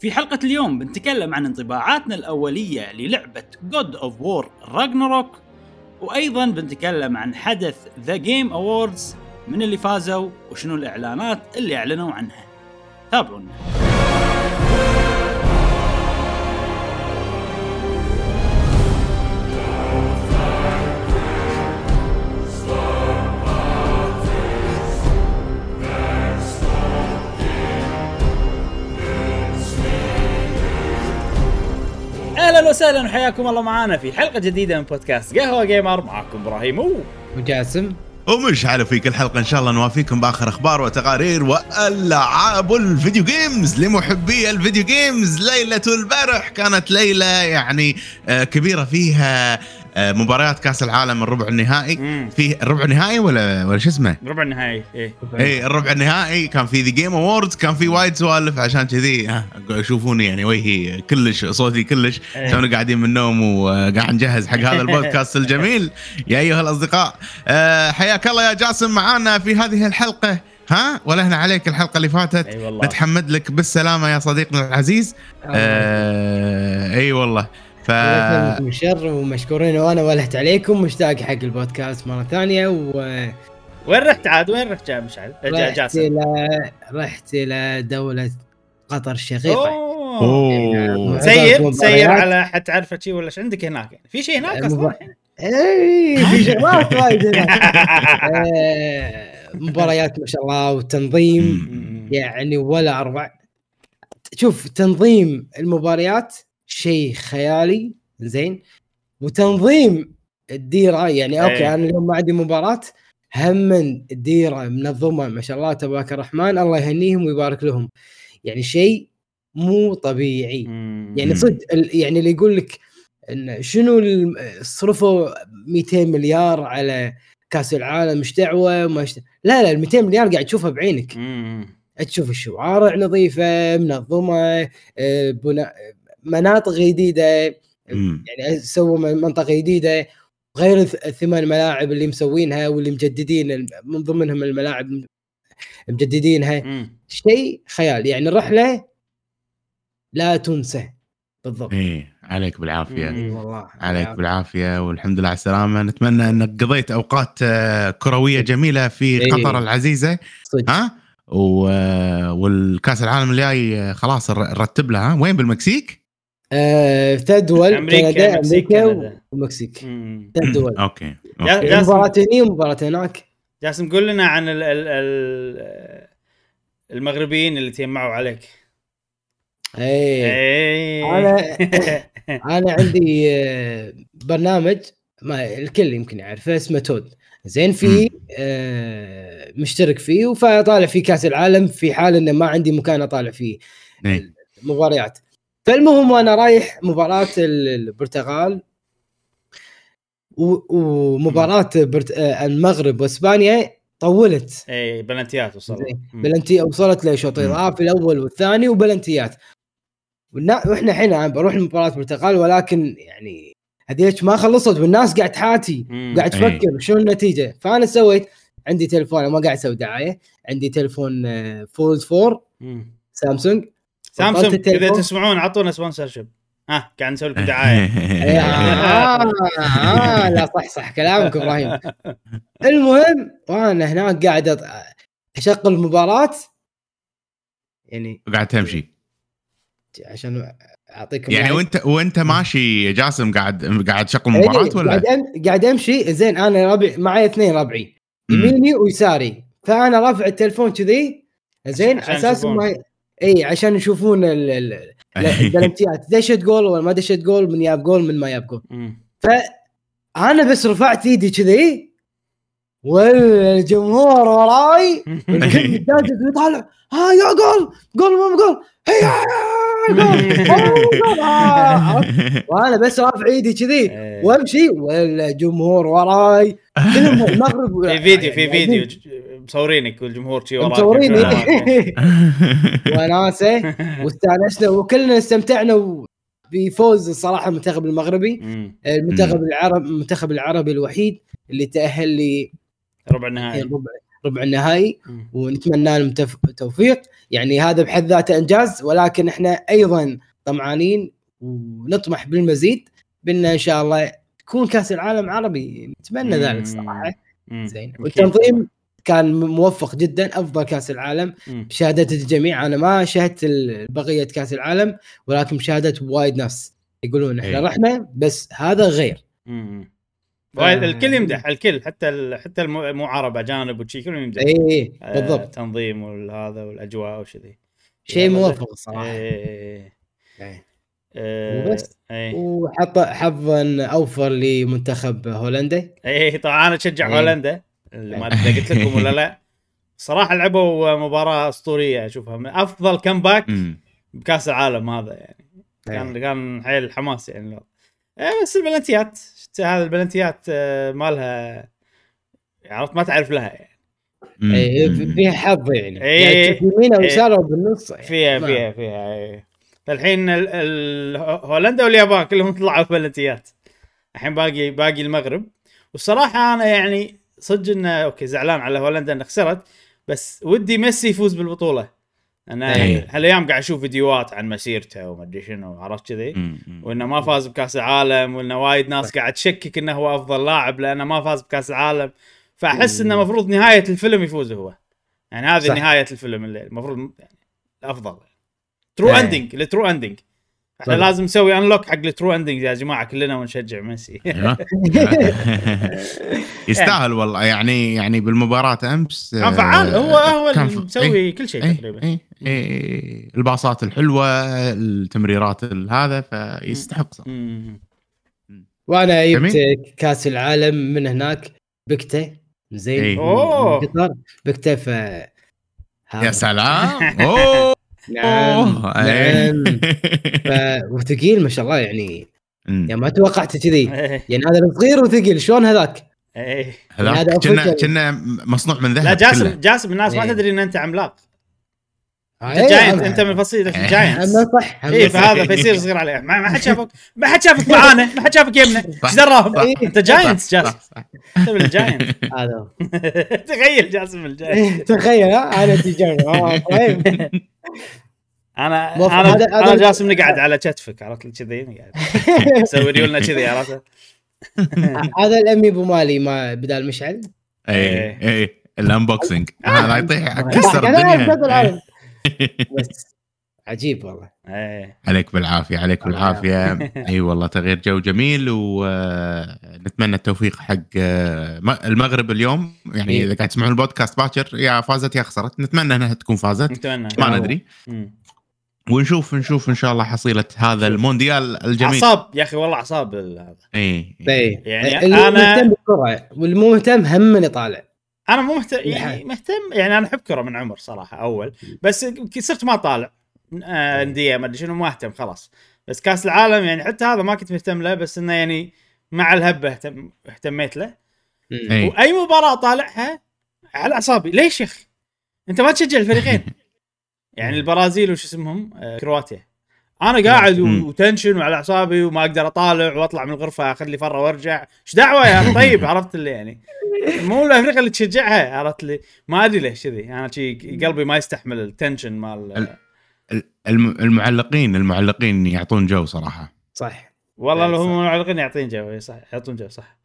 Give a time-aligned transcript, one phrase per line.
[0.00, 5.38] في حلقة اليوم بنتكلم عن انطباعاتنا الأولية للعبة God of War Ragnarok
[6.00, 9.16] وأيضا بنتكلم عن حدث The Game Awards
[9.48, 12.44] من اللي فازوا وشنو الإعلانات اللي أعلنوا عنها.
[13.10, 13.52] تابعونا.
[32.66, 36.04] أهلا وسهلا وحياكم الله معانا في حلقة جديدة من بودكاست قهوة gamer.
[36.04, 36.92] معاكم إبراهيم و
[37.36, 37.92] وجاسم.
[38.26, 43.80] ومشعل في كل حلقة إن شاء الله نوافيكم بآخر أخبار وتقارير وألعاب ال video games
[43.80, 45.50] لمحبي ال video games.
[45.50, 47.96] ليلة البارح كانت ليلة يعني
[48.28, 49.60] آه، كبيرة فيها
[49.98, 51.96] مباريات كأس العالم الربع النهائي.
[51.96, 52.30] مم.
[52.36, 55.14] في الربع النهائي ولا ولا شو اسمه؟ ربع النهائي إيه.
[55.40, 56.48] اي الربع النهائي.
[56.48, 59.42] كان في The Game Awards كان في وايد سوالف عشان كذي.
[59.80, 62.20] شوفوني يعني وجهي كلش صوتي كلش.
[62.36, 62.50] إيه.
[62.50, 65.90] تونا قاعدين من النوم وقاعد نجهز حق هذا البودكاست الجميل.
[66.28, 67.14] يا أيها الأصدقاء
[67.48, 70.38] آه، حياك الله يا جاسم معانا في هذه الحلقة.
[70.70, 72.46] ها ولهنا عليك الحلقة اللي فاتت.
[72.46, 72.84] أي والله.
[72.84, 75.14] نتحمد لك بالسلامة يا صديقنا العزيز.
[75.44, 77.46] آه أي والله.
[77.86, 77.90] ف
[78.70, 83.34] شر ومشكورين وأنا ولهت عليكم مشتاق حق البودكاست مرة ثانية ورحت
[83.86, 88.30] وين رحت عاد؟ وين رحت جا مشعل؟ جا جاسم إلى رحت إلى دولة
[88.88, 89.68] قطر الشقيقة.
[89.68, 91.20] أوه.
[91.20, 91.72] سير.
[91.72, 94.04] سير على حتى تعرف شيء ولا إيش عندك هناك يعني.
[94.08, 94.94] في شيء هناك أصلا؟
[95.40, 97.48] اي في شغلات وايد هناك.
[98.34, 102.08] آه، مباريات ما شاء الله وتنظيم.
[102.12, 103.30] يعني ولا أروع.
[104.34, 106.36] شوف تنظيم المباريات
[106.66, 108.62] شيء خيالي زين
[109.20, 110.14] وتنظيم
[110.50, 111.74] الديرة يعني okay إيه.
[111.74, 112.80] أنا اليوم ما عندي مباراة
[113.36, 113.72] هم
[114.12, 117.90] الديرة منظمة ما شاء الله تبارك الرحمن الله يهنيهم ويبارك لهم
[118.44, 119.08] يعني شيء
[119.54, 121.14] مو طبيعي مم.
[121.18, 121.34] يعني.
[121.34, 122.78] صدق يعني اللي يقول لك
[123.30, 124.00] إن شنو
[124.62, 125.28] صرفوا
[125.66, 127.14] 200 مليار على
[127.50, 131.66] كأس العالم مش دعوة ما مش لا لا ال 200 مليار قاعد تشوفها بعينك مم.
[131.98, 134.68] تشوف الشوارع نظيفة منظمة
[134.98, 135.74] آه، بناء
[136.26, 137.54] مناطق جديدة.
[137.88, 140.06] يعني سووا من- منطقة جديدة
[140.58, 144.86] غير الث- الثمان ملاعب اللي مسوينها واللي مجددين من ضمنهم الملاعب
[145.88, 146.88] مجددينها.
[147.08, 148.84] شيء خيال يعني الرحلة
[150.12, 150.90] لا تنسى
[151.44, 153.36] بالضبط اي عليك بالعافية مم.
[153.36, 159.04] والله عليك بالعافية والحمد لله على السلامة نتمنى إنك قضيت أوقات آه، كروية جميلة في
[159.20, 159.32] إيه.
[159.32, 160.96] قطر العزيزة صدق ها
[161.28, 161.38] و...
[162.32, 166.05] والكأس العالم الجاي آه، خلاص نر- نرتب لها ها؟ وين بالمكسيك؟
[166.52, 169.20] آه، ثلاث دول أمريكا، كندا المكسيك، أمريكا كندا.
[169.32, 169.78] والمكسيك.
[170.34, 171.76] ثلاث دول okay okay.
[171.76, 173.24] مباراة هني ومباراة هناك
[173.62, 176.06] جاسم قول لنا عن ال ال ال
[176.92, 178.38] المغربيين اللي تجمعوا عليك.
[179.78, 181.02] اي إيه.
[181.04, 181.56] أنا-
[182.50, 184.78] أنا عندي آه، برنامج
[185.22, 187.14] ما الكل يمكن يعرفه اسمه TOD.
[187.44, 193.02] زين في آه، مشترك فيه فطالع فيه كأس العالم في حال إنه ما عندي مكان
[193.02, 193.58] أطالع فيه.
[194.06, 194.32] إيه.
[194.62, 195.18] مباريات
[195.66, 198.62] فالمهم وأنا رايح مباراة ال- البرتغال
[200.36, 202.10] و- ومباراة برت...
[202.10, 205.56] آه، المغرب وإسبانيا طولت إيه بلنتيات.
[206.12, 206.22] مم.
[206.22, 207.38] بلنتي وصلت لشوط.
[207.38, 209.34] اضافي الأول والثاني وبلنتيات.
[210.32, 213.56] وإحنا الحين عم بروح لمباراة البرتغال ولكن يعني
[213.88, 215.86] هذيك ما خلصت والناس قاعد تحاتي.
[216.16, 216.30] قاعد.
[216.30, 218.28] تفكر شنو النتيجة فأنا سويت
[218.66, 220.18] عندي تلفون ما قاعد أسوي دعاية
[220.48, 222.86] عندي تلفون آه، Fold 4 مم.
[223.12, 223.64] Samsung
[224.16, 224.88] Samsung إذا.
[224.88, 226.28] تسمعون اعطونا sponsorship
[226.68, 227.86] ها قاعد نسوي لكم دعايه
[229.58, 231.78] آه, لا صح صح كلامك إبراهيم.
[232.64, 234.64] المهم وانا هناك قاعد
[235.36, 236.34] اشغل المباراة.
[237.86, 238.94] يعني قاعد تمشي.
[240.06, 240.52] عشان
[240.90, 245.06] أعطيكم يعني يعني وانت وأنت ماشي يا جاسم قاعد قاعد تشغل إيه، مباراه ولا؟ قاعد
[245.06, 245.42] أم...
[245.44, 246.12] قاعد أمشي.
[246.12, 247.96] زين أنا ربع معي اثنين ربعي.
[248.30, 249.44] يميني ويساري.
[249.64, 251.26] فأنا رافع التلفون كذي.
[251.66, 252.44] زين أساس.
[252.44, 252.74] ما
[253.22, 254.92] إي عشان يشوفون ال- ال-
[255.40, 256.06] البلنتيات.
[256.10, 258.62] دشت جول ولا ما دشت جول من ياب جول من ما ياب جول.
[259.20, 261.92] فانا بس رفعت إيدي كذي
[262.84, 268.62] والجمهور وراي الكل ويطالع ها يا جول جول مو جول.
[268.88, 269.00] هي
[272.48, 274.24] وأنا بس رافع ايدي كذي إيه.
[274.24, 276.56] وأمشي والجمهور وراي.
[276.94, 277.86] كلهم المغرب.
[277.88, 278.86] في فيديو في يعني فيديو
[279.48, 280.70] مصورينك والجمهور شي وراك.
[280.72, 281.18] مصوريني.
[282.98, 283.74] وناسه
[284.04, 286.04] واستانسنا وكلنا استمتعنا
[286.52, 288.40] بفوز الصراحه المنتخب المغربي.
[288.86, 291.18] المنتخب العرب المنتخب العربي الوحيد
[291.50, 292.52] اللي تأهل لي
[293.12, 293.62] ربع النهائي.
[293.62, 293.78] ربع.
[294.24, 294.98] ربع النهائي.
[295.32, 302.88] ونتمنى لهم تف- توفيق يعني هذا بحد ذاته إنجاز ولكن إحنا أيضا طمعانين ونطمح بالمزيد
[303.22, 306.36] بان إن شاء الله تكون كأس العالم عربي نتمنى.
[306.36, 307.12] ذلك صراحة.
[307.64, 307.92] زين.
[307.98, 308.68] والتنظيم
[309.04, 311.34] كان موفق جدا أفضل كأس العالم.
[311.48, 313.46] بشهاده الجميع أنا ما شاهدت
[313.90, 314.96] بقية كأس العالم
[315.26, 317.64] ولكن بشهاده وايد ناس يقولون إحنا إيه.
[317.64, 319.90] رحنا بس هذا غير مم.
[320.58, 320.74] آه.
[320.74, 322.40] الكل يمدح الكل حتى ال...
[322.40, 327.58] حتى مو عرب أجانب وشي كلهم يمدح اي اي آه، بالضبط التنظيم والهذا والأجواء وشذي
[328.04, 329.92] شيء موفق الصراحه إيه.
[330.40, 330.66] إيه.
[331.16, 331.96] آه، وبس.
[332.10, 337.14] إيه وحط حظا أوفر لمنتخب هولندا إيه طبعا أنا أشجع إيه.
[337.14, 339.38] هولندا اللي ما أدري قلت لكم ولا لا
[339.96, 343.46] صراحة لعبوا مباراة أسطورية أشوفها من أفضل كمباك.
[344.14, 345.36] بكأس العالم هذا يعني
[345.86, 347.60] كان كان حيل حماس يعني لو.
[348.20, 349.18] إيه بس البلنتيات
[349.60, 351.68] هذا البلنتيات آه، مالها
[352.70, 353.76] عرفت ما تعرف لها يعني.
[354.42, 355.14] اي مم.
[355.14, 356.24] فيها حظ يعني إيه.
[356.24, 357.06] يعني تشوف يمين أو إيه.
[357.06, 359.46] يسار أو بالنص فيها ما- فيها فيها إيه.
[359.86, 363.48] فالحين ال- ال- هولندا واليابان كلهم طلعوا بلنتيات
[364.16, 365.44] الحين باقي باقي المغرب
[365.92, 369.58] والصراحة أنا يعني صدق إنه okay زعلان على هولندا إنها خسرت
[370.08, 371.88] بس ودي ميسي يفوز بالبطولة
[372.50, 373.06] أنا إيه.
[373.10, 376.58] هالأيام قاعد أشوف فيديوهات عن مسيرته وما أدري شنو عرفت كذي.
[376.82, 381.04] وإنه ما فاز بكأس العالم وإنه وايد ناس قاعد تشكك إنه هو أفضل لاعب لأنه
[381.04, 382.10] ما فاز بكأس العالم
[382.56, 384.74] فأحس إنه المفروض نهاية الفيلم يفوز هو
[385.32, 385.74] يعني هذه صح.
[385.74, 387.38] نهاية الفيلم اللي المفروض يعني
[387.84, 388.16] الافضل
[388.96, 389.10] true.
[389.10, 390.18] ending ال true ending
[390.80, 391.06] إحنا طبعا.
[391.06, 394.56] لازم نسوي unlock حق ال true ending يا جماعة كلنا ونشجع ميسي أيوة.
[396.68, 401.34] يستاهل والله يعني يعني بالمباراة أمس كان فعال هو هو اللي مسوي إيه.
[401.34, 401.72] كل شيء إيه.
[401.72, 402.18] تقريبا إيه.
[402.46, 403.28] إيه.
[403.36, 404.26] الباصات الحلوة
[404.72, 407.28] التمريرات هذا فيستحق.
[407.28, 407.80] مم.
[408.86, 409.56] وأنا جبت.
[409.96, 411.50] كأس العالم من هناك
[411.88, 412.32] بكتة
[412.72, 413.18] زين إيه.
[413.78, 414.14] قطر
[414.44, 414.86] بكتة ف
[416.14, 417.74] يا سلام أوه
[418.08, 418.92] نعم أوه.
[419.06, 419.50] إيه.
[419.52, 419.64] نعم
[420.44, 420.82] ف...
[420.90, 422.26] وثقيل ما شاء الله يعني.
[422.68, 424.22] يعني ما توقعت كذي إيه.
[424.28, 426.06] يعني هذا صغير وثقيل شلون هذاك؟
[426.36, 427.86] هذا هذاك كنا أفريقيا.
[427.86, 428.10] كنا
[428.46, 429.54] مصنوع من ذهب لا جاسم كله.
[429.54, 430.32] جاسم الناس ما إيه.
[430.32, 431.16] تدري إن أنت عملاق
[432.42, 433.84] أنت إيه، جاينت أنت من فصيله.
[433.84, 435.20] الجاينتس صح اي صح.
[435.20, 438.56] فهذا فيصير صغير عليه ما ما حد شافك ما حد شافك معانا ما حد شافك
[438.56, 438.84] يمنا.
[439.04, 439.58] إيش دراهم.
[439.82, 440.76] أنت جاينتس جاسم.
[441.36, 442.66] أنت من الجاينت هذا.
[443.46, 447.30] تخيل جاسم الجاينت تخيل ها أنا تجاني آه طيب
[448.58, 448.96] أنا.
[448.96, 451.92] أنا أنا جاسم نقعد على كتفك عرفت لي كذي قاعد
[452.62, 453.82] يسوي ريولنا كذي عرفت
[455.20, 457.20] هذا الامي ابو مالي ما بدال مشعل
[457.68, 459.68] اي اي الانبوكسنج آه.
[459.86, 461.80] هذا يطيح كسر الدنيا.
[462.78, 463.15] بس
[463.68, 464.30] عجيب والله.
[464.48, 464.98] إيه.
[465.08, 466.72] عليك بالعافية عليك بالعافية.
[467.08, 472.72] أي والله تغيير جو جميل ونتمنى التوفيق حق آه، المغرب اليوم.
[472.94, 473.24] يعني إيه.
[473.24, 475.60] إذا قاعد تسمعون البودكاست باكر يا فازت يا خسرت.
[475.60, 476.70] نتمنى إنها تكون فازت.
[476.70, 477.08] نتمنى.
[477.18, 477.64] ما ندري.
[478.90, 481.94] ونشوف نشوف إن شاء الله حصيلة هذا المونديال الجميل.
[482.04, 483.56] اعصاب يا أخي والله اعصاب ال- هذا.
[483.74, 487.82] اي اي يعني اللي أنا- مهتم بالكرة واللي مو مهتم هم من يطالع.
[488.28, 491.52] أنا مو مهتم يعني مهتم يعني أنا أحب كرة من عمر صراحة أول.
[491.82, 492.06] بس
[492.38, 493.12] صرت ما طالع
[493.52, 495.50] انديه ما أدري شنو ما اهتم خلاص.
[495.88, 498.72] بس كأس العالم يعني حتى هذا ما كنت مهتم له بس إنه يعني
[499.12, 500.94] مع الهبة اهتم اهتميت له.
[501.52, 503.20] اي وأي مباراة طالعها
[503.74, 504.30] على أعصابي.
[504.30, 504.84] ليش يا أخي؟
[505.48, 506.44] أنت ما تشجع الفريقين.
[507.36, 509.46] يعني البرازيل وش اسمهم؟ آه، كرواتيا.
[510.02, 514.66] أنا قاعد وتنشن وعلى أعصابي وما أقدر أطالع وأطلع من الغرفة اخذ لي فرة وأرجع.
[514.86, 516.60] إيش دعوة يا طيب عرفت اللي يعني.
[517.06, 520.04] مو الأفريقيا اللي تشجعها عرفت لي ما أدري ليش كذي.
[520.04, 522.76] أنا شي قلبي ما يستحمل ال tension مال
[523.68, 526.52] المعلقين المعلقين يعطون جو صراحة.
[526.74, 527.12] صح.
[527.36, 527.76] والله إيه، لو.
[527.82, 529.96] هم معلقين يعطين جو إيه صح يعطون جو صح.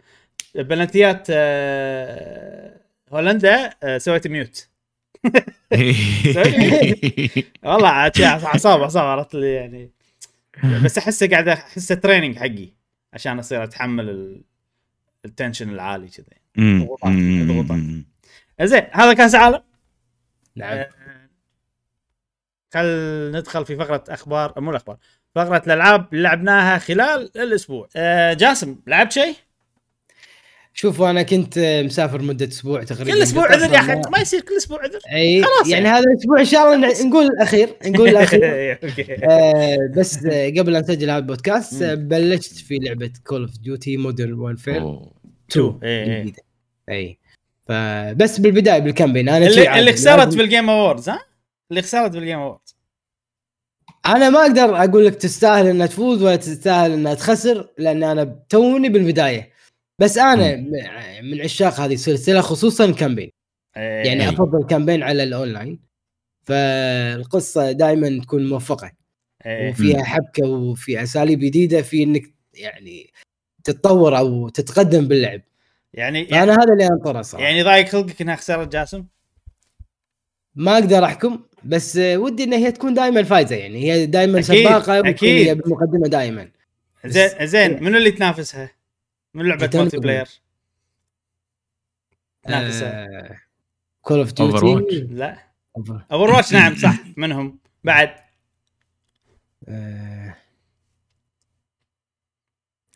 [0.56, 2.78] بلنتيات آه،
[3.14, 4.68] هولندا آه، سويت mute.
[7.64, 9.90] والله عاد شي اعصاب اعصاب عرفت لي يعني.
[10.84, 12.68] بس أحسه قاعد أحسه training حقي
[13.14, 14.42] عشان أصير أتحمل ال-
[15.26, 16.26] التنشن العالي كذا.
[17.48, 18.06] ضغوطات-.
[18.62, 19.62] زين هذا كأس عالم
[20.56, 20.78] نعم.
[20.78, 20.90] آه،
[22.74, 24.98] خل ندخل في فقرة أخبار مو الأخبار
[25.36, 29.34] فقرة الألعاب اللي لعبناها خلال الأسبوع آه، جاسم لعبت شيء؟
[30.74, 34.58] شوف أنا كنت مسافر مدة أسبوع تقريبا كل أسبوع عذر يا أخي ما- يصير كل
[34.58, 35.98] أسبوع عذر أي خلاص يعني يعني.
[35.98, 38.80] هذا الأسبوع إن شاء الله ن- نقول الأخير نقول الأخير
[39.30, 41.94] آه بس آه، قبل ان نسجل هذا البودكاست آه،.
[41.94, 45.12] بلشت في لعبة Call of Duty Modern Warfare أوه.
[45.52, 46.18] 2 إيه، إيه.
[46.22, 46.44] الجديدة.
[46.90, 47.18] أي
[47.68, 49.80] فبس بالبداية بال campaign أنا اللي.
[49.80, 51.31] اللي خسرت بالجيم اووردز ها؟
[51.72, 52.76] اللي خسرت بال Game Awards
[54.06, 58.90] أنا ما أقدر أقول لك تستاهل إنها تفوز ولا تستاهل إنها تخسر لأن أنا توني
[58.90, 59.52] بالبداية.
[60.00, 60.72] بس أنا م-
[61.26, 63.32] من عشاق هذه السلسلة خصوصا ال campaign
[63.78, 64.08] إيه.
[64.08, 64.30] يعني.
[64.30, 65.80] أفضل campaign على الأونلاين.
[66.44, 68.92] فالقصة دائما تكون موفقة.
[69.46, 69.70] إيه.
[69.70, 73.14] وفيها حبكة وفي أساليب جديدة في إنك يعني
[73.64, 75.42] تتطور أو تتقدم باللعب.
[75.94, 77.46] يعني فأنا هذا اللي أنطره صراحة.
[77.46, 79.06] يعني ضايق خلقك إنها خسرت جاسم؟
[80.56, 81.44] ما أقدر أحكم.
[81.64, 85.48] بس آه، ودي إن هي تكون دائما فايزة يعني هي دائما سباقه أكيد.
[85.48, 86.50] هي بالمقدمة دائما
[87.06, 88.72] زين زين منو اللي تنافسها؟
[89.34, 89.70] من لعبة.
[89.74, 90.28] مالتي بلاير؟
[92.50, 93.08] نافسه
[94.02, 94.34] كول اوف.
[94.34, 95.38] ديوتي لا
[96.12, 98.10] اوفر واتش نعم صح منهم بعد
[99.68, 100.36] آه،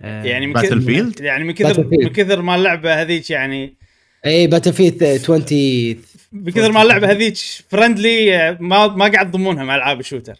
[0.01, 1.87] يعني من Battlefield؟ كثر يعني من كثر.
[1.87, 3.75] من كثر ما اللعبة هذيك يعني
[4.25, 5.45] اي باتل فيلد 20
[6.35, 7.37] من كثر ما اللعبه هذيك
[7.69, 10.35] فرندلي ما ما قاعد تضمونها مع ألعاب الشوتر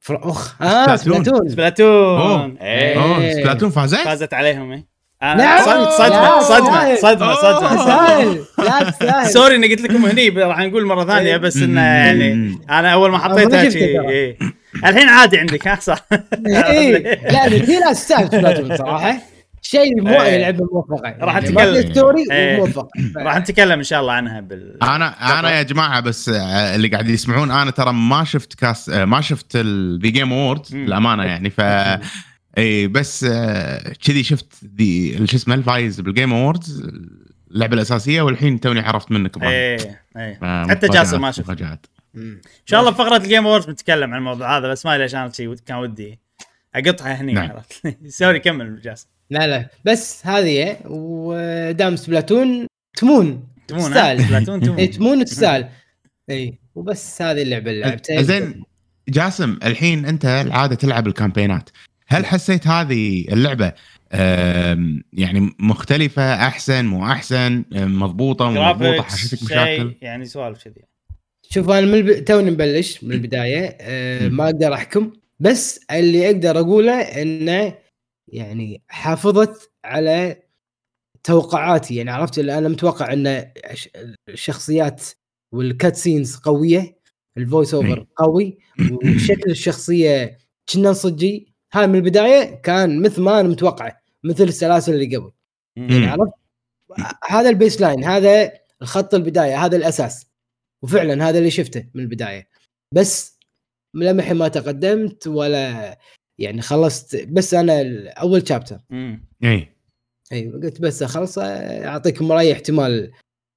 [0.00, 0.30] فر...
[0.30, 1.24] أخ آه سبلاتون.
[1.24, 2.56] سبلاتون سبلاتون أوه.
[2.60, 3.02] إيه.
[3.02, 3.32] أوه إيه.
[3.32, 4.84] سبلاتون فازت؟ فازت عليهم
[5.22, 5.64] أنا نعم.
[5.64, 6.94] صدمة صدمة صدمة.
[6.94, 12.92] صدمة صدمة sorry إني قلت لكم هني راح نقول مرة ثانية بس إنه يعني أنا
[12.92, 14.08] أول ما حطيتها ما شفته شي ترى.
[14.08, 14.38] إيه.
[14.84, 16.06] الحين عادي عندك ها صح
[16.46, 16.98] اي
[17.32, 19.31] لا في ناس تستاهل سبلاتون صراحة
[19.64, 20.38] شيء مو إيه.
[20.38, 21.74] لعبة موفقة راح يعني نتكلم.
[21.74, 22.56] ما في story إيه.
[22.60, 26.88] وموفق راح نتكلم إن شاء الله عنها بال أنا أنا يا جماعة بس آه، اللي
[26.88, 30.84] قاعد يسمعون أنا ترى ما شفت كاس آه، ما شفت ال VGame Awards مم.
[30.84, 31.60] للأمانة يعني ف
[32.58, 36.90] اي بس آه، كذي شفت ذي شو اسمه الفايز بال Game Awards
[37.50, 39.76] اللعبة الأساسية والحين توني عرفت منك إيه
[40.16, 41.62] إيه ف- حتى جاسم ما شفت.
[42.16, 45.32] إن شاء الله بفقره ال Game Awards بنتكلم عن الموضوع هذا بس ما ليش أنا
[45.66, 46.18] كان ودي
[46.74, 47.50] أقطعها هني نعم.
[47.50, 49.68] عرفت sorry كمل جاسم لا لا.
[49.84, 53.48] بس هذه هي ودام سبلاتون تمون.
[53.68, 54.24] تمون تستاهل.
[54.24, 55.68] سبلاتون اي تمون تمون وتستاهل.
[56.30, 58.22] اي وبس هذه اللعبة اللي لعبتها.
[58.22, 58.62] زين
[59.08, 61.70] جاسم الحين أنت العادة تلعب الكامبينات.
[62.06, 63.72] هل حسيت هذه اللعبة
[65.12, 70.82] يعني مختلفة أحسن مو أحسن مضبوطة مو مضبوطة حشتك مشاكل؟ يعني سوالف كذي.
[71.50, 72.24] شوف أنا من الب...
[72.24, 73.76] توني مبلش من البداية.
[73.80, 74.36] أه مم.
[74.36, 75.12] ما أقدر أحكم.
[75.40, 77.74] بس اللي أقدر أقوله إنه
[78.32, 80.42] يعني حافظت على
[81.24, 81.94] توقعاتي.
[81.96, 83.26] يعني عرفت؟ اللي أنا متوقع إن
[83.70, 83.88] الش-
[84.28, 85.02] الشخصيات
[85.52, 86.98] وال cut scenes قوية
[87.36, 88.06] ال voice over إي.
[88.16, 88.58] قوي
[88.92, 90.38] وشكل الشخصية
[90.72, 91.52] كنه صجي.
[91.74, 95.32] هاي من البداية كان مثل ما أنا متوقعه مثل السلاسل اللي قبل.
[95.76, 96.08] يعني مم.
[96.08, 96.32] عرفت؟
[97.28, 100.26] هذا ال baseline هذا الخط البداية هذا الأساس.
[100.82, 102.48] وفعلا هذا اللي شفته من البداية.
[102.94, 103.38] بس
[103.94, 105.98] لمحي ما تقدمت ولا
[106.38, 108.78] يعني خلصت بس أنا أول chapter.
[109.44, 109.68] اي
[110.32, 113.12] إي قلت بس اخلص اعطيكم راي احتمال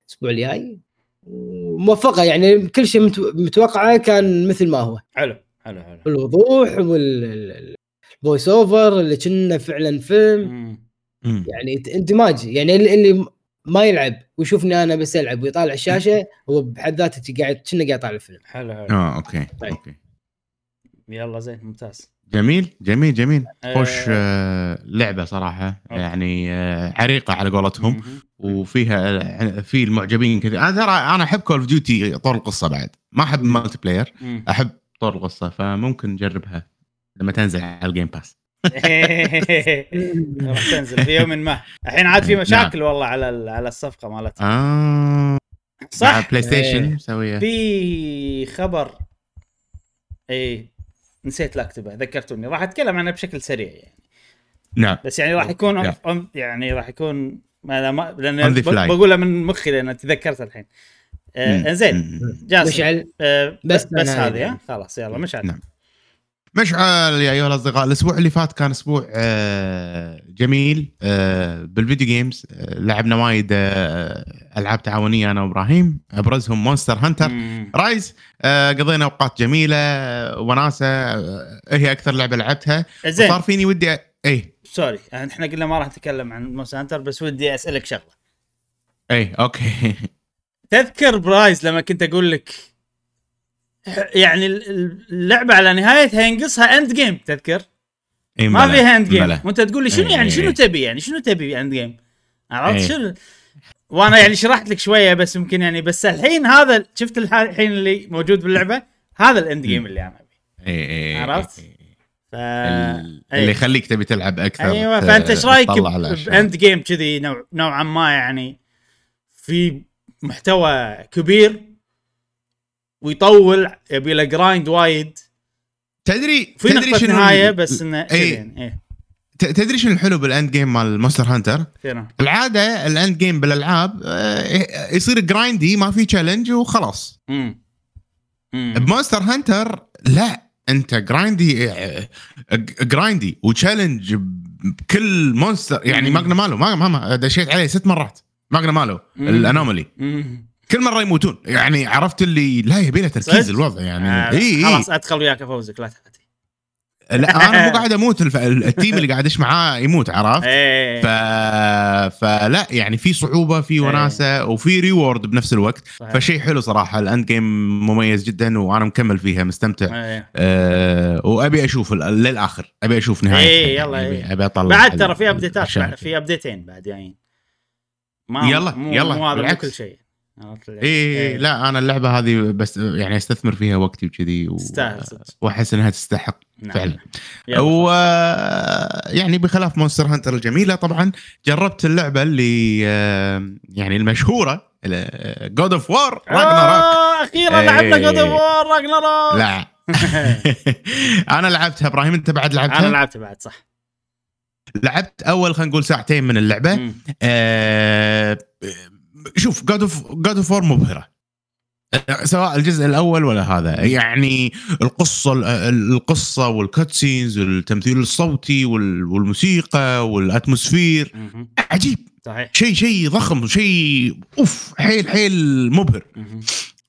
[0.07, 0.79] الأسبوع الجاي.
[1.23, 4.99] وموفقة يعني كل شيء متو- متوقعه كان مثل ما هو.
[5.11, 5.99] حلو حلو حلو.
[6.07, 10.77] الوضوح وال voice over اللي كنه فعلا فيلم.
[11.23, 13.25] يعني اندماج يعني اللي اللي
[13.67, 18.15] ما يلعب ويشوفني أنا بس ألعب ويطالع الشاشة هو بحد ذاته قاعد كنه قاعد يطالع
[18.15, 18.39] الفيلم.
[18.43, 18.85] حلو حلو.
[18.89, 19.71] آه okay طيب.
[19.71, 19.95] okay.
[21.09, 22.14] يلا زين ممتاز.
[22.33, 23.45] جميل جميل جميل.
[23.73, 24.03] خوش آه.
[24.09, 25.67] آه، لعبة صراحة.
[25.91, 26.01] okay.
[26.01, 28.01] يعني آه، عريقة على قولتهم.
[28.39, 29.19] وفيها
[29.61, 30.59] في المعجبين كثير.
[30.59, 32.89] أنا ترى أنا أحب Call of Duty طور القصة بعد.
[33.11, 34.13] ما أحب multiplayer.
[34.49, 35.49] أحب طور القصة.
[35.49, 36.67] فممكن نجربها
[37.17, 38.37] لما تنزل على ال Game Pass
[40.41, 41.61] راح تنزل في يوم ما.
[41.85, 45.37] الحين عاد في مشاكل والله على على الصفقة مالتها.
[45.91, 46.93] صح؟ PlayStation إيه.
[46.95, 47.39] مسوية.
[47.39, 48.91] في خبر.
[50.29, 50.69] اي
[51.25, 53.93] نسيت لا اكتبه ذكرتوني راح أتكلم عنه بشكل سريع يعني
[54.75, 58.63] نعم بس يعني راح يكون on- يعني راح يكون ما لا ما لأن ب-.
[58.63, 60.65] بقولها من مخي لأن تذكرت الحين
[61.35, 61.73] آه.
[61.73, 62.21] زين.
[62.47, 64.53] جاسم مشعل آه بس بس بس هذه يعني.
[64.53, 65.59] ها خلاص يلا مشعل نعم.
[66.55, 72.79] مشعل يا أيها الأصدقاء الأسبوع اللي فات كان أسبوع آه، جميل آه، بالفيديو جيمز آه،
[72.79, 73.47] لعبنا وايد
[74.57, 77.31] ألعاب تعاونية أنا وإبراهيم أبرزهم Monster Hunter.
[77.75, 78.15] Rise
[78.79, 79.75] قضينا أوقات جميلة
[80.39, 80.85] وناسة
[81.69, 82.85] هي أكثر لعبة لعبتها.
[83.05, 83.27] زين.
[83.29, 87.21] صار فيني ودي أ- اي sorry إحنا قلنا ما راح نتكلم عن Monster Hunter بس
[87.21, 88.15] ودي أسألك شغلة.
[89.11, 89.93] اي okay.
[90.69, 92.49] تذكر ب Rise لما كنت أقول لك
[94.15, 97.61] يعني ال- ال- اللعبة على نهايتها ينقصها end game تذكر؟
[98.39, 99.39] إي ما فيها end game.
[99.43, 100.51] وأنت تقول لي شنو يعني شنو.
[100.51, 101.97] تبي يعني شنو تبي end game
[102.51, 102.87] عرفت.
[102.87, 103.13] شنو
[103.89, 108.07] وأنا يعني شرحت لك شوية بس يمكن يعني بس الحين هذا شفت الح- الحين اللي
[108.11, 108.81] موجود باللعبة
[109.15, 109.85] هذا ال end game.
[109.85, 111.59] اللي أنا أبي إي إي عرفت؟
[112.31, 112.35] ف.
[112.35, 115.69] اللي يخليك تبي تلعب أكثر أيوه فأنت إيش رأيك.
[116.29, 118.59] ب end game كذي نوع نوعا ما يعني
[119.31, 119.81] في
[120.23, 121.61] محتوى كبير
[123.05, 125.19] ويطول يبي له grind وايد
[126.05, 128.01] تدري في تدري نقطة شنو نهاية ال- بس إنه.
[128.03, 128.79] كذي يعني إيه.
[129.39, 131.65] ت- تدري شنو الحلو بال end game مال Monster Hunter؟
[132.19, 137.59] العادة ال end game بالألعاب آه، يصير grindy ما في challenge وخلاص امم
[138.53, 141.69] ب Monster Hunter لا أنت grindy
[142.81, 144.15] grindy و challenge
[144.63, 146.13] بكل monster يعني مم.
[146.13, 148.19] Magnamalo ما ما- دشيت عليه ست مرات
[148.51, 149.27] Magnamalo مم.
[149.27, 150.47] ال anomaly أمم.
[150.71, 151.37] كل مرة يموتون.
[151.45, 154.09] يعني عرفت اللي لا يبي له تركيز؟ الوضع يعني.
[154.09, 156.19] آه، إي خلاص أدخل وياك افوزك لا تحاتي.
[157.11, 158.37] لا أنا مو قاعد أموت الف...
[158.37, 161.05] ال team اللي قاعد ادش معاه يموت عرفت؟ إيه ف...
[162.21, 165.87] فلا يعني في صعوبة في وناسة وفي reward بنفس الوقت.
[165.87, 167.43] فشيء حلو صراحة ال end game
[167.87, 170.05] مميز جدا وأنا مكمل فيها مستمتع.
[170.05, 170.29] إيه.
[170.35, 172.73] أه وأبي أشوف للآخر.
[172.83, 173.47] أبي أشوف نهاية.
[173.47, 174.33] إيه، يلا، ابي, إيه.
[174.33, 175.67] أبي أطلع بعد ترى في update ات
[175.97, 177.15] في update ين بعد جايين
[178.29, 179.53] ما يلا، مو يلا، مو هذا.
[179.53, 180.04] كل شيء.
[180.43, 184.55] عرفت اللي- اي إيه لا أنا اللعبة هذه بس يعني أستثمر فيها وقتي وكذي و...
[184.55, 185.21] تستاهل صدق.
[185.41, 186.71] وأحس إنها تستحق نعم.
[186.73, 186.97] فعلا.
[187.59, 187.89] و
[189.17, 191.11] يعني بخلاف Monster Hunter الجميلة طبعا
[191.45, 192.79] جربت اللعبة اللي
[193.69, 194.71] يعني المشهورة
[195.41, 197.65] God of War Ragnarok آه، أخيرا إيه.
[197.65, 199.65] لعبنا God of War Ragnarok لا.
[201.39, 203.65] أنا لعبتها إبراهيم أنت بعد لعبتها؟ أنا لعبت بعد صح.
[204.83, 206.93] لعبت أول خلينا نقول ساعتين من اللعبة.
[207.21, 208.37] آه
[209.37, 211.15] شوف God of God of مبهره
[212.23, 215.33] سواء الجزء الأول ولا هذا يعني القصة
[215.69, 221.11] القصة وال cutscenes والتمثيل الصوتي وال- والموسيقى وال atmosphere.
[221.71, 226.03] عجيب صحيح شيء شيء ضخم شيء أوف حيل حيل مبهر.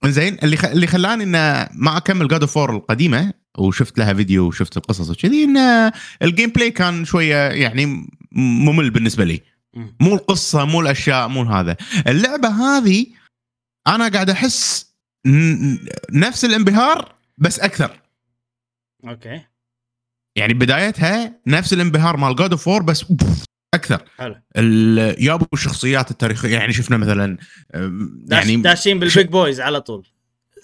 [0.04, 0.56] زين اللي.
[0.72, 1.32] اللي خلاني ان
[1.74, 5.90] ما أكمل God of القديمة وشفت لها فيديو وشفت القصص وكذي ان
[6.22, 9.40] ال gameplay كان شوية يعني ممل بالنسبة لي.
[9.76, 11.76] مو القصة مو الأشياء مو هذا.
[12.06, 13.06] اللعبة هذه
[13.86, 14.92] أنا قاعد أحس
[16.12, 18.00] نفس الانبهار بس أكثر.
[19.08, 19.40] أوكي.
[20.36, 24.04] يعني بدايتها نفس الانبهار مال God of بس أوف، أكثر.
[24.18, 24.36] حلو.
[24.56, 27.36] ال- يابوا الشخصيات التاريخية يعني شفنا مثلا
[28.30, 30.06] يعني داشين بالبيج بويز على طول.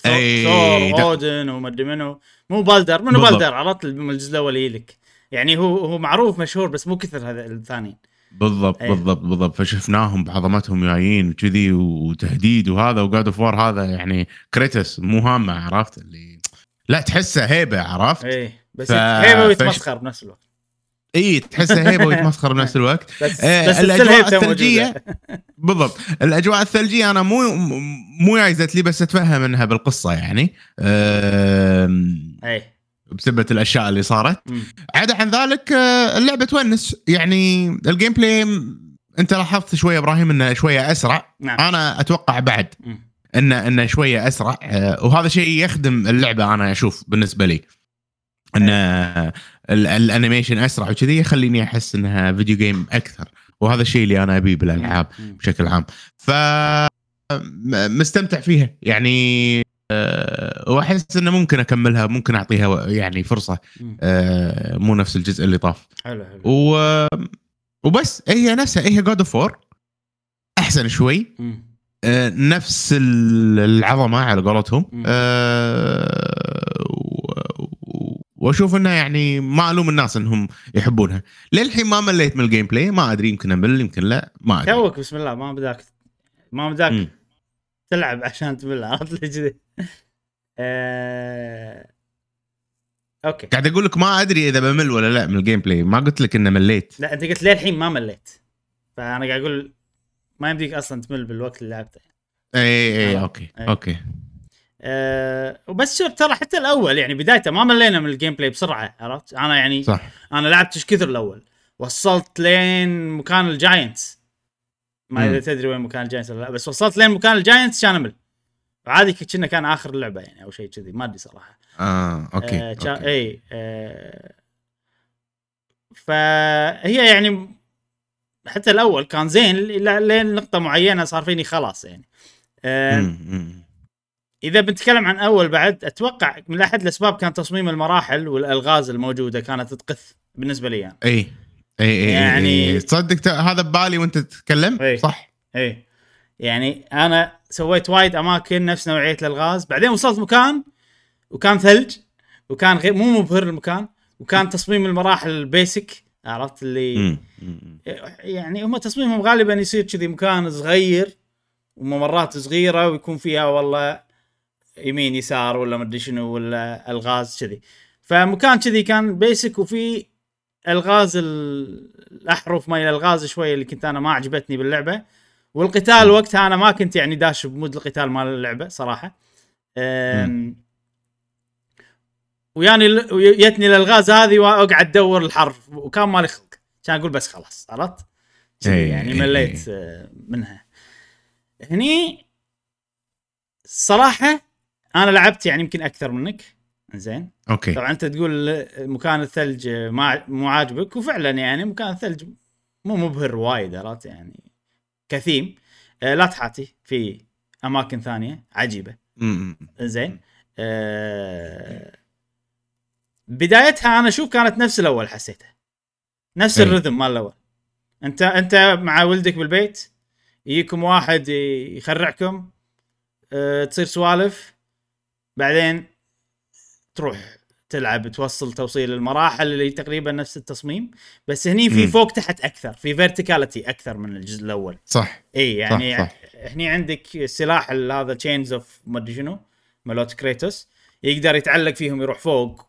[0.02, 2.21] ثور أودن ومدري منو.
[2.50, 3.21] مو بالدر منو.
[3.21, 4.99] بالدر؟ عرفت الجزء الأول يجيلك
[5.33, 7.96] يعني هو هو معروف مشهور بس مو كثر هذا الثانيين.
[8.40, 8.88] بالضبط أي.
[8.88, 9.57] بالضبط بالضبط.
[9.57, 15.99] فشفناهم بعظمتهم جايين وكذي وتهديد وهذا و God of هذا يعني كريتوس مو هامه عرفت؟
[15.99, 16.38] اللي
[16.88, 20.38] لا تحسه هيبه عرفت؟ إيه بس ف- هيبه ويتمسخر بنفس الوقت.
[21.14, 23.11] اي تحسه هيبه ويتمسخر بنفس الوقت.
[23.23, 24.83] بس إيه، بس هيبته الثلجية.
[24.85, 25.05] موجوده
[25.59, 25.99] بالضبط.
[26.23, 27.55] الأجواء الثلجية أنا مو
[28.21, 30.55] مو جايزت لي بس أتفهم إنها بالقصة يعني.
[30.81, 32.73] أم، إيه.
[33.12, 34.42] بسبة الأشياء اللي صارت.
[34.94, 36.96] عدا عن ذلك آه، اللعبة تونس.
[37.09, 38.42] يعني ال gameplay
[39.18, 41.35] أنت لاحظت شوية إبراهيم إنه شوية أسرع.
[41.40, 41.61] نعم.
[41.61, 42.66] أنا أتوقع بعد.
[43.37, 44.59] انه إنه شوية أسرع.
[44.62, 47.61] آه، وهذا شيء يخدم اللعبة أنا أشوف بالنسبة لي.
[48.57, 53.29] إن ال- ال animation أسرع وكذي يخليني أحس انها video game أكثر.
[53.61, 55.07] وهذا الشيء اللي أنا أبيه بالألعاب.
[55.18, 55.85] بشكل عام.
[56.18, 56.31] ف
[57.88, 58.70] مستمتع فيها.
[58.83, 63.59] يعني أه، وأحس إنه ممكن أكملها ممكن أعطيها يعني فرصة.
[64.00, 65.87] أه، مو نفس الجزء اللي طاف.
[66.05, 66.40] حلو حلو.
[66.44, 67.07] و
[67.85, 69.53] وبس هي نفسها هي God of
[70.59, 71.26] أحسن شوي.
[72.05, 75.02] آه، نفس ال- العظمة على قولتهم.
[75.07, 76.33] آه،
[78.37, 81.22] وأشوف انه يعني ما ألوم الناس إنهم يحبونها.
[81.52, 84.72] للحين ما مليت من ال gameplay ما أدري يمكن أمل يمكن لا ما أدري.
[84.72, 85.85] توك بسم الله ما بداك
[86.52, 87.09] ما بداك.
[87.90, 89.55] تلعب عشان تمل عرفت لي كذي؟
[90.58, 91.88] آه،
[93.24, 93.46] أوكي.
[93.46, 96.37] قاعد أقول لك ما أدري إذا بمل ولا لا من ال gameplay ما قلت لك
[96.37, 96.94] إنه مليت.
[97.00, 98.28] لا أنت قلت للحين ما مليت.
[98.96, 99.72] فأنا قاعد أقول
[100.40, 102.00] ما يمديك أصلا تمل بالوقت اللي لعبته.
[102.54, 103.20] اي اي آه.
[103.20, 103.68] أوكي أي.
[103.68, 103.96] أوكي.
[104.80, 109.35] أه وبس شوف ترى حتى الأول يعني بدايته ما ملينا من ال gameplay بسرعة عرفت؟
[109.35, 110.00] أنا يعني صح.
[110.32, 111.44] أنا لعبت إيش كثر الأول؟
[111.78, 114.22] وصلت لين مكان ال giants
[115.11, 115.40] ما إذا.
[115.40, 118.14] تدري وين مكان ال giants ولا لا بس وصلت لين مكان ال giants كان أمل.
[118.87, 122.71] عادي كنا كان آخر اللعبه يعني أو شيء كذي ما أدري صراحة آه أوكي, آه
[122.71, 123.07] أوكي.
[123.09, 124.35] اي آه
[125.95, 127.49] فهي يعني
[128.47, 132.09] حتى الأول كان زين لين نقطة معينة صار فيني خلاص يعني
[132.64, 133.14] آه.
[134.45, 139.75] إذا بنتكلم عن أول بعد أتوقع من أحد الأسباب كان تصميم المراحل والألغاز الموجودة كانت
[139.75, 140.99] تقث بالنسبة لي يعني.
[141.05, 141.11] اي
[141.81, 144.97] اي اي يعني- يعني تصدق ت- هذا ببالي وأنت تتكلم إي.
[144.99, 145.91] صح إيه
[146.42, 149.64] يعني أنا سويت وايد أماكن نفس نوعية الألغاز.
[149.64, 150.62] بعدين وصلت مكان
[151.31, 151.96] وكان ثلج
[152.48, 153.88] وكان غير مو مبهر المكان
[154.20, 157.18] وكان تصميم المراحل basic عرفت؟ اللي.
[158.20, 161.16] يعني هم تصميمهم غالبا يصير كذي مكان صغير
[161.76, 164.00] وممرات صغيرة ويكون فيها والله
[164.78, 167.61] يمين يسار ولا مدري شنو ولا ألغاز كذي.
[168.02, 170.07] فمكان كذي كان بيسك وفي
[170.68, 175.02] ألغاز ال- الأحرف ما الألغاز شوية اللي كنت أنا ما عجبتني باللعبة.
[175.55, 179.19] والقتال وقتها أنا ما كنت يعني داش بمود القتال مال اللعبة صراحة.
[182.55, 186.55] وياني ويتني الالغاز هذه وأقعد أدور الحرف وكان مالي خلق.
[186.85, 188.07] كان أقول بس خلاص عرفت؟
[188.67, 190.65] إيه، يعني إيه، مليت آه، منها.
[191.71, 192.27] هني
[193.65, 194.41] الصراحه
[194.97, 196.43] أنا لعبت يعني يمكن أكثر منك.
[196.95, 197.75] زين أوكي.
[197.75, 202.25] طبعا أنت تقول مكان الثلج ما مو عاجبك وفعلا يعني مكان الثلج
[202.85, 204.52] مو مبهر وايد عرفت؟ يعني
[205.12, 205.55] كثيم.
[206.03, 207.20] آه، لا تحاتي في
[207.64, 208.96] أماكن ثانية عجيبة.
[209.81, 210.20] زين.
[210.59, 211.98] آه،
[213.29, 215.46] بدايتها أنا أشوف كانت نفس الأول حسيته
[216.37, 216.64] نفس أي.
[216.64, 217.35] الرذم مال الأول.
[218.05, 219.90] أنت أنت مع ولدك بالبيت
[220.46, 222.51] يجيكم واحد يخرعكم
[223.33, 224.55] أه تصير سوالف
[225.37, 225.87] بعدين
[226.94, 227.37] تروح
[227.72, 230.90] تلعب توصل توصيل المراحل اللي تقريبا نفس التصميم
[231.28, 231.87] بس هني في.
[231.87, 234.78] فوق تحت أكثر في verticality أكثر من الجزء الأول.
[234.85, 235.22] صح.
[235.37, 236.12] إي يعني صح.
[236.35, 239.40] هني عندك السلاح ال- هذا chains of ما ادري شنو
[239.85, 240.68] مالوت كريتوس
[241.02, 242.66] يقدر يتعلق فيهم يروح فوق.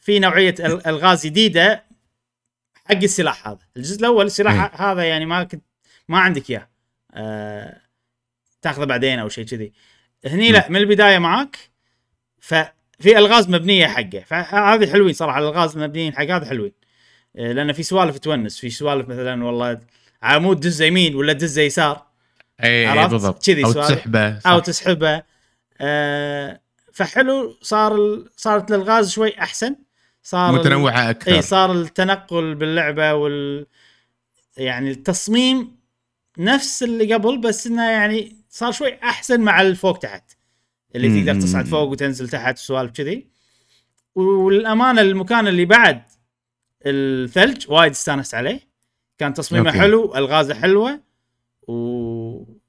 [0.00, 1.84] في نوعية ال- ألغاز جديدة
[2.84, 3.58] حق السلاح هذا.
[3.76, 5.62] الجزء الأول السلاح هذا يعني ما كنت
[6.08, 6.68] ما عندك إياه.
[7.14, 7.80] آه،
[8.62, 9.72] تاخذه بعدين أو شيء كذي.
[10.26, 11.58] هني لا من البداية معاك
[13.00, 16.72] ففي الغاز مبنية حقه فهذه حلوين صراحة الالغاز المبنيين حق هذا حلوين
[17.36, 19.80] آه، لأن في سوالف تونس في سوالف مثلا والله
[20.22, 22.06] عمود دزه يمين ولا دزه يسار
[22.64, 23.72] اي عرفت؟ إيه، بالضبط كذي أو.
[23.72, 24.38] تسحبه.
[24.38, 25.22] أو تسحبه
[25.80, 26.60] آه
[26.92, 28.24] فحلو صار.
[28.36, 29.76] صارت الالغاز شوي أحسن
[30.22, 33.66] صار متنوعة أكثر اي صار التنقل باللعبة وال
[34.56, 35.76] يعني التصميم
[36.38, 40.32] نفس اللي قبل بس إنه يعني صار شوي أحسن مع الفوق تحت
[40.96, 41.26] اللي مم.
[41.26, 43.26] تقدر تصعد فوق وتنزل تحت وسوالف كذي
[44.14, 46.02] والأمانة المكان اللي بعد
[46.86, 48.60] الثلج وايد استانست عليه
[49.18, 49.78] كان تصميمه أوكي.
[49.78, 51.00] حلو ألغازه حلوة
[51.68, 51.74] و...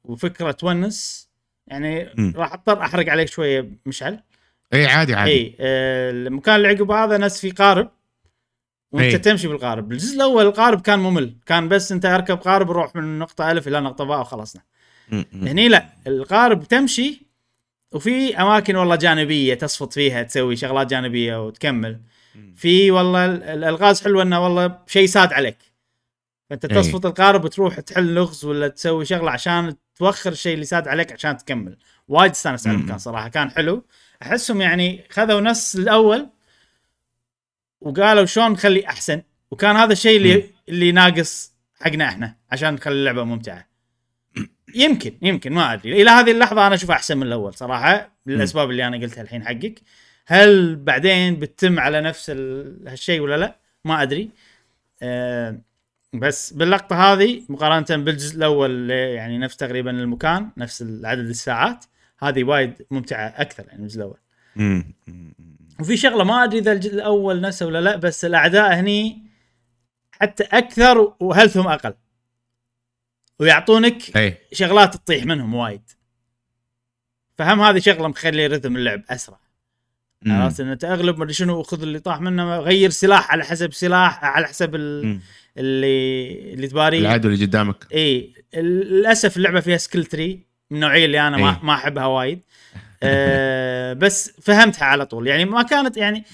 [0.04, 1.30] وفكرة تونس
[1.68, 2.34] يعني مم.
[2.36, 4.20] راح أضطر أحرق عليك شوية مشعل
[4.74, 7.92] اي عادي عادي اي آه، المكان اللي عقب هذا ناس في قارب
[8.92, 9.18] وأنت إي.
[9.18, 13.52] تمشي بالقارب الجزء الأول القارب كان ممل كان بس أنت أركب قارب وروح من نقطة
[13.52, 14.62] ألف إلى نقطة باء وخلصنا.
[15.34, 17.31] هني لا القارب تمشي
[17.92, 22.02] وفي أماكن والله جانبية تصفط فيها تسوي شغلات جانبية وتكمل.
[22.56, 25.58] في والله ال- الألغاز حلوة إنه والله شيء ساد عليك.
[26.50, 26.76] فأنت إي.
[26.82, 31.38] تصفط القارب وتروح تحل لغز ولا تسوي شغلة عشان توخر الشيء اللي ساد عليك عشان
[31.38, 31.78] تكمل.
[32.08, 32.78] وايد استانست على.
[32.78, 33.86] المكان صراحة كان حلو.
[34.24, 36.30] أحسهم يعني خذوا نفس الأول
[37.82, 40.50] وقالوا شلون نخلي أحسن؟ وكان هذا الشيء اللي.
[40.70, 43.71] اللي ناقص حقنا إحنا عشان نخلي اللعبة ممتعة.
[44.76, 46.02] يمكن يمكن ما أدري.
[46.02, 49.82] إلى هذه اللحظة أنا اشوفها أحسن من الأول صراحة للأسباب اللي أنا قلتها الحين حقك.
[50.28, 53.56] هل بعدين بتتم على نفس ال- هالشيء ولا لا؟
[53.86, 54.30] ما أدري.
[55.02, 55.62] أه
[56.14, 61.86] بس باللقطة هذه مقارنة بالجزء الأول يعني نفس تقريبا المكان نفس عدد الساعات
[62.20, 64.18] هذه وايد ممتعة أكثر يعني الجزء الأول.
[65.80, 69.24] وفي شغلة ما أدري إذا الجزء الأول نفسه ولا لا بس الأعداء هني
[70.12, 71.94] حتى أكثر و health هم أقل؟
[73.42, 74.38] ويعطونك إي.
[74.54, 75.82] شغلات تطيح منهم وايد.
[77.34, 79.40] فهم هذه شغلة مخلي رتم اللعب أسرع.
[80.28, 83.74] عرفت؟ ان أنت أغلب ما أدري شنو خذ اللي طاح منه غير سلاح على حسب
[83.74, 84.76] سلاح على حسب.
[84.76, 85.22] اللي
[86.54, 87.00] اللي تباريه.
[87.00, 87.88] العدو اللي قدامك.
[87.94, 88.34] إي.
[88.54, 91.60] للأسف اللعبة فيها skill tree من النوعيه اللي أنا ما.
[91.64, 92.40] ما أحبها وايد.
[93.04, 95.28] أه بس فهمتها على طول.
[95.28, 96.26] يعني ما كانت يعني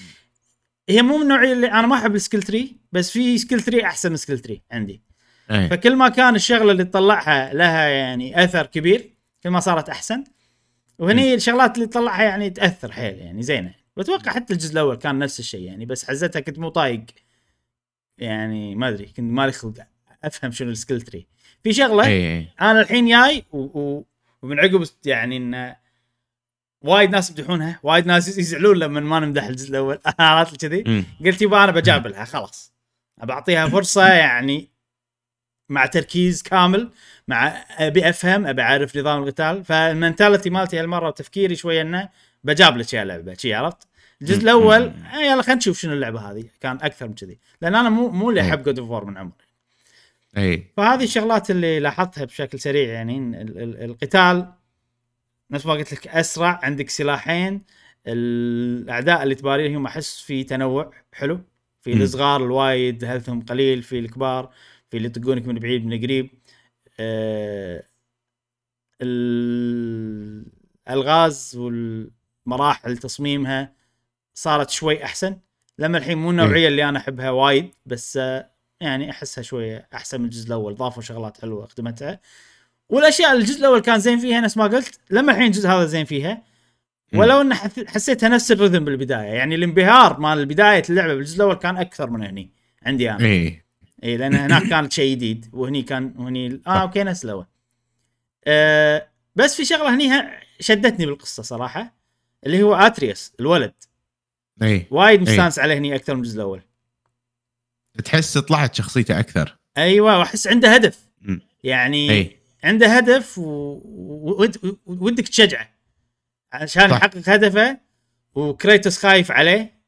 [0.88, 3.84] هي مو من النوعيه اللي أنا ما أحب ال skill tree بس في skill tree
[3.84, 5.07] أحسن من skill tree عندي.
[5.48, 10.24] فكل ما كان الشغلة اللي تطلعها لها يعني أثر كبير كل ما صارت أحسن.
[10.98, 13.74] وهني الشغلات اللي تطلعها يعني تأثر حيل يعني زينة.
[13.96, 17.04] واتوقع حتى الجزء الأول كان نفس الشيء يعني بس حزتها كنت مو طايق.
[18.18, 19.74] يعني ما أدري كنت مالي خلق
[20.24, 21.26] أفهم شنو ال skill tree
[21.62, 23.58] في شغلة أي أنا الحين جاي و...
[23.58, 24.04] و...
[24.42, 25.74] ومن عقب يعني إن
[26.82, 29.98] وايد ناس يمدحونها وايد ناس يزعلون لما ما نمدح الجزء الأول.
[30.18, 31.04] عرفت كذي؟ م.
[31.26, 32.72] قلت يبا أنا بجابلها خلاص.
[33.22, 34.70] بعطيها فرصة يعني
[35.68, 36.90] مع تركيز كامل
[37.28, 39.64] مع أبي أفهم أبي أعرف نظام القتال.
[39.64, 42.08] فال mentality مالتي هالمرة وتفكيري شوية إنه
[42.44, 43.88] بجابلك يا لعبة شي عرفت؟
[44.22, 46.44] الجزء الأول آه يلا خلينا نشوف شنو اللعبة هذه.
[46.60, 47.38] كان أكثر من كذي.
[47.62, 48.48] لأن أنا مو مو اللي إيه.
[48.48, 49.32] أحب God of War من عمري.
[50.36, 54.52] اي فهذه الشغلات اللي لاحظتها بشكل سريع يعني ال- ال- القتال
[55.50, 57.62] نفس ما قلت لك أسرع عندك سلاحين.
[58.06, 61.40] الأعداء اللي تباريهم أحس في تنوع حلو
[61.80, 61.92] في.
[61.92, 64.50] الصغار الوايد هلثهم قليل في الكبار.
[64.90, 66.30] في اللي يطقونك من بعيد من قريب.
[67.00, 67.84] آه
[70.88, 73.72] الألغاز والمراحل تصميمها
[74.34, 75.38] صارت شوي أحسن.
[75.78, 80.24] لما الحين مو النوعية اللي أنا أحبها وايد بس آه، يعني أحسها شوية أحسن من
[80.24, 80.74] الجزء الأول.
[80.74, 82.20] ضافوا شغلات حلوة خدمتها
[82.88, 85.00] والأشياء الجزء الأول كان زين فيها نفس ما قلت.
[85.10, 86.42] لما الحين الجزء هذا زين فيها.
[87.14, 87.54] ولو إن
[87.88, 89.28] حسيتها نفس ال rhythm بالبداية.
[89.28, 92.50] يعني الانبهار مال بداية اللعبة بالجزء الأول كان أكثر من هني
[92.82, 93.24] عندي أنا.
[93.24, 93.67] اي
[94.04, 97.46] اي لأن هناك كانت شيء جديد وهني كان وهني آه okay نفس الأول.
[98.44, 100.10] آه بس في شغلة هني
[100.60, 101.94] شدتني بالقصة صراحة
[102.46, 103.74] اللي هو آتريوس الولد.
[104.62, 106.62] اي وايد مستانس عليه هني أكثر من الجزء الأول.
[108.04, 109.58] تحس طلعت شخصيته أكثر.
[109.78, 110.98] أيوه وأحس عنده هدف.
[111.64, 115.68] يعني اي عنده هدف و- وود- ودك تشجعه.
[116.52, 116.90] عشان.
[116.90, 117.78] يحقق هدفه
[118.34, 119.78] وكريتوس خايف عليه.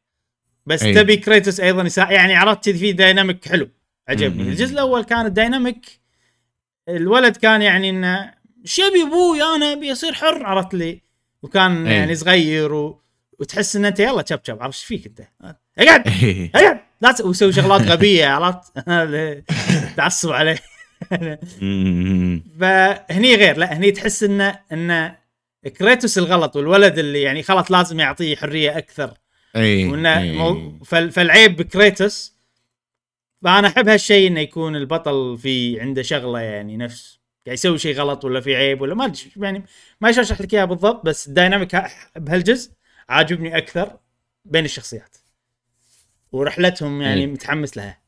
[0.66, 0.94] بس أي.
[0.94, 2.10] تبي كريتوس أيضا يسا...
[2.10, 3.68] يعني عرفت في dynamic حلو.
[4.10, 4.42] عجبني.
[4.48, 6.00] الجزء الأول كان ال dynamic
[6.88, 11.00] الولد كان يعني إنه شبي أبوي أنا أبي أصير حر عرفت لي
[11.42, 11.94] وكان أي.
[11.94, 13.00] يعني صغير و...
[13.38, 15.20] وتحس ان أنت يلا شب شب عرفت إيش فيك أنت
[15.78, 16.50] اقعد إي.
[16.54, 18.72] اقعد لا ويسوي شغلات غبية عرفت
[19.96, 20.58] تعصب عليه.
[22.60, 25.16] فهني غير لا هني تحس إنه إنه
[25.78, 29.14] كريتوس الغلط والولد اللي يعني خلاص لازم يعطيه حرية أكثر
[29.56, 30.32] اي وإنه إي.
[30.32, 32.39] مو فال- فالعيب بكريتوس
[33.42, 38.24] فأنا أحب هالشيء إنه يكون البطل في عنده شغلة يعني نفس يعني يسوي شيء غلط
[38.24, 39.64] ولا في عيب ولا ما أدري يعني
[40.00, 41.82] ما اشرح لك اياها بالضبط بس ال dynamic
[42.16, 42.72] بهالجزء
[43.08, 43.96] عاجبني أكثر
[44.44, 45.16] بين الشخصيات
[46.32, 47.26] ورحلتهم يعني إي.
[47.26, 48.00] متحمس لها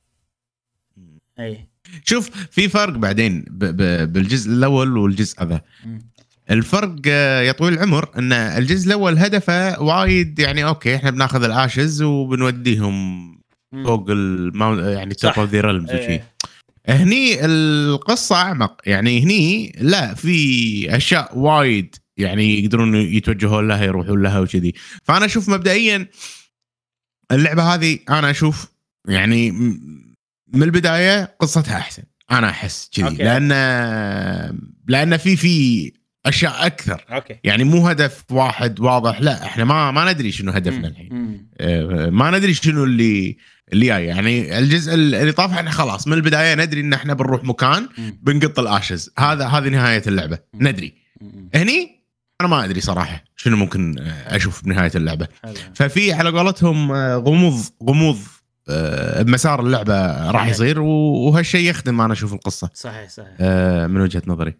[1.41, 1.69] اي
[2.05, 5.61] شوف في فرق بعدين ب ب بالجزء الأول والجزء هذا.
[6.51, 11.54] الفرق آه، يا طويل العمر إن الجزء الأول هدفه وايد يعني okay إحنا بناخذ ال
[11.54, 13.42] ashes وبنوديهم.
[13.73, 15.33] فوق ال mount يعني top.
[15.39, 16.05] of the realms إيه.
[16.05, 16.21] وشي
[16.89, 24.41] هني القصة أعمق يعني هني لا في أشياء وايد يعني يقدرون يتوجهون لها يروحون لها
[24.41, 26.07] وكذي فأنا أشوف مبدئيا
[27.33, 28.67] اللعبة هذه أنا أشوف
[29.09, 29.51] يعني
[30.53, 33.17] من البداية قصتها أحسن أنا أحس كذي.
[33.17, 33.49] لأن
[34.89, 35.93] لأن في في
[36.27, 37.05] أشياء أكثر.
[37.11, 37.37] أوكي.
[37.45, 41.47] يعني مو هدف واحد واضح لا إحنا ما ما ندري شنو هدفنا الحين.
[41.61, 43.37] آه، ما ندري شنو اللي
[43.73, 44.07] اللي جاي.
[44.07, 47.89] يعني الجزء اللي طاف إحنا خلاص من البداية ندري إن إحنا بنروح مكان.
[48.23, 49.11] بنقط ال ashes.
[49.19, 50.39] هذا هذه نهاية اللعبة.
[50.55, 50.95] ندري.
[51.55, 52.03] هني
[52.41, 55.29] أنا ما أدري صراحة شنو ممكن آه، أشوف بنهايه اللعبة.
[55.75, 58.19] ففي على قولتهم آه، غموض غموض
[59.21, 62.71] بمسار اللعبة راح يصير وهالشيء يخدم أنا أشوف القصة.
[62.75, 63.29] صحيح صحيح.
[63.91, 64.55] من وجهة نظري.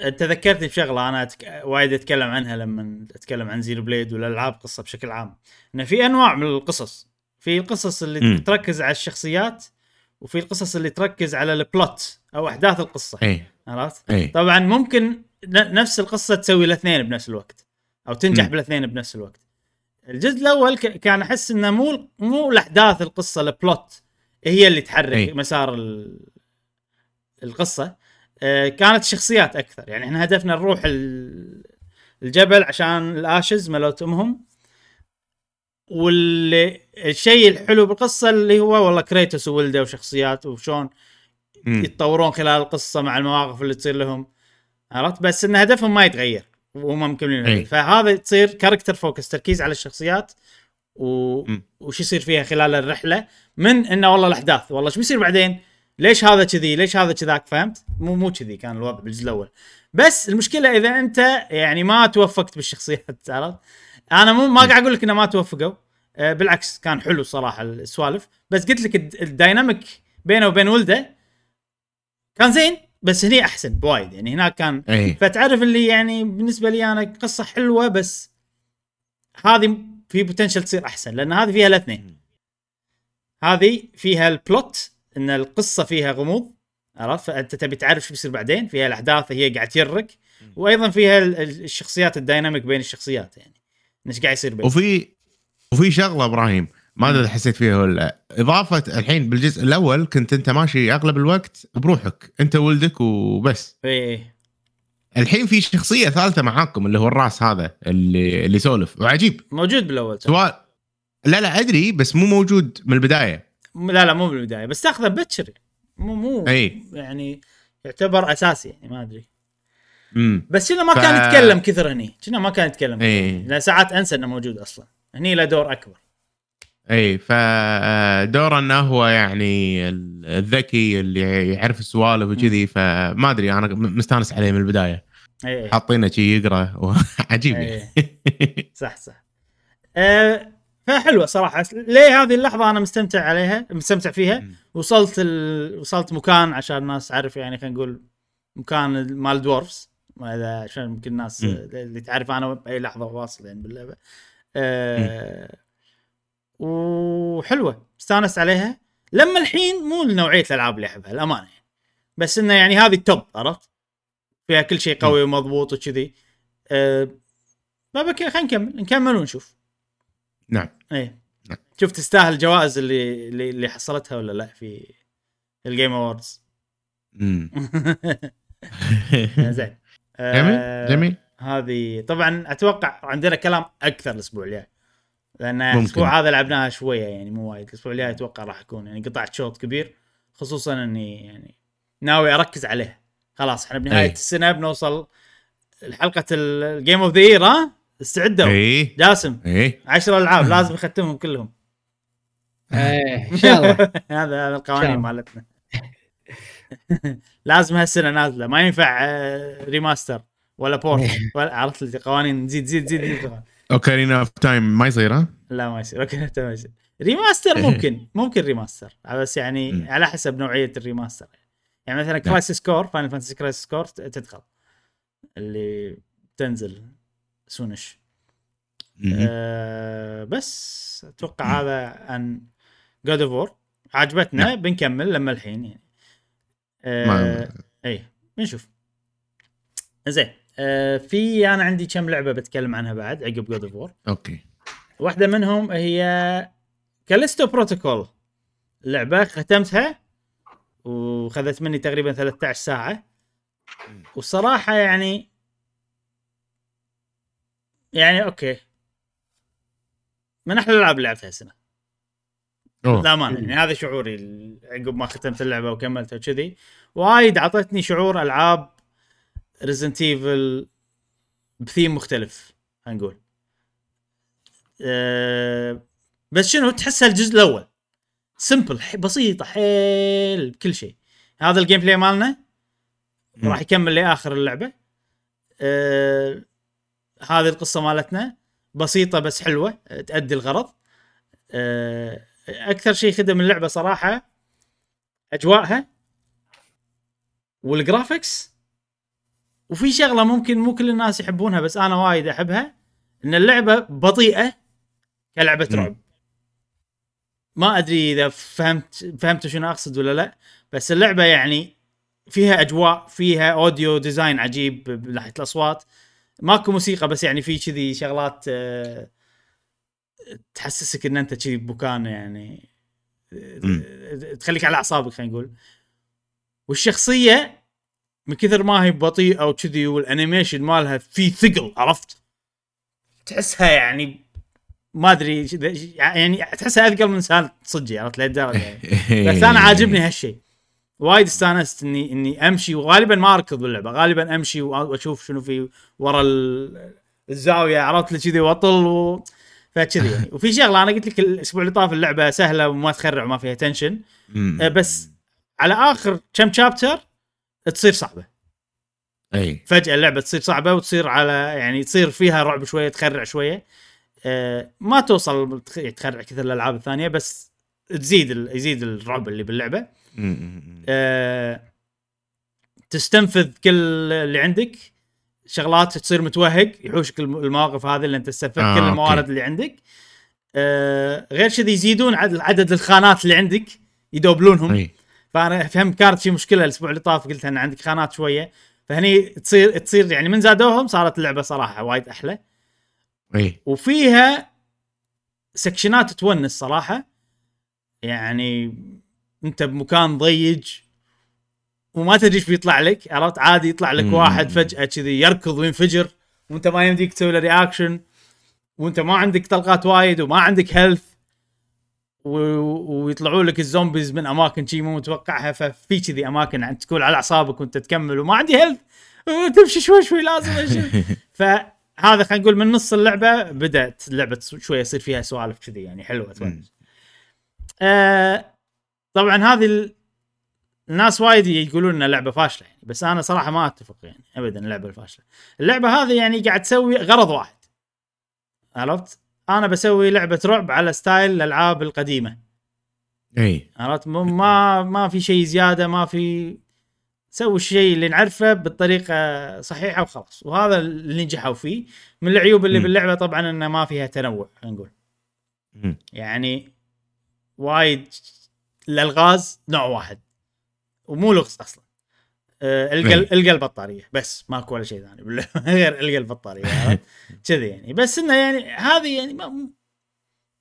[0.00, 1.62] انت ذكرتني بشغلة أنا أتك...
[1.64, 5.36] وايد أتكلم عنها لما أتكلم عن Xenoblade والألعاب قصة بشكل عام.
[5.74, 7.08] إنه في أنواع من القصص.
[7.38, 8.38] في القصص اللي مم.
[8.38, 9.64] تركز على الشخصيات
[10.20, 13.18] وفي القصص اللي تركز على البلوت أو أحداث القصة.
[13.22, 13.42] إي.
[13.66, 15.10] عرفت؟ طبعا ممكن
[15.46, 17.66] ن- نفس القصة تسوي الاثنين بنفس الوقت
[18.08, 18.46] أو تنجح.
[18.46, 19.40] بالاثنين بنفس الوقت.
[20.08, 20.86] الجزء الأول ك...
[20.86, 24.02] كان أحس إنه مو مو الاحداث القصة البلوت
[24.44, 25.32] هي اللي تحرك أي.
[25.32, 26.18] مسار ال...
[27.42, 27.96] القصة.
[28.78, 29.84] كانت شخصيات أكثر.
[29.88, 31.62] يعني إحنا هدفنا نروح ال-
[32.22, 34.44] الجبل عشان ال ashes مالوت امهم
[35.90, 40.90] والشيء الحلو بالقصة اللي هو والله كريتوس وولده وشخصيات وشون.
[41.66, 44.26] يتطورون خلال القصة مع المواقف اللي تصير لهم.
[44.92, 47.46] عرفت؟ بس إن هدفهم ما يتغير وهم مكملين.
[47.46, 47.68] الهدف.
[47.68, 50.32] فهذا تصير character focus تركيز على الشخصيات
[50.94, 51.44] و...
[51.80, 53.26] وش يصير فيها خلال الرحلة.
[53.56, 54.72] من إنه والله الأحداث.
[54.72, 55.60] والله شو بيصير بعدين؟
[56.00, 59.48] ليش هذا كذي؟ ليش هذا كذاك؟ فهمت؟ مو مو كذي كان الوضع بالجزء الأول.
[59.94, 61.18] بس المشكلة إذا أنت
[61.50, 63.58] يعني ما توفقت بالشخصيات عرفت؟
[64.12, 65.72] أنا مو ما قاعد أقول لك إنه ما توفقوا.
[66.16, 68.28] آه، بالعكس كان حلو صراحة السوالف.
[68.50, 69.84] بس قلت لك الد- ال dynamic
[70.24, 71.16] بينه وبين ولده
[72.38, 74.12] كان زين بس هني أحسن بوايد.
[74.12, 78.30] يعني هناك كان اي فتعرف اللي يعني بالنسبة لي أنا قصة حلوة بس
[79.44, 82.16] هذه في potential تصير أحسن لأن هذه فيها الاثنين.
[83.44, 86.50] هذه فيها ال plot إن القصة فيها غموض
[86.96, 90.18] عرفت؟ فأنت تبي تعرف شو بيصير بعدين فيها الأحداث هي قاعد تجرك
[90.56, 93.54] وأيضا فيها ال- ال- الشخصيات ال dynamic بين الشخصيات يعني.
[94.06, 95.08] إيش قاعد يصير بين وفي
[95.72, 98.16] وفي شغلة إبراهيم ما أدري حسيت فيها ولا لا.
[98.30, 103.76] إضافة الحين بالجزء الأول كنت أنت ماشي أغلب الوقت بروحك أنت ولدك وبس.
[103.84, 104.26] اي اي
[105.16, 109.00] الحين في شخصية ثالثة معاكم اللي هو الراس هذا اللي اللي يسولف.
[109.00, 109.40] وعجيب.
[109.52, 110.52] موجود بالأول؟ سؤال
[111.24, 113.49] لا لا أدري بس مو موجود من البداية.
[113.74, 115.44] لا لا مو بالبداية بس تاخذه بكر
[115.98, 116.82] مو مو إي.
[116.92, 117.40] يعني
[117.84, 119.28] يعتبر أساسي يعني ما أدري.
[120.16, 122.14] امم بس كنا ما ف- كان يتكلم كثر هني.
[122.26, 123.42] كنا ما كان يتكلم إي.
[123.42, 124.86] لأن ساعات أنسى إنه موجود أصلا.
[125.14, 126.00] هني له دور أكبر.
[126.90, 134.32] إي فدوره إنه هو يعني ال- الذكي اللي يعرف السوالف وكذي فما أدري أنا مستانس
[134.32, 135.04] عليه من البداية.
[135.44, 136.94] إي حاطينه شي يقرأ
[137.30, 137.80] عجيب
[138.74, 139.24] صح صح.
[139.96, 140.48] أه
[140.86, 141.64] فحلوة صراحة.
[141.72, 144.44] ليه هذه اللحظة أنا مستمتع عليها مستمتع فيها.
[144.74, 145.78] وصلت ال...
[145.78, 148.02] وصلت مكان عشان الناس تعرف يعني خلينا نقول
[148.56, 151.44] مكان مال دورفز ما اذا عشان يمكن الناس.
[151.44, 153.96] اللي تعرف أنا بأي لحظة واصل يعني باللعبة.
[154.56, 155.56] أه...
[156.58, 157.86] وحلوة.
[158.00, 158.80] استانست عليها.
[159.12, 161.64] لما الحين مو نوعية الألعاب اللي أحبها الأمانة يعني.
[162.16, 163.70] بس إنه يعني هذه ال top عرفت؟
[164.48, 166.14] فيها كل شيء قوي ومضبوط وكذي.
[166.68, 167.08] أه...
[167.94, 169.59] خلينا نكمل نكمل ونشوف.
[170.50, 170.68] نعم.
[170.92, 171.18] إيه.
[171.48, 171.58] نعم.
[171.80, 174.94] شوف تستاهل الجوائز اللي اللي, اللي حصلتها ولا لا في
[175.66, 176.42] ال Game Awards
[177.12, 177.50] مم.
[179.38, 179.76] زين.
[180.20, 180.54] جميل.
[180.58, 181.16] آه، جميل.
[181.38, 184.66] هذه طبعا أتوقع عندنا كلام أكثر الأسبوع الجاي.
[185.40, 185.62] لأن.
[185.62, 187.68] الأسبوع هذا لعبناها شوية يعني مو وايد.
[187.68, 189.94] الأسبوع الجاي أتوقع راح يكون يعني قطعت شوط كبير.
[190.32, 191.54] خصوصا إني يعني
[192.02, 193.00] ناوي أركز عليه.
[193.34, 194.12] خلاص إحنا بنهاية أي.
[194.12, 195.06] السنة بنوصل
[195.82, 198.46] الحلقة ال game of the year ها؟ استعدوا.
[198.46, 201.52] اي جاسم اي 10 ألعاب لازم نختمهم كلهم.
[202.72, 203.72] إيه إن شاء الله.
[204.10, 204.98] هذا هذا القوانين.
[204.98, 205.44] مالتنا.
[207.44, 208.46] لازم هالسنة نازلة.
[208.46, 210.22] ما ينفع آه، remaster
[210.58, 213.30] ولا port ولا عرفت لي قوانين نزيد زيد زيد زيد.
[213.72, 216.00] Ocarina of Time ما يصير ها؟ لا ما يصير.
[216.00, 216.70] okay أنت ما يصير.
[217.02, 219.90] remaster ممكن ممكن remaster بس يعني.
[219.90, 221.26] على حسب نوعية ال remaster
[221.86, 224.40] يعني مثلا Crisis Core Final Fantasy Crisis Core تدخل.
[225.36, 225.98] اللي
[226.36, 226.82] تنزل.
[227.50, 227.98] سونش.
[229.28, 232.40] آه بس أتوقع هذا عن
[233.04, 233.54] God of War
[233.94, 234.56] عجبتنا نعم.
[234.62, 235.80] بنكمل لما الحين يعني.
[236.84, 237.48] ما-
[237.84, 238.04] اي
[238.36, 238.68] بنشوف.
[240.08, 244.40] زين آه في أنا عندي كم لعبة بتكلم عنها بعد عقب God of War okay.
[244.98, 246.50] واحدة منهم هي
[247.06, 248.06] Callisto Protocol
[248.84, 249.98] لعبة ختمتها
[250.84, 253.04] وخذت مني تقريبا 13 ساعة.
[254.16, 255.29] والصراحه يعني
[257.92, 258.56] يعني okay.
[260.46, 261.52] من أحلى الالعاب اللي لعبتها السنة
[262.84, 264.14] للامانه يعني هذا شعوري
[264.64, 266.56] عقب ما ختمت اللعبة وكملتها وكذي.
[266.94, 268.70] وايد اعطتني شعور ألعاب
[269.62, 270.68] Resident Evil
[271.60, 272.52] ب theme مختلف
[272.84, 273.20] خلينا نقول.
[274.82, 275.82] أه
[276.32, 277.66] بس شنو تحسها الجزء الأول.
[278.36, 280.96] سمبل بسيطة حيل بكل شيء.
[281.40, 282.36] هذا ال gameplay مالنا.
[283.44, 284.72] راح يكمل لآخر اللعبة.
[285.60, 286.44] أه
[287.28, 288.36] هذه القصة مالتنا
[288.74, 289.70] بسيطة بس حلوة
[290.06, 290.70] تؤدي الغرض.
[291.50, 294.30] أه أكثر شيء خدم اللعبة صراحة
[295.32, 295.86] أجواءها
[297.62, 298.54] وال graphics
[299.68, 302.74] وفي شغلة ممكن مو كل الناس يحبونها بس أنا وايد أحبها
[303.24, 304.54] إن اللعبة بطيئة
[305.34, 305.68] كلعبة.
[305.72, 305.96] رعب.
[307.56, 310.38] ما أدري إذا فهمت فهمت شنو أقصد ولا لا
[310.72, 311.76] بس اللعبة يعني
[312.28, 315.84] فيها أجواء فيها audio design عجيب من ناحيه الأصوات.
[316.40, 319.10] ماكو موسيقى بس يعني في كذي شغلات آه،
[320.54, 322.68] تحسسك إن أنت كذي بمكان يعني
[323.32, 323.82] مم.
[324.40, 325.50] تخليك على أعصابك خلينا نقول
[326.68, 327.62] والشخصية
[328.26, 332.16] من كثر ما هي بطيئة وكذي وال animation مالها في ثقل عرفت
[333.26, 334.20] تحسها يعني
[334.94, 335.46] ما أدري
[335.96, 338.80] يعني تحسها اثقل من إنسان صجي عرفت لهالدرجة يعني.
[339.28, 340.36] بس أنا عاجبني هالشيء
[341.00, 346.20] وايد استانست اني إني أمشي وغالبا ما أركض باللعبة غالبا أمشي وأشوف شنو في ورا
[346.22, 346.94] ال-
[347.30, 349.24] الزاوية عرفت؟ لي كذي وأطل و...
[349.74, 350.28] فكذي يعني.
[350.32, 354.00] وفي شغلة أنا قلت لك الأسبوع اللي طاف اللعبة سهلة وما تخرع وما فيها تنشن.
[354.60, 355.08] آه، بس
[355.60, 356.98] على آخر كم شابتر
[357.74, 358.24] تصير صعبة.
[359.34, 359.62] أي.
[359.66, 363.64] فجأة اللعبة تصير صعبة وتصير على يعني تصير فيها رعب شوية تخرع شوية.
[364.24, 367.52] آه، ما توصل تخ- تخرع كثر الألعاب الثانية بس
[367.88, 369.86] تزيد ال- يزيد الرعب اللي باللعبة.
[370.88, 371.60] آه،
[372.90, 373.70] تستنفذ كل
[374.12, 374.72] اللي عندك
[375.46, 378.90] شغلات تصير متوهق يحوشك الم- المواقف هذه اللي انت تستنفذ آه، كل okay.
[378.90, 379.76] الموارد اللي عندك.
[380.54, 383.64] آه، غير كذي يزيدون عدد, عدد الخانات اللي عندك
[384.12, 384.72] يدوبلونهم.
[384.74, 384.90] إي.
[385.34, 388.50] فأنا فهم كانت في مشكلة الأسبوع اللي طاف قلت أن عندك خانات شوية.
[388.88, 392.38] فهني تصير تصير يعني من زادوهم صارت اللعبة صراحة وايد أحلى.
[393.34, 393.60] إي.
[393.66, 394.50] وفيها
[395.54, 397.06] section ات تونس صراحة.
[398.02, 398.74] يعني
[399.44, 400.60] انت بمكان ضيق
[401.94, 404.12] وما تدري إيش بيطلع لك عرفت عادي يطلع لك.
[404.12, 406.08] واحد فجأة كذي يركض وينفجر
[406.50, 408.00] وانت ما يمديك تسوي له reaction
[408.78, 411.02] وانت ما عندك طلقات وايد وما عندك health
[412.24, 412.38] و...
[413.04, 417.16] ويطلعوا لك ال zombies من أماكن شي مو متوقعها ففي كذي أماكن عند تكون على
[417.16, 418.78] أعصابك وانت تكمل وما عندي health
[419.56, 421.02] تمشي شوي شوي لازم أمشي.
[421.38, 426.34] فهذا خلينا نقول من نص اللعبة بدأت اللعبه شوي يصير فيها سوالف كذي يعني حلوة.
[427.82, 428.44] آه
[429.12, 429.94] طبعا هذه ال...
[430.90, 434.88] الناس وايد يقولون إنها لعبة فاشلة يعني بس أنا صراحة ما أتفق يعني ابدا اللعبة
[434.88, 435.24] الفاشلة.
[435.60, 437.54] اللعبة هذه يعني قاعد تسوي غرض واحد.
[438.76, 442.38] عرفت؟ أنا بسوي لعبة رعب على style الألعاب القديمة
[443.38, 446.56] إي عرفت ما ما في شيء زيادة ما في
[447.30, 451.84] سوي الشيء اللي نعرفه بالطريقة صحيحة وخلاص وهذا اللي نجحوا فيه
[452.22, 452.82] من العيوب اللي مم.
[452.82, 454.90] باللعبة طبعا إنه ما فيها تنوع خلينا نقول.
[456.12, 456.72] يعني
[457.58, 458.08] وايد
[458.90, 460.20] الالغاز نوع واحد.
[461.04, 461.84] ومو لغز أصلا.
[462.62, 463.32] آه، القى إيه.
[463.32, 465.22] القى البطاريه بس ماكو ولا شيء ثاني.
[465.74, 466.64] غير القى البطاريه؟
[467.44, 467.92] كذي يعني.
[467.92, 469.68] بس إنه يعني هذه يعني ما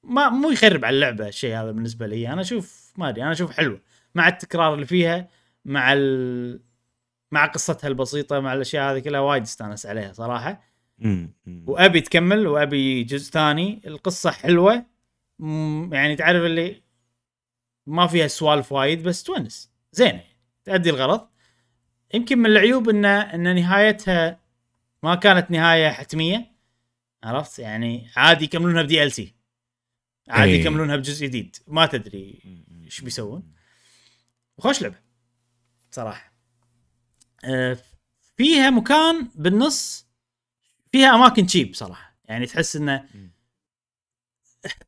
[0.03, 2.33] ما مو يخرب على اللعبة الشيء هذا بالنسبة لي.
[2.33, 3.81] أنا أشوف ما أدري أنا أشوف حلوة.
[4.15, 5.27] مع التكرار اللي فيها
[5.65, 6.59] مع ال...
[7.31, 10.61] مع قصتها البسيطة مع الأشياء هذه كلها وايد استانس عليها صراحة.
[11.67, 13.81] وأبي تكمل وأبي جزء ثاني.
[13.87, 14.85] القصة حلوة.
[15.91, 16.81] يعني تعرف اللي
[17.89, 19.71] ما فيها سوالف وايد بس تونس.
[19.91, 20.23] زينه
[20.63, 21.29] تأدي الغرض.
[22.13, 24.39] يمكن من العيوب إن إن نهايتها
[25.03, 26.51] ما كانت نهاية حتمية
[27.23, 29.35] عرفت؟ يعني عادي يكملونها بدي ال سي
[30.29, 30.61] عادي إيه.
[30.61, 31.55] يكملونها بجزء جديد.
[31.67, 32.41] ما تدري
[32.85, 33.53] إيش بيسوون.
[34.57, 34.99] وخوش لعبة
[35.91, 36.33] صراحة.
[37.43, 37.77] آه،
[38.37, 40.07] فيها مكان بالنص
[40.91, 42.15] فيها أماكن تشيب صراحة.
[42.25, 43.09] يعني تحس إنه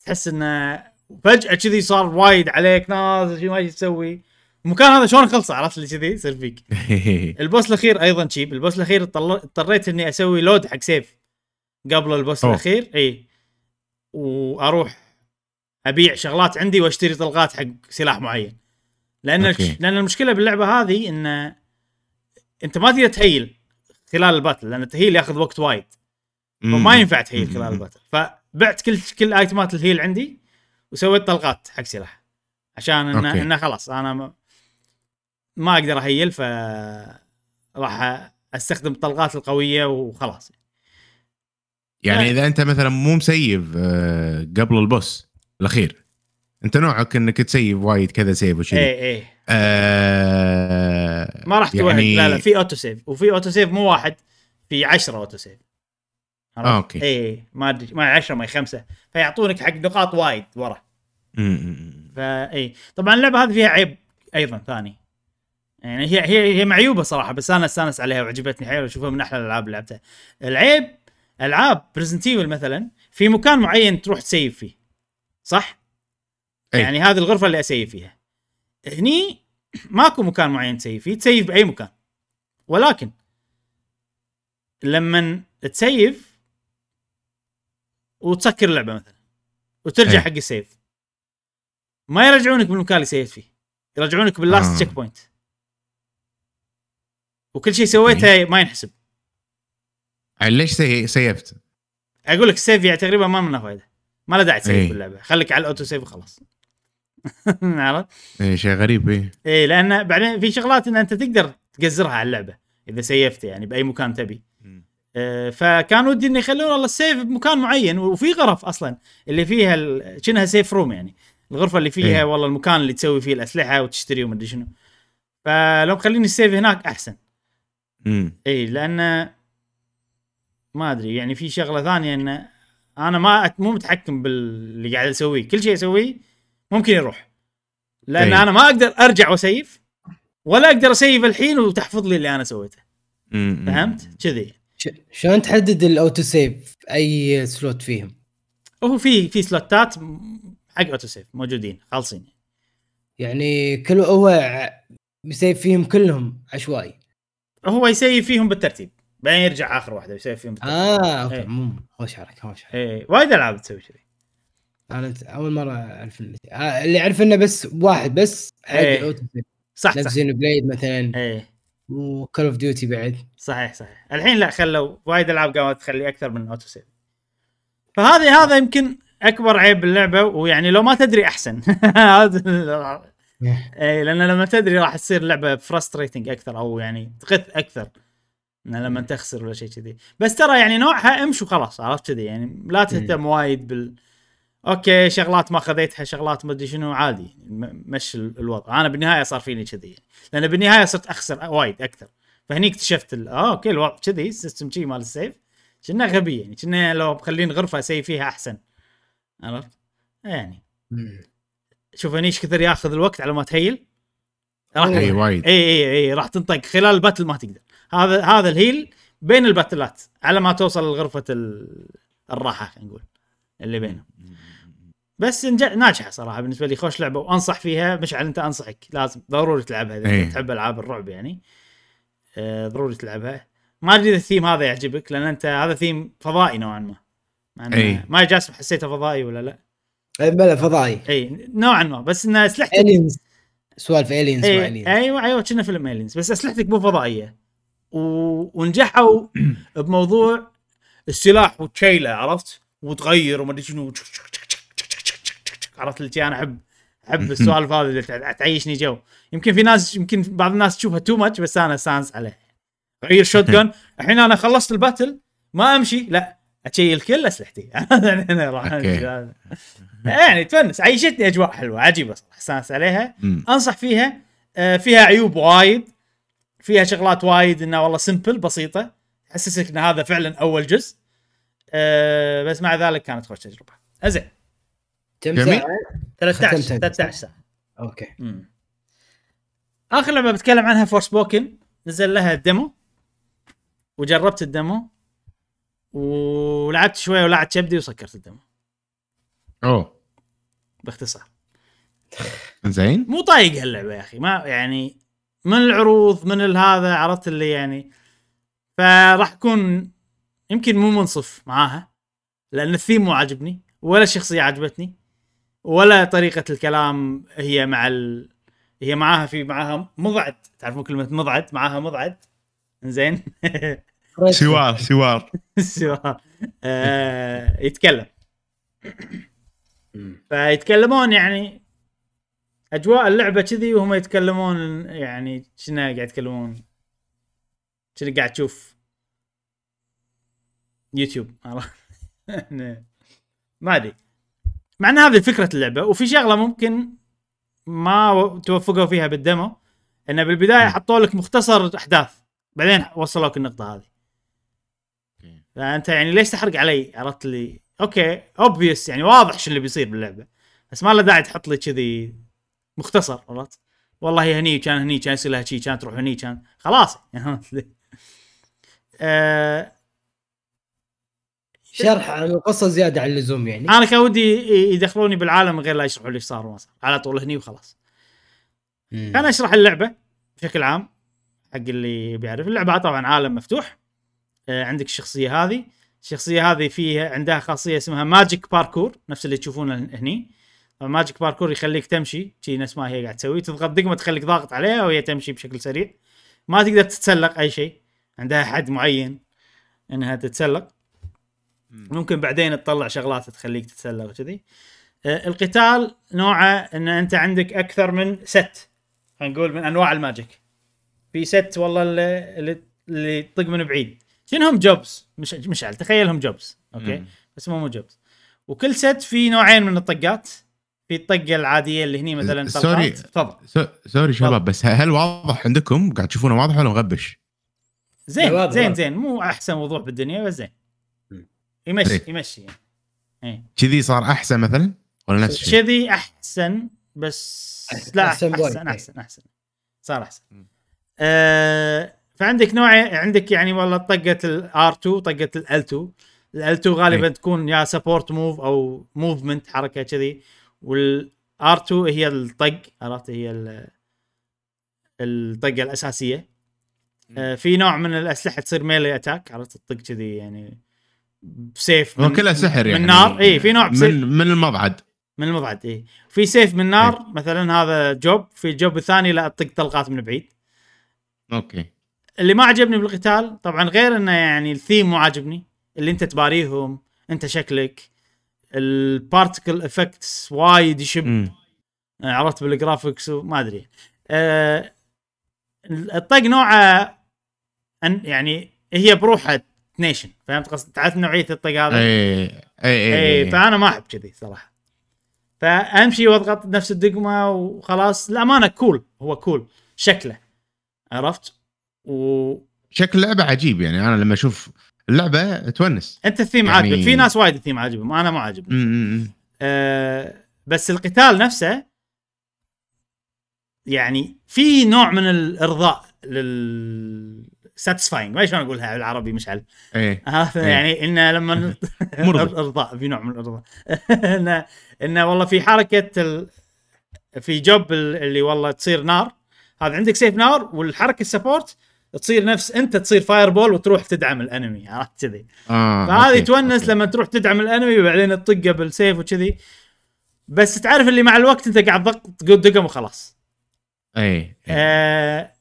[0.06, 0.91] تحس إنه
[1.24, 4.22] فجاه كذي صار وايد عليك ناس شي ما تسوي.
[4.66, 6.64] المكان هذا شلون خلص؟ عرفت اللي كذي؟ يصير فيك.
[7.42, 11.16] ال boss الأخير أيضا تشيب ال boss الأخير اضطر- اضطريت إني أسوي load حق save
[11.92, 12.54] قبل ال boss أوه.
[12.54, 12.90] الأخير.
[12.96, 13.26] إي.
[14.14, 14.98] وأروح
[15.86, 18.58] أبيع شغلات عندي وأشتري طلقات حق سلاح معين.
[19.24, 19.78] لأن okay.
[19.80, 21.26] لأن المشكلة باللعبة هذه إن
[22.64, 23.56] أنت ما تقدر تهيل
[24.12, 25.84] خلال ال battle لأن التهيل ياخذ وقت وايد.
[26.64, 27.48] فما ينفع تهيل.
[27.50, 28.00] خلال ال battle.
[28.12, 30.41] فبعت كل كل item ات ال heal عندي.
[30.92, 32.24] وسويت طلقات حق سلاح
[32.78, 33.42] عشان إنه.
[33.42, 34.34] إنه خلاص أنا ما,
[35.58, 36.42] ما أقدر أهيل ف
[37.76, 40.52] راح أستخدم الطلقات القوية وخلاص
[42.04, 42.32] يعني آه.
[42.32, 45.30] إذا أنت مثلا مو مسيف آه، قبل ال boss
[45.62, 45.96] الأخير
[46.66, 51.48] أنت نوعك إنك تسيف وايد كذا save وشي اي اي آه إيه.
[51.48, 54.16] ما راح توهق يعني لا لا في auto save وفي auto save مو واحد
[54.70, 55.60] في 10 auto save
[56.58, 57.04] آه، okay.
[57.04, 58.86] اي ما أدري ما 10 ما خمسة.
[59.14, 60.82] فيعطونك حق نقاط وايد ورا.
[61.34, 63.98] مم، مم، فاي طبعا اللعبة هذه فيها عيب
[64.36, 64.96] أيضا ثاني.
[65.84, 69.40] يعني هي هي هي معيوبة صراحة بس أنا استانس عليها وعجبتني حيل وأشوفها من أحلى
[69.40, 70.02] الألعاب اللي لعبتها.
[70.44, 70.96] العيب
[71.42, 74.72] ألعاب ب Resident مثلا في مكان معين تروح تسيف فيه.
[75.44, 75.78] صح؟
[76.74, 76.80] أي.
[76.82, 78.18] يعني هذه الغرفة اللي أسيف فيها.
[78.88, 79.38] هني
[79.90, 81.88] ماكو مكان معين تسيف فيه تسيف بأي مكان.
[82.68, 83.12] ولكن
[84.84, 86.31] لما تسيف
[88.22, 89.14] وتسكر اللعبة مثلا
[89.86, 90.22] وترجع أي.
[90.22, 90.78] حق ال save
[92.08, 93.44] ما يرجعونك بالمكان اللي سيفت فيه
[93.98, 94.76] يرجعونك بال last آه.
[94.76, 95.18] checkpoint
[97.54, 98.90] وكل شيء سويته ما ينحسب
[100.42, 101.08] ليش سي...
[101.08, 101.56] سيفت؟
[102.26, 103.92] أقول لك ال save يعني تقريبا ما منه فائده
[104.28, 104.90] ما له داعي تسيف إيه.
[104.90, 106.40] باللعبة خليك على ال auto save وخلاص
[107.64, 108.08] عرفت؟
[108.42, 112.58] إيه شيء غريب إيه إيه لأن بعدين في شغلات إن أنت تقدر تقزرها على اللعبة
[112.90, 114.51] إذا سيفت يعني بأي مكان تبي آه،
[115.52, 118.98] فكان ودي إنه يخلون والله ال save بمكان معين وفي غرف أصلا
[119.28, 121.16] اللي فيها ال- شنها save room يعني.
[121.52, 122.24] الغرفة اللي فيها إيه.
[122.24, 124.68] والله المكان اللي تسوي فيه الأسلحة وتشتري ومدري شنو.
[125.46, 127.16] فلو مخليني ال save هناك أحسن.
[128.08, 128.98] امم إي لأن
[130.74, 132.48] ما أدري يعني في شغلة ثانية إن
[132.98, 135.48] أنا ما مو متحكم باللي قاعد أسويه.
[135.48, 136.16] كل شيء أسويه
[136.72, 137.30] ممكن يروح.
[138.08, 138.44] لأن أي.
[138.44, 139.82] أنا ما أقدر أرجع وأسيف
[140.46, 142.78] ولا أقدر أسيف الحين وتحفظ لي اللي أنا سويته.
[143.32, 144.54] فهمت؟ كذي.
[145.12, 148.16] شلون تحدد ال auto save أي slot فيهم؟
[148.84, 149.96] هو في في سلوتات
[150.76, 152.26] حق auto save موجودين خالصين.
[153.20, 154.70] يعني كل هو
[155.24, 157.00] بيسيف فيهم كلهم عشوائي.
[157.66, 160.76] هو يسيف فيهم بالترتيب بعدين يرجع آخر واحدة يسيف فيهم بالترتيب.
[160.76, 161.46] آه okay إيه.
[161.46, 164.00] مو خوش حركه خوش حركه إيه وايد ألعاب تسوي كذي.
[164.92, 166.22] أنا أول مرة أعرف
[166.52, 169.16] آه، اللي أعرف إنه بس واحد بس حق إيه.
[169.76, 170.12] صح صح.
[170.12, 171.12] Xenoblade مثلا.
[171.16, 171.51] إيه.
[171.92, 173.16] و Call of Duty بعد.
[173.38, 174.08] صحيح صحيح.
[174.14, 176.84] الحين لا خلوا وايد ألعاب قامت تخلي أكثر من auto save
[177.96, 181.62] فهذه هذا يمكن أكبر عيب باللعبة ويعني لو ما تدري أحسن.
[183.80, 187.90] اي لأن لما تدري راح تصير اللعبه frustrating أكثر أو يعني تغث أكثر.
[188.66, 189.98] لما تخسر ولا شيء كذي.
[190.20, 193.96] بس ترى يعني نوعها امش وخلاص عرفت كذي؟ يعني لا تهتم وايد بال
[194.68, 197.38] okay شغلات ما خذيتها شغلات ما أدري شنو عادي
[197.86, 198.82] مشي ال- الوضع.
[198.82, 200.04] أنا بالنهاية صار فيني كذي يعني.
[200.34, 202.08] لأن بالنهاية صرت أخسر وايد أكثر.
[202.50, 205.34] فهني اكتشفت آه okay الوضع كذي ال system شي مال ال save.
[205.88, 208.58] كنا غبي يعني كنا لو مخلين غرفة أسوي فيها أحسن.
[209.44, 209.70] عرفت؟
[210.24, 210.64] يعني.
[211.96, 213.86] شوف هني إيش كثر ياخذ الوقت على ما تهيل.
[214.78, 214.88] راح.
[214.88, 215.46] أي وايد.
[215.46, 216.66] إي إي إي راح تنطق.
[216.66, 217.62] خلال ال battle ما تقدر.
[217.92, 221.68] هذا هذا ال heal بين الباتلات على ما توصل لغرفة ال...
[222.32, 223.04] الراحة خلينا نقول.
[223.62, 224.06] اللي بينهم.
[225.20, 225.64] بس نج...
[225.64, 226.76] ناجحة صراحة بالنسبة لي.
[226.76, 230.10] خوش لعبة وأنصح فيها مشعل أنت أنصحك لازم ضروري تلعبها إذا.
[230.10, 231.42] أنت تحب ألعاب الرعب يعني.
[232.38, 233.48] آه ضروري تلعبها.
[233.82, 236.96] ما أدري إذا الثيم هذا يعجبك لأن أنت هذا ثيم فضائي نوعا ما.
[237.66, 238.06] إنه إيه.
[238.10, 239.60] ما جاسم حسيته فضائي ولا لا.
[240.22, 241.02] إيه، بلا فضائي.
[241.10, 242.02] اي نوعا ما.
[242.02, 243.20] بس ان اسلحتك aliens
[243.78, 247.36] سوالف aliens اي و aliens أيوه أيوه كنا فيلم Aliens بس أسلحتك مو فضائية.
[247.92, 248.00] و...
[248.62, 249.28] ونجحوا
[249.76, 250.52] بموضوع
[251.10, 253.94] السلاح وتشيله عرفت؟ وتغير وما أدري شنو.
[255.78, 256.60] عرفت اللي أنا احب
[257.10, 258.98] أحب السوالف هذه اللي تع- تعيشني جو.
[259.34, 262.38] يمكن في ناس يمكن بعض الناس تشوفها too much بس أنا استانس عليه.
[263.06, 263.72] غير shotgun
[264.02, 265.20] الحين أنا خلصت ال battle
[265.54, 266.08] ما أمشي.
[266.10, 267.62] لا اشيل كل أسلحتي.
[268.92, 269.34] يعني.
[270.06, 271.82] يعني تونس عيشتني أجواء حلوة.
[271.82, 272.38] عجيبة صراحة.
[272.40, 273.16] استانس عليها.
[273.50, 274.18] أنصح فيها.
[274.58, 275.90] آه، فيها عيوب وايد.
[276.60, 278.92] فيها شغلات وايد إنها والله simple بسيطة.
[279.30, 280.96] تحسسك إن هذا فعلا أول جزء.
[281.74, 283.74] آه، بس مع ذلك كانت خوش تجربة.
[284.06, 284.30] زين
[285.22, 285.36] كم.
[285.46, 285.68] ساعة؟
[286.18, 286.78] 13 ختمتها.
[286.78, 287.44] 13 ساعة.
[287.80, 288.08] okay.
[288.20, 288.52] مم.
[289.92, 292.74] آخر لعبة بتكلم عنها Forspoken نزل لها ال demo.
[293.98, 294.90] وجربت ال demo.
[295.94, 298.40] ولعبت شوية ولعت كبدي وسكرت ال demo.
[299.64, 300.02] أوه.
[300.84, 301.24] باختصار.
[302.66, 303.06] زين.
[303.10, 304.20] مو طايق هاللعبة يا أخي.
[304.20, 304.98] ما يعني
[305.46, 307.92] من العروض من هذا عرفت اللي يعني.
[308.78, 309.92] فراح اكون
[310.52, 311.92] يمكن مو منصف معاها
[312.52, 314.94] لأن الثيم مو عاجبني ولا الشخصيه عجبتني
[315.64, 318.30] ولا طريقة الكلام هي مع ال...
[318.82, 320.36] هي معاها في معاها مضعد.
[320.60, 322.18] تعرفون كلمة مضعد؟ معاها مضعد.
[322.84, 323.24] زين
[324.30, 325.32] سوار سوار.
[325.60, 326.22] سوار.
[326.64, 328.06] آه يتكلم.
[330.30, 331.62] فيتكلمون يعني
[332.74, 336.56] أجواء اللعبة كذي وهم يتكلمون يعني شنو قاعد يتكلمون
[337.96, 338.71] شنو قاعد تشوف
[340.94, 341.32] يوتيوب.
[341.46, 341.72] عرفت؟
[343.62, 343.96] ما أدري.
[344.80, 346.90] مع إن هذه فكرة اللعبة وفي شغلة ممكن
[347.68, 349.58] ما توفقوا فيها بال demo
[350.10, 352.14] انه بالبداية حطوا لك مختصر أحداث
[352.56, 353.92] بعدين وصلوك النقطة هذه.
[355.56, 357.62] فأنت يعني ليش تحرق علي؟ عرفت لي.
[357.82, 360.28] okay obvious يعني واضح شو اللي بيصير باللعبة.
[360.72, 362.16] بس ما له داعي تحط لي كذي
[362.78, 363.60] مختصر عرفت؟
[364.02, 366.98] والله هي هني كان هني كان يصير لها شي كان تروح هني كان خلاص.
[369.02, 369.72] آه
[371.74, 373.70] شرح عن القصة زيادة عن اللزوم يعني.
[373.70, 377.00] أنا كان ودي يدخلوني بالعالم من غير لا يشرحوا لي إيش صار وما صار على
[377.00, 377.78] طول هني وخلاص.
[378.92, 379.12] مم.
[379.14, 379.92] كان أشرح اللعبة
[380.38, 380.90] بشكل عام
[381.54, 382.48] حق اللي بيعرف.
[382.48, 383.78] اللعبة طبعا عالم مفتوح.
[384.50, 385.64] آه، عندك الشخصية هذه.
[386.04, 390.30] الشخصية هذه فيها عندها خاصية اسمها magic parkour نفس اللي تشوفونه هني.
[390.82, 392.34] magic parkour يخليك تمشي.
[392.42, 393.42] شي نفس ما هي قاعد تسوي.
[393.42, 395.94] تضغط دقمة تخليك ضاغط عليها وهي تمشي بشكل سريع.
[396.48, 397.82] ما تقدر تتسلق أي شيء.
[398.20, 399.20] عندها حد معين
[399.92, 400.68] إنها تتسلق.
[401.72, 404.42] ممكن بعدين تطلع شغلات تخليك تتسلق وكذي.
[405.06, 408.70] آه، القتال نوعه إن أنت عندك أكثر من ست
[409.20, 410.42] خلينا نقول من أنواع ال magic.
[411.14, 412.58] في ست والله اللي اللي,
[412.90, 414.04] اللي يطق من بعيد.
[414.26, 417.06] شنهم jobs مش مشعل تخيلهم jobs okay؟ مم.
[417.38, 418.00] بس مو مو jobs
[418.48, 420.30] وكل set في نوعين من الطقات.
[420.88, 422.90] في الطقة العادية اللي هني مثلا sorry.
[422.90, 423.48] تفضل.
[423.48, 427.18] so- sorry شباب بس هل واضح عندكم؟ قاعد تشوفونه واضح ولا مغبش؟
[428.08, 428.74] زين زين.
[428.76, 428.94] زين.
[428.94, 430.50] مو أحسن وضوح بالدنيا بس زين.
[431.68, 432.10] يمشي إيه.
[432.10, 432.46] يمشي
[433.22, 433.44] يعني.
[433.56, 434.74] كذي صار أحسن مثلا
[435.08, 438.56] ولا نفس الشيء؟ كذي أحسن بس لا أحسن أحسن بوايد.
[438.58, 439.22] أحسن أحسن, أحسن.
[439.82, 440.22] صار أحسن.
[441.00, 445.92] آه فعندك نوع عندك يعني والله طقة ال R 2 طقة ال L 2
[446.36, 447.14] ال L 2 غالبا أي.
[447.14, 450.22] تكون يا support move أو movement حركة كذي
[450.62, 453.68] وال R 2 هي الطق عرفت هي ال-
[455.02, 456.30] الطقة الأساسية
[457.18, 460.58] آه في نوع من الأسلحة تصير melee attack عرفت تطق كذي يعني
[461.22, 462.80] بسيف هو كلها سحر يعني.
[462.80, 463.20] من نار.
[463.20, 464.82] اي في نوع بسيف من من المبعد
[465.18, 468.28] من المضعد اي في سيف من نار مثلا هذا job.
[468.36, 470.30] في ال job الثاني لا تطق طلقات من بعيد.
[471.34, 471.66] okay.
[472.20, 475.44] اللي ما عجبني بالقتال طبعا غير إنه يعني الثيم مو عاجبني.
[475.78, 477.82] اللي أنت تباريهم أنت شكلك.
[478.56, 481.06] ال particle effects وايد يشب.
[481.06, 481.32] مم.
[482.04, 483.68] عرفت بال graphics وما أدري.
[484.08, 484.74] آه
[485.72, 486.98] الطق نوعه
[487.84, 489.44] يعني هي بروحها
[489.82, 493.32] نيشن فهمت قصدي؟ تعرف نوعية الطق هذا اي اي اي, اي اي.
[493.32, 494.52] فأنا ما أحب كذي صراحة.
[495.42, 498.10] فأمشي وأضغط نفس الدقمة وخلاص.
[498.10, 499.46] الامانه cool هو cool
[499.76, 500.18] شكله
[500.92, 501.34] عرفت؟
[501.86, 503.88] وانت شكل لعبه عجيب يعني.
[503.88, 504.50] أنا لما أشوف
[504.90, 506.00] اللعبة تونس.
[506.06, 509.08] الثيم يعني- عاجبك في ناس وايد الثيم عاجبهم أنا ما عاجبني.
[509.42, 510.14] أه
[510.48, 511.66] بس القتال نفسه
[513.66, 515.86] يعني في نوع من الإرضاء
[517.64, 519.44] satisfying ما شلون أقولها بالعربي مشعل.
[519.76, 520.04] إيه.
[520.08, 520.48] هذا إيه.
[520.48, 521.36] يعني انه لما
[522.00, 522.36] مرضي.
[522.42, 523.42] ارضاء في نوع من الإرضاء.
[524.18, 524.46] انه
[524.82, 526.28] انه والله في حركة ال...
[527.22, 529.12] في job ال- اللي والله تصير نار.
[529.62, 531.58] هذا عندك سيف نار والحركة ال support
[532.02, 536.22] تصير نفس أنت تصير fire ball وتروح تدعم ال enemy عرفت كذي؟ آه فهذه okay،
[536.22, 536.72] تونس okay.
[536.72, 539.38] لما تروح تدعم ال enemy وبعدين تطقه بالسيف وكذي.
[540.28, 543.18] بس تعرف اللي مع الوقت أنت قاعد ضغط تقول دقم وخلاص.
[543.98, 544.38] إيه إيه.
[544.50, 545.32] آه،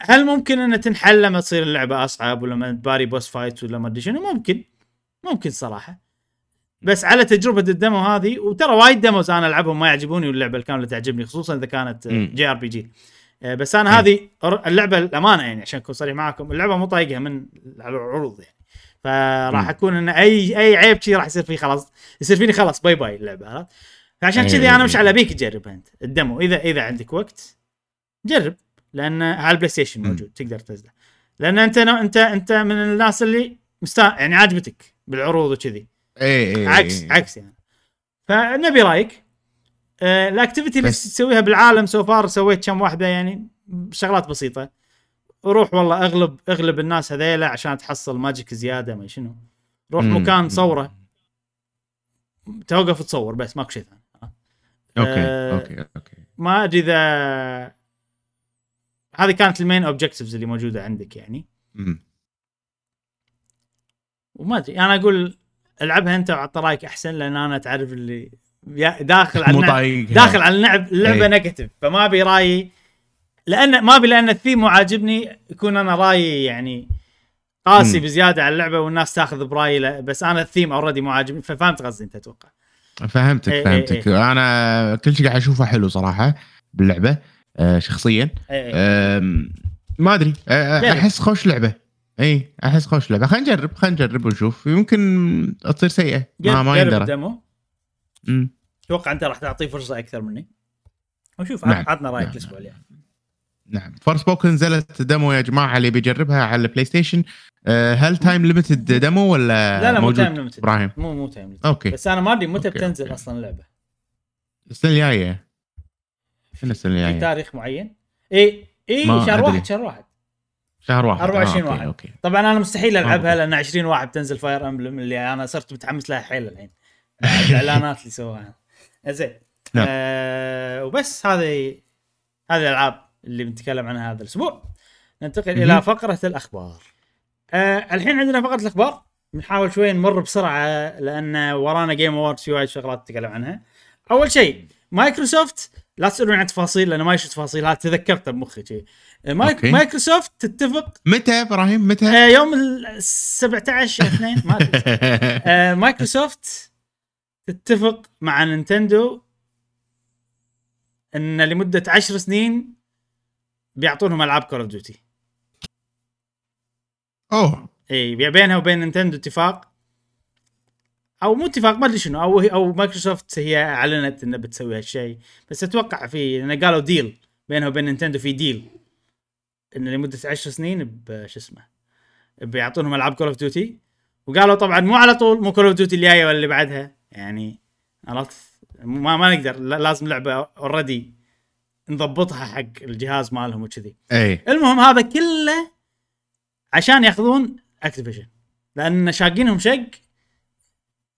[0.00, 4.00] هل ممكن أن تنحل لما تصير اللعبة أصعب ولما تباري boss fight ولا ما أدري
[4.00, 4.64] شنو؟ ممكن.
[5.24, 6.00] ممكن صراحة.
[6.82, 10.86] بس على تجربة ال demo هذه وترى وايد demos أنا ألعبهم ما يعجبوني واللعبة الكاملة
[10.86, 12.08] تعجبني خصوصا إذا كانت.
[12.08, 12.90] JRPG.
[13.42, 14.00] بس أنا.
[14.00, 17.46] هذه اللعبة الأمانة يعني عشان أكون صريح معاكم اللعبة مو طايقها من
[17.76, 18.56] العروض يعني.
[19.04, 19.68] فراح.
[19.68, 23.16] أكون إن اي أي عيب شي راح يصير فيه خلاص يصير فيني خلاص bye bye
[23.16, 23.72] اللعبة عرفت؟
[24.20, 26.40] فعشان كذي أنا مشعل أبيك تجربها أنت ال demo.
[26.40, 27.56] اذا إذا عندك وقت
[28.26, 28.54] جرب.
[28.98, 30.02] لأن على البلاي ستيشن.
[30.02, 30.90] موجود تقدر تنزله.
[31.38, 35.86] لأن أنت انت أنت من الناس اللي مستا يعني عاجبتك بالعروض وكذي.
[36.20, 37.12] إيه إيه عكس إيه.
[37.12, 37.54] عكس يعني.
[38.28, 39.24] فنبي رأيك.
[40.02, 43.46] آه، ال activity اللي بس- تسويها بالعالم so far سويت كم واحدة يعني
[43.92, 44.70] شغلات بسيطة.
[45.44, 49.36] روح والله اغلب أغلب الناس هذيلا عشان تحصل magic زيادة ما شنو.
[49.92, 50.16] روح مم.
[50.16, 50.94] مكان صوره
[52.66, 54.00] توقف تصور بس ماكو شيء ثاني.
[54.98, 56.16] okay آه، okay okay.
[56.38, 57.72] ما أدري إذا
[59.18, 61.46] هذه كانت ال main objectives اللي موجودة عندك يعني.
[64.34, 65.38] وما أدري أنا أقول
[65.82, 68.30] ألعبها أنت وعطى رأيك أحسن لأن أنا تعرف اللي
[69.00, 70.14] داخل على اللعب طايقها.
[70.14, 71.26] داخل على اللعب اللعبه إيه.
[71.28, 72.70] negative فما أبي رأيي
[73.46, 76.88] لأن ما أبي لأن الثيم مو عاجبني يكون أنا رأيي يعني
[77.66, 78.00] قاسي.
[78.00, 81.82] بزيادة على اللعبة والناس تاخذ برأيي لا- بس أنا ال theme already مو عاجبني ففهمت
[81.82, 82.48] قصدي أنت أتوقع
[83.08, 86.34] فهمتك إيه، فهمتك إيه، أنا كل شيء قاعد أشوفه حلو صراحة
[86.74, 87.18] باللعبة
[87.78, 88.30] شخصيا.
[88.50, 89.20] إيه، إيه.
[89.98, 90.32] ما أدري.
[90.48, 90.90] آه، جرب.
[90.90, 91.74] أحس خوش لعبة.
[92.20, 93.26] إي أحس خوش لعبة.
[93.26, 94.66] خلينا نجرب خلينا نجرب ونشوف.
[94.66, 96.24] يمكن تصير سيئة.
[96.40, 97.38] ما ما يندرى.
[98.84, 100.48] أتوقع أنت راح تعطيه فرصة أكثر مني.
[101.38, 101.84] وشوف نعم.
[101.88, 102.32] عطنا رأيك نعم.
[102.32, 102.72] الأسبوع اللي
[103.66, 103.94] نعم.
[104.02, 107.24] Forspoken نزلت demo يا جماعة اللي بيجربها على البلاي ستيشن
[107.66, 110.90] آه، هل time limited demo ولا لا لا مو time limited إبراهيم.
[110.96, 111.90] مو مو time limited okay.
[111.90, 113.14] بس أنا ما أدري متى بتنزل okay.
[113.14, 113.64] أصلا اللعبة.
[114.70, 115.47] السنة الجاية.
[116.60, 117.94] شنو السنة في الجايه تاريخ معين.
[118.32, 119.44] اي اي شهر.
[119.44, 120.04] واحد شهر واحد.
[120.80, 121.20] شهر واحد.
[121.20, 121.86] 24 آه، واحد.
[121.86, 122.10] okay.
[122.22, 123.38] طبعا أنا مستحيل ألعبها okay.
[123.38, 126.70] لأن 20 واحد بتنزل Fire Emblem اللي أنا صرت متحمس لها حيل الحين.
[127.50, 128.54] الإعلانات اللي سووها.
[129.08, 129.32] زين.
[129.74, 129.86] نعم.
[129.88, 131.80] آه وبس هذه
[132.50, 134.62] هذه الألعاب اللي بنتكلم عنها هذا الأسبوع.
[135.22, 135.62] ننتقل مهم.
[135.70, 136.82] إلى فقرة الأخبار.
[137.50, 139.02] آه الحين عندنا فقرة الأخبار.
[139.32, 143.62] بنحاول شوي نمر بسرعة لأن ورانا Game Awards في وايد شغلات نتكلم عنها.
[144.10, 148.84] أول شيء مايكروسوفت لا تسالوني عن تفاصيل لأن ما يشوف تفاصيل هذا تذكرتها بمخي شيء
[149.26, 149.70] مايك okay.
[149.70, 154.70] مايكروسوفت تتفق؟ متى إبراهيم؟ متى؟ آه، يوم ال 17 2 ما أدري.
[155.46, 156.72] آه، مايكروسوفت
[157.46, 159.22] تتفق مع نينتندو
[161.14, 162.74] إن لمدة 10 سنين
[163.76, 165.02] بيعطونهم ألعاب Call of Duty
[167.32, 167.68] أوه.
[167.90, 169.67] إي بي- بينها وبين نينتندو اتفاق
[171.22, 175.18] أو مو اتفاق ما أدري شنو أو أو مايكروسوفت هي أعلنت إنها بتسوي هالشيء.
[175.50, 177.16] بس أتوقع في لأن قالوا deal
[177.48, 178.68] بينها وبين نينتندو في deal
[179.76, 181.62] إن لمدة 10 سنين شسمه
[182.42, 183.78] بيعطونهم ألعاب Call of Duty
[184.26, 186.96] وقالوا طبعا مو على طول مو Call of Duty الجاية ولا اللي بعدها.
[187.12, 187.58] يعني
[188.08, 188.36] عرفت
[188.78, 191.12] ما ما نقدر لا- لازم لعبة already
[191.88, 193.96] نضبطها حق الجهاز مالهم وكذي.
[194.12, 195.70] اي المهم هذا كله
[196.72, 198.26] عشان ياخذون Activision
[198.76, 199.86] لأن شاقينهم شق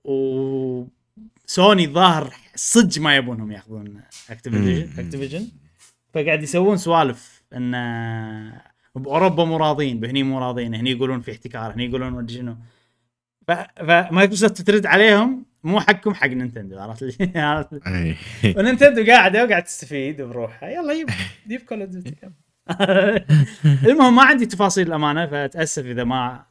[0.04, 4.90] وسوني الظاهر صدق ما يبونهم ياخذون Activision.
[4.98, 5.48] Activision
[6.14, 7.72] فقاعد يسوون سوالف إن
[8.94, 12.56] بأوروبا مو راضين بهني مو راضين هني يقولون في احتكار هني يقولون ما شنو.
[13.46, 18.16] فمايكروسوفت ترد عليهم مو حقكم حق نينتندو عرفت لي؟
[18.56, 20.68] ونينتندو قاعدة وقاعد تستفيد بروحها.
[20.68, 21.10] يلا يب
[21.48, 21.82] جيب كول
[23.86, 26.44] المهم ما عندي تفاصيل الأمانة فأتأسف إذا ما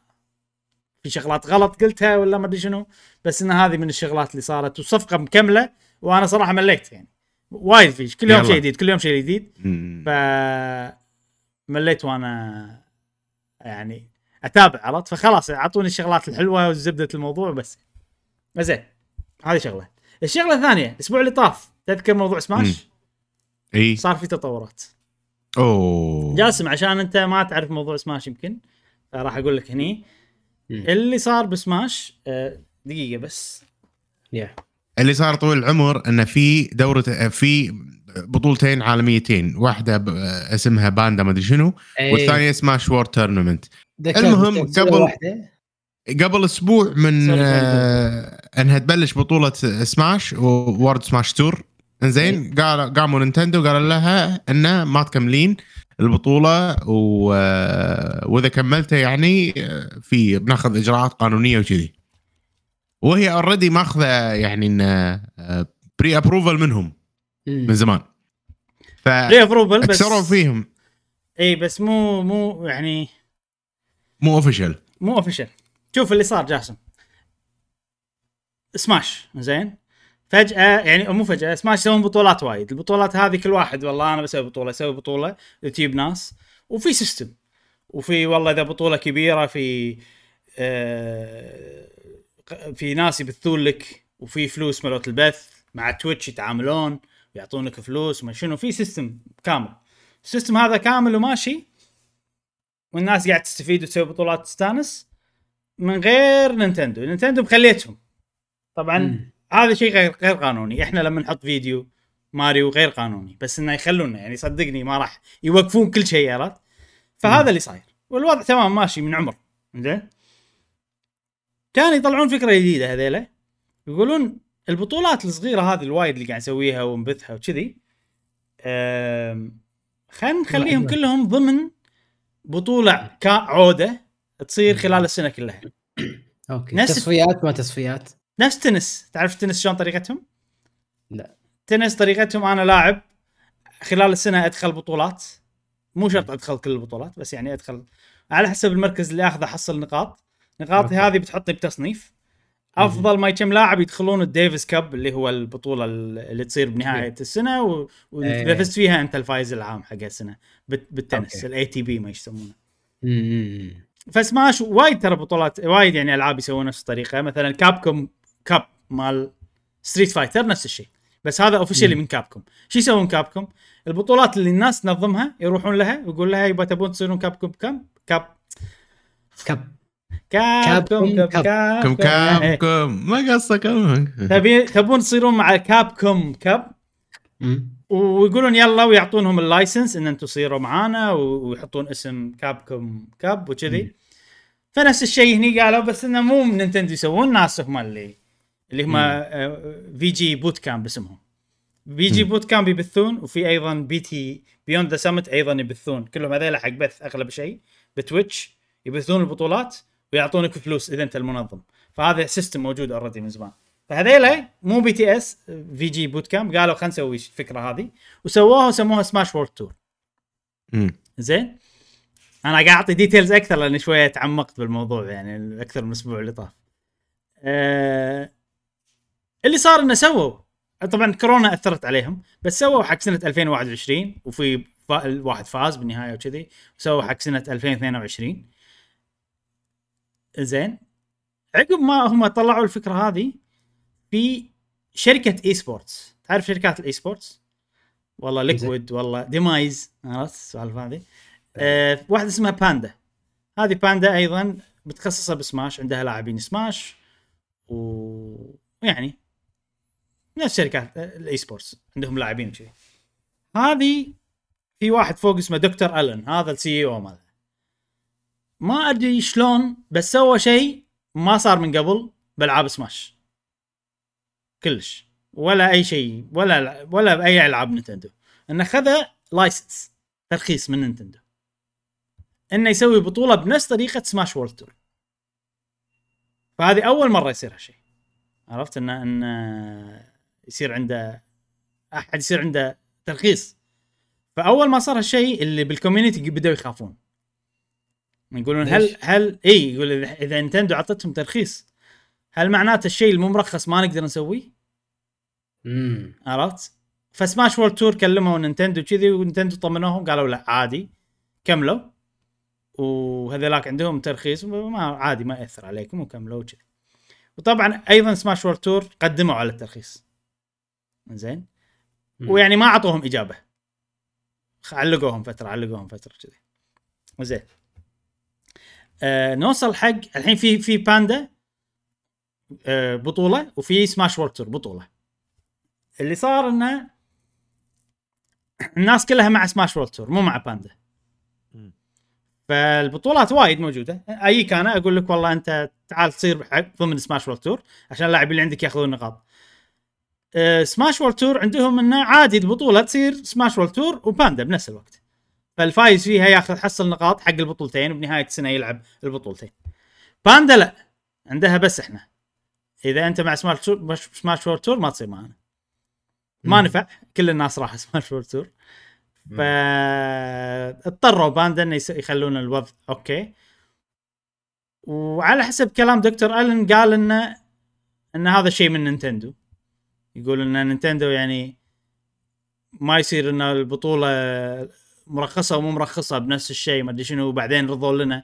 [1.03, 2.87] في شغلات غلط قلتها ولا ما أدري شنو
[3.25, 5.69] بس إن هذه من الشغلات اللي صارت وصفقة مكملة
[6.01, 7.07] وأنا صراحة مليت يعني.
[7.51, 8.43] وايد فيش كل يوم.
[8.43, 9.51] شيء جديد كل يوم شيء جديد.
[10.05, 10.09] ف
[11.67, 12.81] مليت وأنا
[13.61, 14.09] يعني
[14.43, 17.77] أتابع عرفت؟ فخلاص أعطوني الشغلات الحلوة وزبدة الموضوع بس.
[18.57, 18.83] زين
[19.43, 19.87] هذه شغلة.
[20.23, 22.39] الشغلة الثانية الأسبوع اللي طاف تذكر موضوع.
[22.39, 22.87] سماش؟
[23.75, 23.95] إي.
[23.95, 24.83] صار في تطورات.
[25.57, 26.35] أوه.
[26.35, 28.57] جاسم عشان أنت ما تعرف موضوع سماش يمكن
[29.13, 30.03] راح أقول لك هني.
[30.71, 33.63] اللي صار بسماش آه، دقيقة بس.
[34.33, 34.55] يا
[34.99, 37.71] اللي صار طول العمر إنه في دورة في
[38.17, 39.55] بطولتين عالميتين.
[39.57, 40.09] واحدة ب-
[40.53, 42.13] اسمها Panda ما ادري شنو إيه.
[42.13, 43.65] والثانية Smash World Tournament
[44.07, 45.09] المهم قبل-.
[46.23, 49.49] قبل أسبوع من آه إنها تبلش بطولة
[49.83, 51.63] Smash World Smash Tour
[52.03, 55.57] إنزين قال قاموا نينتندو قالوا لها إنه ما تكملين.
[55.99, 57.33] البطولة و...
[57.33, 61.93] آه، وإذا كملتها يعني آه، في بناخذ إجراءات قانونية وكذي.
[63.01, 65.21] وهي already ماخذة يعني انه
[65.99, 66.93] pre approval منهم
[67.47, 67.73] من.
[67.73, 68.01] زمان.
[69.05, 70.65] ليه approval بس فيهم.
[71.39, 73.09] اي بس مو مو يعني
[74.21, 75.47] مو official مو official
[75.95, 76.75] شوف اللي صار جاسم.
[78.75, 79.75] سماش زين؟
[80.29, 82.71] فجأة يعني مو فجأة سماش يسوون بطولات وايد.
[82.71, 86.33] البطولات هذه كل واحد والله أنا بسوي بطولة أسوي بطولة تجيب ناس
[86.69, 87.33] وفي system
[87.89, 89.97] وفي والله إذا بطولة كبيرة في
[90.57, 91.89] آه
[92.75, 96.99] في ناس يبثون لك وفي فلوس مالت البث مع Twitch يتعاملون
[97.35, 99.75] ويعطونك فلوس ما شنو في system كامل.
[100.23, 101.67] ال system هذا كامل وماشي
[102.93, 105.09] والناس قاعد تستفيد وتسوي بطولات تستانس
[105.77, 107.97] من غير نينتندو نينتندو مخليتهم.
[108.75, 109.31] طبعا مم.
[109.51, 110.83] هذا شيء غير غير قانوني.
[110.83, 111.87] إحنا لما نحط فيديو
[112.33, 116.61] ماريو غير قانوني بس إنه يخلونا يعني صدقني ما راح يوقفون كل شيء عرفت؟
[117.17, 117.81] فهذا اللي صاير.
[118.09, 119.35] والوضع تمام ماشي من عمر.
[119.75, 120.09] زين؟
[121.73, 123.27] كانوا يطلعون فكرة جديدة هذيلا.
[123.87, 124.37] يقولون
[124.69, 127.75] البطولات الصغيرة هذه الوايد اللي قاعد نسويها ونبثها وكذي
[130.11, 130.87] خلينا نخليهم.
[130.87, 131.69] كلهم ضمن
[132.45, 134.01] بطولة عوده
[134.47, 135.61] تصير خلال السنة كلها.
[136.51, 136.75] okay.
[136.75, 138.09] نفس- تصفيات ما تصفيات.
[138.39, 140.21] نفس تنس تعرف تنس شلون طريقتهم؟
[141.11, 141.35] لا.
[141.67, 143.01] تنس طريقتهم أنا لاعب
[143.81, 145.23] خلال السنة أدخل بطولات
[145.95, 147.83] مو شرط أدخل كل البطولات بس يعني أدخل
[148.31, 150.23] على حسب المركز اللي أخذه احصل نقاط
[150.61, 150.95] نقاطي.
[150.95, 152.13] هذه بتحطني بتصنيف
[152.77, 157.63] أفضل ما كم لاعب يدخلون ال Davis Cup اللي هو البطولة اللي تصير بنهاية السنة
[157.63, 158.53] و- واذا إيه.
[158.57, 160.35] فزت فيها أنت الفايز العام حق السنة
[160.67, 161.45] بالتنس.
[161.45, 162.51] ال ATP ما يسمونه.
[164.11, 168.09] فسماش وايد ترى بطولات وايد يعني ألعاب يسوون نفس الطريقة مثلا Capcom
[168.45, 169.31] Cup مال
[169.83, 170.87] Street Fighter نفس الشيء.
[171.23, 171.95] بس هذا officially.
[171.95, 173.47] من Capcom شو يسوون Capcom
[173.87, 178.27] البطولات اللي الناس تنظمها يروحون لها ويقول لها يبا تبون تصيرون Capcom كم؟ كاب.
[179.45, 179.67] كاب
[180.29, 181.83] كابكوم كاب- كاب.
[181.83, 182.55] كم كاب إيه.
[182.55, 183.63] كم ما قصك
[184.29, 186.71] تبي تبون تصيرون مع كابكوم كاب؟
[187.39, 187.69] مم.
[187.89, 193.95] ويقولون يلا ويعطونهم اللايسنس إن أنتم تصيروا معانا ويحطون اسم كابكوم كاب وكذي.
[194.71, 198.15] فنفس الشيء هني قالوا بس إنه مو من نينتندو يسوون ناس هم اللي
[198.71, 198.93] اللي هم
[199.99, 201.17] في جي بوت كامب اسمهم.
[201.95, 206.05] في جي بوت كامب يبثون وفي أيضا بي تي بيوند ذا سمت أيضا يبثون.
[206.05, 207.59] كلهم هذول حق بث أغلب شيء.
[207.97, 209.75] ب Twitch يبثون البطولات
[210.13, 211.61] ويعطونك فلوس إذا أنت المنظم.
[211.93, 213.51] فهذا system موجود already من زمان.
[213.89, 215.37] فهذيلا مو BTS
[215.77, 217.89] VGBootCamp قالوا خلينا نسوي الفكرة هذه.
[218.25, 219.73] وسووها وسموها Smash World Tour
[221.17, 221.57] زين؟
[222.45, 226.49] أنا قاعد أعطي details أكثر لأني شوية تعمقت بالموضوع يعني أكثر من الأسبوع اللي طاف.
[227.43, 228.31] أه
[229.45, 230.39] اللي صار انه سووا.
[230.91, 237.01] طبعا كورونا أثرت عليهم بس سووا حق سنة 2021 وفي الواحد فاز بالنهاية وكذي وسووا
[237.01, 238.49] حق سنة 2022
[240.39, 240.77] زين.
[241.55, 243.33] عقب ما هم طلعوا الفكرة هذه
[244.11, 244.49] في
[244.93, 247.41] شركة esports تعرف شركات ال esports
[248.19, 249.91] والله Liquid والله ديمايز.
[250.05, 251.01] عرفت السوالف هذه؟
[251.57, 252.93] آه واحدة اسمها Panda.
[253.59, 256.95] هذه Panda أيضا متخصصة بسماش عندها لاعبين سماش
[257.67, 259.17] ويعني
[260.39, 262.71] نفس شركات ال esports عندهم لاعبين وكذي
[263.55, 264.13] هذه
[264.79, 267.25] في واحد فوق اسمه دكتور ألن هذا ال CEO مالها
[268.59, 270.83] ما أدري شلون بس سوى شيء
[271.15, 273.15] ما صار من قبل بألعاب سماش
[274.63, 275.09] كلش.
[275.33, 278.09] ولا أي شيء ولا ولا بأي ألعاب نينتندو
[278.49, 278.89] إنه خذ
[279.31, 279.91] license
[280.29, 281.19] ترخيص من نينتندو
[282.53, 284.75] إنه يسوي بطولة بنفس طريقة Smash World Tour
[286.57, 287.75] فهذه أول مرة يصير هالشيء.
[288.47, 290.08] عرفت إنه إنه
[290.49, 291.23] يصير عنده
[291.93, 293.57] أحد يصير عنده ترخيص
[294.35, 296.97] فأول ما صار هالشيء اللي بال community بدأوا يخافون
[298.31, 301.67] يقولون هل؟ هل إي يقول إذا نينتندو أعطتهم ترخيص
[302.33, 304.43] هل معناته الشيء المو مرخص ما نقدر نسويه؟
[305.63, 306.13] مم.
[306.25, 306.71] عرفت؟
[307.11, 310.89] ف Smash World Tour كلموا نينتندو كذي ونينتندو طمنوهم قالوا لا عادي
[311.43, 311.79] كملوا
[312.73, 316.61] وهذولاك عندهم ترخيص ما عادي ما يأثر عليكم وكملوا كذي
[317.37, 320.08] وطبعا أيضا سماش وورلد تور قدموا على الترخيص
[321.11, 321.45] زين.
[322.21, 323.35] ويعني ما أعطوهم إجابة.
[324.71, 326.37] علقوهم فترة علقوهم فترة كذي.
[327.21, 327.41] زين.
[329.03, 331.29] آه نوصل حق الحين في في باندا
[332.65, 334.87] آه بطولة وفي سماش وورلد تور بطولة.
[335.99, 336.89] اللي صار إنه
[338.77, 340.75] الناس كلها مع Smash World Tour مو مع باندا.
[342.47, 344.03] فالبطولات وايد موجودة.
[344.07, 346.47] اجيك أنا أقول لك والله أنت تعال تصير
[346.79, 349.25] ضمن Smash World Tour عشان اللاعبين اللي عندك ياخذون نقاط
[350.63, 355.01] Smash World Tour عندهم إنه عادي البطولة تصير Smash World Tour وباندا بنفس الوقت.
[355.57, 359.51] فالفايز فيها ياخذ حصل نقاط حق البطولتين وبنهاية السنة يلعب البطولتين.
[360.25, 360.75] باندا لا
[361.27, 362.07] عندها بس إحنا.
[362.85, 365.35] إذا أنت مع سماش تور سماش وورلد تور ما تصير معنا
[366.43, 366.61] ما.
[366.61, 368.49] نفع كل الناس راح Smash World Tour
[369.37, 373.33] فاضطروا باندا إنه يخلون الوضع أوكي.
[374.83, 377.35] وعلى حسب كلام دكتور ألن قال انه
[378.15, 379.33] إن هذا شيء من نينتندو.
[380.19, 381.57] يقول إن نينتندو يعني
[382.79, 384.69] ما يصير إن البطولة
[385.07, 388.23] مرخصة ومو مرخصة بنفس الشيء ما أدري شنو وبعدين رضوا لنا.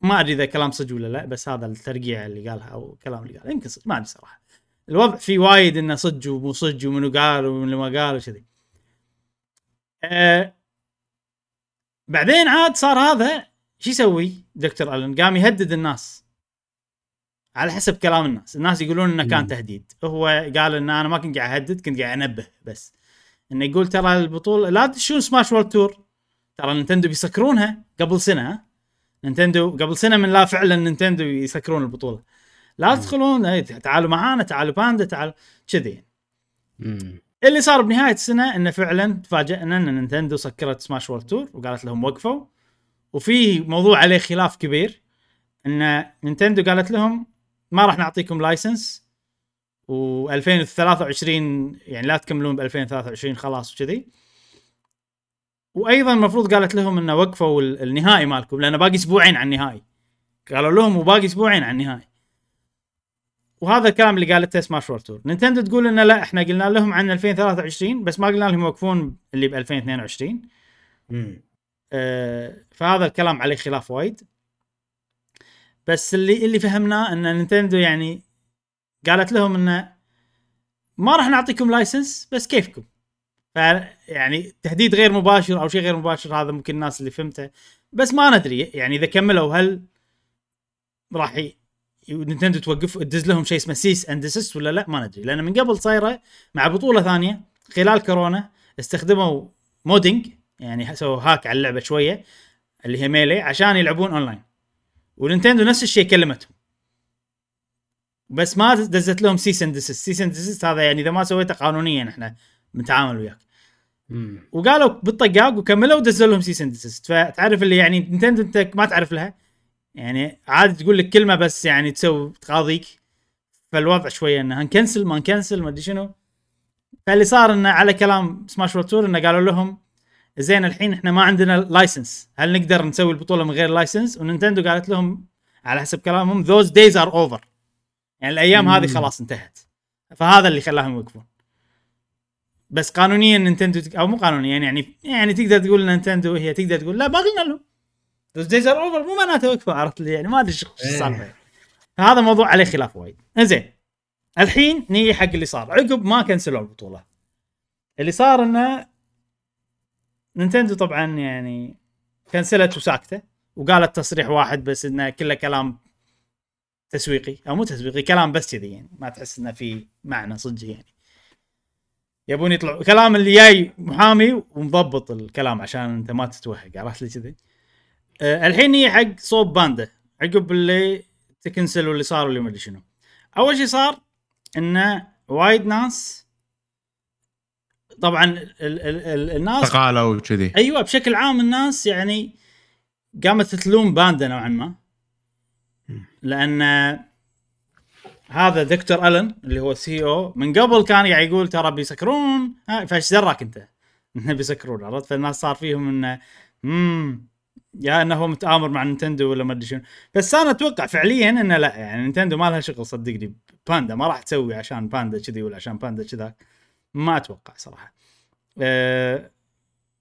[0.00, 3.38] ما أدري إذا كلام صدق ولا لا بس هذا الترقيع اللي قالها أو الكلام اللي
[3.38, 3.50] قاله.
[3.52, 4.42] يمكن صدق ما أدري صراحة.
[4.88, 8.44] الوضع فيه وايد إنه صدق ومو صدق ومنو قال ومنو ما قال وكذي.
[10.04, 10.54] أه
[12.08, 13.46] بعدين عاد صار هذا
[13.78, 16.21] شو يسوي؟ دكتور ألن قام يهدد الناس.
[17.56, 18.56] على حسب كلام الناس.
[18.56, 19.46] الناس يقولون إنه كان.
[19.46, 19.92] تهديد.
[20.04, 22.94] هو قال إن أنا ما كنت قاعد أهدد كنت قاعد أنبه بس.
[23.52, 26.00] إنه يقول ترى البطولة لا تدشون Smash World Tour
[26.58, 28.60] ترى نينتندو بيسكرونها قبل سنة.
[29.24, 32.22] نينتندو قبل سنة من لا فعلا نينتندو يسكرون البطولة.
[32.78, 35.32] لا تدخلون إيه، تعالوا معانا تعالوا باندا تعالوا
[35.66, 36.04] كذي
[36.78, 37.20] مم.
[37.44, 42.04] اللي صار بنهاية السنة إنه فعلا تفاجئنا إن نينتندو سكرت Smash World Tour وقالت لهم
[42.04, 42.44] وقفوا.
[43.12, 45.02] وفي موضوع عليه خلاف كبير
[45.66, 47.26] إن نينتندو قالت لهم
[47.72, 49.02] ما راح نعطيكم license
[49.92, 54.06] و2023 يعني لا تكملون ب 2023 خلاص وكذي.
[55.74, 59.82] وأيضا المفروض قالت لهم إنه وقفوا ال- النهائي مالكم لأنه باقي أسبوعين على النهائي.
[60.52, 62.08] قالوا لهم وباقي أسبوعين على النهائي.
[63.60, 67.10] وهذا الكلام اللي قالته Smash World Tour نينتندو تقول إنه لا إحنا قلنا لهم عن
[67.10, 70.42] 2023 بس ما قلنا لهم يوقفون اللي ب 2022
[71.08, 71.42] مم.
[71.92, 74.20] آه، فهذا الكلام عليه خلاف وايد.
[75.86, 78.22] بس اللي اللي فهمناه إن نينتندو يعني
[79.06, 79.92] قالت لهم إنه
[80.98, 82.84] ما راح نعطيكم license بس كيفكم؟
[83.54, 83.58] ف
[84.08, 87.50] يعني تهديد غير مباشر أو شيء غير مباشر هذا ممكن الناس اللي فهمته.
[87.92, 89.82] بس ما ندري يعني إذا كملوا هل
[91.14, 91.48] راح.
[92.08, 95.22] نينتندو توقف تدز لهم شيء اسمه cease and desist ولا لا؟ ما ندري.
[95.22, 96.22] لأن من قبل صايرة
[96.54, 97.40] مع بطولة ثانية
[97.72, 99.48] خلال كورونا استخدموا
[99.84, 100.28] modding
[100.60, 102.24] يعني سووا hack على اللعبة شوية
[102.84, 104.42] اللي هي Melee عشان يلعبون اونلاين
[105.16, 106.52] ونينتندو نفس الشيء كلمتهم.
[108.30, 111.54] بس ما دزت لهم cease and desist cease and desist هذا يعني إذا ما سويته
[111.54, 112.36] قانونيا إحنا
[112.74, 113.38] بنتعامل وياك.
[114.08, 114.48] مم.
[114.52, 119.12] وقالوا بالطقاق وكملوا ودزوا لهم cease and desist فتعرف اللي يعني نينتندو أنت ما تعرف
[119.12, 119.34] لها.
[119.94, 122.86] يعني عادي تقول لك كلمة بس يعني تسوي تقاضيك.
[123.72, 126.14] فالوضع شوية إنه نكنسل ما نكنسل ما أدري شنو.
[127.06, 129.81] فاللي صار إنه على كلام Smash World Tour إنه قالوا لهم
[130.38, 134.88] زين الحين إحنا ما عندنا license هل نقدر نسوي البطولة من غير لايسنس ونينتندو قالت
[134.88, 135.26] لهم
[135.64, 137.40] على حسب كلامهم those days are over.
[138.20, 138.86] يعني الأيام هذه.
[138.86, 139.58] خلاص انتهت.
[140.16, 141.24] فهذا اللي خلاهم يوقفون.
[142.70, 146.98] بس قانونيا نينتندو تك- أو مو قانونيا يعني يعني تقدر تقول نينتندو هي تقدر تقول
[146.98, 147.60] لا ما قلنا لهم
[148.38, 149.06] those days are over.
[149.08, 151.32] مو معناته وقفوا عرفت لي؟ يعني ما أدري شو السالفة.
[151.96, 153.16] فهذا موضوع عليه خلاف وايد.
[153.38, 153.70] إنزين.
[154.38, 155.72] الحين نيجي حق اللي صار.
[155.72, 157.04] عقب ما كنسلوا البطولة.
[157.98, 158.86] اللي صار إنه
[160.36, 161.76] نينتندو طبعا يعني
[162.32, 163.22] كنسلت وساكته
[163.56, 165.78] وقالت تصريح واحد بس إنه كله كلام
[166.90, 170.94] تسويقي أو مو تسويقي كلام بس كذي يعني ما تحس إنه في معنى صدق يعني.
[172.28, 177.34] يبون يطلعوا كلام اللي جاي محامي ومضبط الكلام عشان أنت ما تتوهق عرفت لي كذي؟
[178.22, 179.88] أه الحين نيجي حق صوب باندا
[180.20, 181.04] عقب اللي
[181.42, 182.82] تكنسل واللي صار واللي ما أدري شنو.
[183.38, 184.00] أول شيء صار
[184.56, 186.21] إنه وايد ناس
[188.02, 190.52] طبعا ال ال ال الناس استقالة وكذي.
[190.56, 192.34] أيوه بشكل عام الناس يعني
[193.24, 194.74] قامت تلوم باندا نوعا ما.
[196.22, 196.62] لأن
[198.28, 202.54] هذا دكتور ألن اللي هو CEO من قبل كان قاعد يقول ترى بيسكرون.
[202.86, 203.68] فايش دراك أنت؟
[204.16, 206.20] إنه بيسكرون عرفت؟ فالناس صار فيهم إنه
[206.64, 207.26] امم
[207.80, 209.80] يا إنه هو متآمر مع نينتندو ولا ما أدري شنو.
[210.14, 213.34] بس أنا أتوقع فعليا إنه لا يعني نينتندو ما لها شغل صدقني.
[213.68, 216.34] باندا ما راح تسوي عشان باندا كذي ولا عشان باندا كذا
[216.94, 217.94] ما أتوقع صراحة.
[218.60, 219.30] أه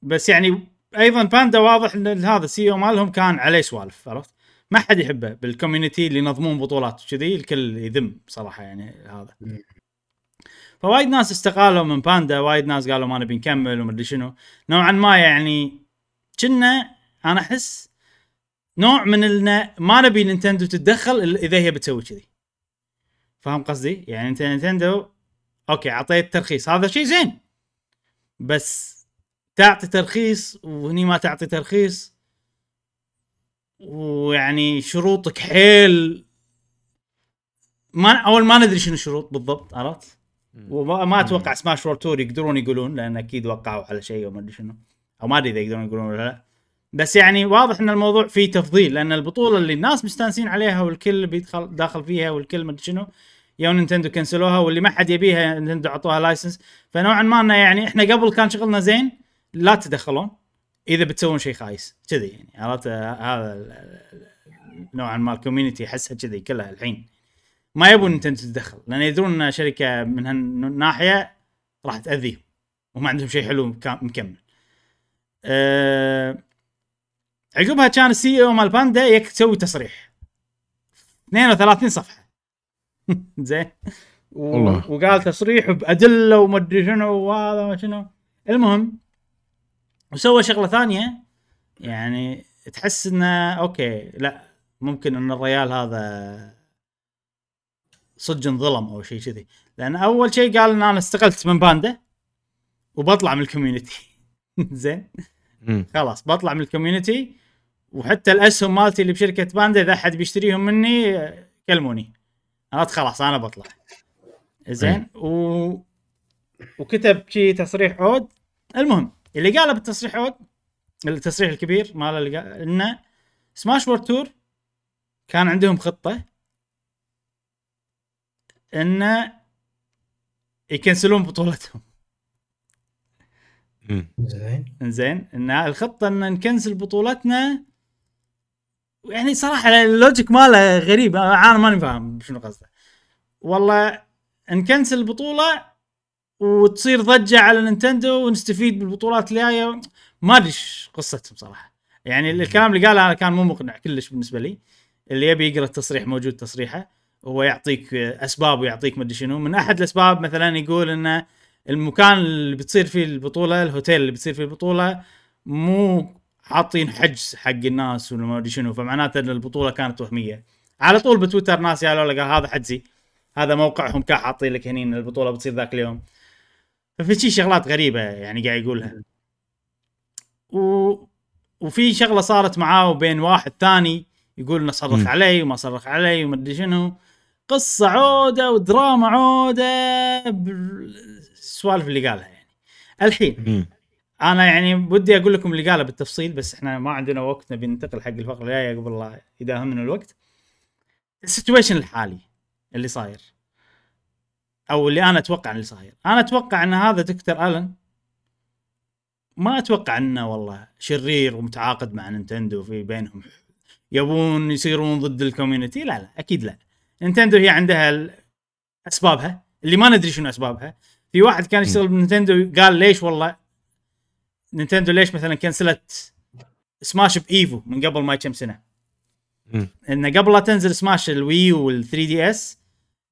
[0.02, 0.68] بس يعني
[0.98, 4.34] أيضا باندا واضح إن هذا ال CEO مالهم كان عليه سوالف عرفت؟
[4.72, 9.36] ما حد يحبه بال community اللي ينظمون بطولات وكذي الكل يذم صراحة يعني هذا.
[10.80, 14.36] فوايد ناس استقالوا من باندا وايد ناس قالوا ما نبي نكمل ومدري شنو.
[14.70, 15.86] نوعا ما يعني
[16.40, 17.90] كنا أنا أحس
[18.78, 22.28] نوع من إن ما نبي نينتندو تتدخل إذا هي بتسوي كذي.
[23.42, 25.06] فاهم قصدي؟ يعني أنت نينتندو
[25.72, 26.70] أوكي اعطيت ترخيص.
[26.70, 27.40] هذا شيء زين.
[28.40, 29.02] بس
[29.56, 32.16] تعطي ترخيص وهني ما تعطي ترخيص
[33.80, 36.26] ويعني شروطك حيل.
[37.94, 40.18] ما أول ما ندري شنو الشروط بالضبط عرفت؟
[40.70, 44.52] وما ما أتوقع Smash World Tour يقدرون يقولون لأن أكيد وقعوا على شيء وما أدري
[44.52, 44.76] شنو.
[45.22, 46.46] أو ما أدري إذا يقدرون يقولون ولا لا.
[46.94, 51.76] بس يعني واضح إن الموضوع فيه تفضيل لأن البطولة اللي الناس مستانسين عليها والكل بيدخل
[51.76, 53.08] داخل فيها والكل ما أدري شنو
[53.62, 56.60] يا نينتندو كنسلوها واللي ما حد يبيها نينتندو عطوها license
[56.90, 59.12] فنوعا ما إنه يعني إحنا قبل كان شغلنا زين
[59.54, 60.30] لا تدخلون
[60.88, 61.96] إذا بتسوون شيء خايس.
[62.10, 63.68] كذي يعني عرفت؟ هذا
[64.94, 67.06] نوعا ما ال community احسها كذي كلها الحين.
[67.76, 71.38] ما يبون نينتندو تتدخل لأن يدرون إن شركة من هالناحيه
[71.86, 72.40] راح تأذيهم
[72.96, 74.36] وما عندهم شيء حلو مكمل.
[75.46, 76.44] أه
[77.56, 80.12] عقبها كان ال CEO مال باندا يك تسوي تصريح.
[81.30, 82.21] 32 صفحة.
[83.50, 83.66] زين.
[84.32, 84.46] و...
[84.46, 84.92] والله.
[84.92, 88.06] وقال تصريح بأدلة وما ادري شنو وهذا ما شنو.
[88.50, 88.98] المهم
[90.12, 91.14] وسوى شغلة ثانية.
[91.80, 94.42] يعني تحس إنه okay لا
[94.82, 96.54] ممكن إن الريال هذا
[98.18, 99.48] صدق انظلم أو شيء كذي.
[99.78, 101.98] لأن أول شيء قال إن أنا استقلت من Panda
[102.96, 104.08] وبطلع من ال community
[104.72, 105.10] زين.
[105.94, 107.36] خلاص بطلع من ال community
[107.92, 111.30] وحتى الأسهم مالتي اللي بشركة باندا إذا أحد بيشتريهم مني
[111.68, 112.14] كلموني.
[112.74, 113.66] قالت خلاص أنا بطلع.
[114.70, 115.28] زين؟ و...
[116.80, 118.34] وكتب شي تصريح عود.
[118.76, 120.34] المهم اللي قاله بالتصريح عود
[121.08, 123.00] التصريح الكبير ماله اللي قال إنه
[123.54, 124.30] سماش وورد تور
[125.28, 126.26] كان عندهم خطة
[128.74, 129.42] إنه
[130.70, 131.82] يكنسلون بطولتهم.
[134.20, 134.78] زين.
[134.84, 137.66] زين إن الخطة إن نكنسل بطولتنا
[139.12, 141.16] يعني صراحة ال logic ماله غريب.
[141.16, 142.72] أنا ماني فاهم شنو قصده.
[143.42, 144.02] والله
[144.52, 145.66] نكنسل البطولة
[146.40, 149.82] وتصير ضجة على Nintendo ونستفيد بالبطولات الجاية
[150.22, 150.54] ما أدري
[150.94, 151.74] قصتهم صراحة.
[152.06, 154.58] يعني الكلام اللي قاله كان مو مقنع كلش بالنسبة لي.
[155.12, 156.92] اللي يبي يقرأ التصريح موجود تصريحه.
[157.26, 159.40] هو يعطيك أسباب ويعطيك مدري شنو.
[159.40, 161.26] من أحد الأسباب مثلا يقول انه
[161.70, 165.04] المكان اللي بتصير فيه البطولة الهوتيل اللي بتصير فيه البطولة
[165.46, 166.16] مو
[166.52, 170.44] حاطين حجز حق الناس ولا ما أدري شنو فمعناته إن البطولة كانت وهمية.
[170.80, 172.84] على طول بتويتر ناس قالوا له قال هذا حجزي
[173.38, 176.02] هذا موقعهم كان حاطين لك هني البطولة بتصير ذاك اليوم.
[177.00, 178.94] ففي شي شغلات غريبة يعني قاعد يقولها.
[180.50, 180.94] و...
[181.60, 184.06] وفي شغلة صارت معاه وبين واحد ثاني
[184.38, 185.08] يقول إنه صرخ.
[185.08, 186.98] علي وما صرخ علي وما أدري شنو.
[187.48, 192.48] قصة عودة ودراما عودة بالسوالف اللي قالها يعني.
[193.02, 193.66] الحين.
[194.22, 198.02] أنا يعني ودي أقول لكم اللي قاله بالتفصيل بس إحنا ما عندنا وقت نبي ننتقل
[198.02, 200.16] حق الفقرة الجاية قبل لا يداهمنا الوقت.
[201.24, 202.18] ال situation الحالي
[202.76, 203.22] اللي صاير
[204.72, 205.94] أو اللي أنا أتوقع اللي صاير.
[206.06, 207.72] أنا أتوقع إن هذا دكتور ألن
[209.38, 213.24] ما أتوقع إنه والله شرير ومتعاقد مع Nintendo في بينهم.
[213.92, 216.58] يبون يصيرون ضد ال community لا لا أكيد لا.
[217.02, 218.10] Nintendo هي عندها
[218.88, 220.78] أسبابها اللي ما ندري شنو أسبابها.
[221.12, 223.41] في واحد كان يشتغل ب Nintendo قال ليش والله
[224.54, 226.14] Nintendo ليش مثلا كنسلت
[226.82, 228.62] Smash ب Evo من قبل ما كم سنة.
[229.90, 232.60] إنه قبل لا تنزل Smash ال Wii وال 3DS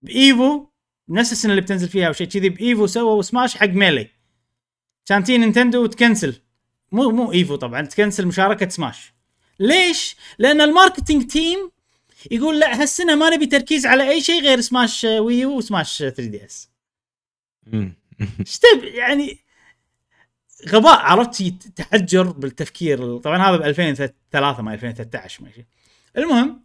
[0.02, 0.68] ب Evo
[1.10, 4.08] نفس السنة اللي بتنزل فيها أو شيء كذي بإيفو سووا سماش حق ميلي
[5.06, 6.42] كان تي نينتندو تكنسل
[6.92, 9.14] مو مو Evo طبعا تكنسل مشاركة سماش
[9.60, 11.72] ليش؟ لأن ال marketing team
[12.32, 16.46] يقول لا هالسنة ما نبي تركيز على أي شيء غير Smash Wii U و Smash
[16.46, 16.70] 3DS.
[18.40, 19.38] إيش يعني
[20.68, 21.44] غباء عرفت؟
[21.76, 25.66] تحجر بالتفكير طبعا هذا ب 2003 ما 2013 ماشي
[26.18, 26.62] المهم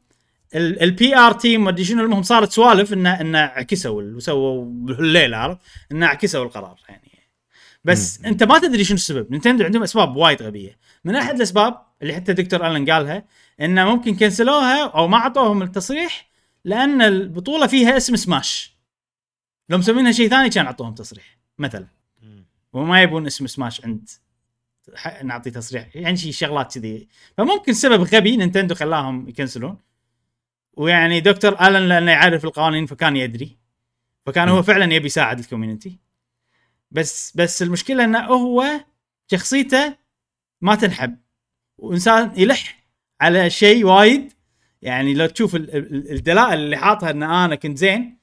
[0.54, 5.60] ال PR team ما أدري شنو المهم صارت سوالف إنه إنه عكسوا وسووا الليلة عرفت؟
[5.92, 7.10] إنه عكسوا القرار يعني.
[7.84, 8.26] بس مم.
[8.26, 9.30] أنت ما تدري شنو السبب.
[9.30, 10.78] Nintendo عندهم أسباب وايد غبية.
[11.04, 13.24] من أحد الأسباب اللي حتى دكتور الن قالها
[13.60, 16.28] إنه ممكن كنسلوها أو ما أعطوهم التصريح
[16.64, 18.74] لأن البطولة فيها اسم Smash.
[19.68, 21.86] لو مسوينها شيء ثاني كان أعطوهم تصريح مثلا.
[22.74, 24.08] وما يبون اسم Smash عند
[25.22, 25.96] نعطي تصريح.
[25.96, 27.08] يعني شي شغلات كذي.
[27.36, 29.78] فممكن سبب غبي Nintendo خلاهم يكنسلون.
[30.72, 33.58] ويعني دكتور آلن لأنه يعرف القوانين فكان يدري.
[34.26, 34.62] فكان هو.
[34.62, 35.98] فعلا يبي يساعد الكوميونتي
[36.90, 38.84] بس بس المشكلة إنه هو
[39.30, 39.96] شخصيته
[40.60, 41.16] ما تنحب.
[41.78, 42.84] وإنسان يلح
[43.20, 44.32] على شيء وايد.
[44.82, 48.18] يعني لو تشوف ال- ال- الدلائل اللي حاطها إن أنا كنت زين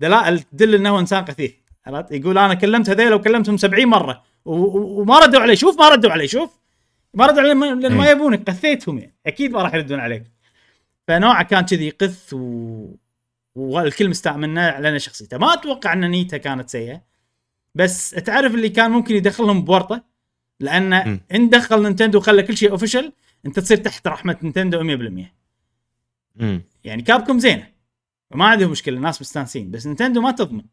[0.00, 1.52] دلائل تدل إنه هو إنسان قثيث.
[1.86, 4.22] عرفت؟ يقول أنا كلمت هذيل وكلمتهم 70 مرة.
[4.44, 5.56] وما ردوا علي.
[5.56, 6.58] شوف ما ردوا علي شوف.
[7.14, 8.10] ما ردوا علي لأن ما إيه.
[8.10, 9.14] يبونك قثيتهم يعني.
[9.26, 10.24] أكيد ما راح يردون عليك.
[11.08, 12.86] فنوعه كان كذي قث و...
[13.54, 15.38] والكل مستاء منه لأن شخصيته.
[15.38, 17.02] ما أتوقع أن نيته كانت سيئة.
[17.74, 20.04] بس تعرف اللي كان ممكن يدخلهم بورطة؟
[20.60, 21.20] لأن مم.
[21.34, 23.12] إن دخل Nintendo وخلى كل شيء official
[23.46, 25.24] أنت تصير تحت رحمة Nintendo 100%
[26.36, 26.62] مم.
[26.84, 27.66] يعني Capcom زينة.
[28.34, 29.70] ما عندهم مشكلة الناس مستانسين.
[29.70, 30.64] بس Nintendo ما تضمن.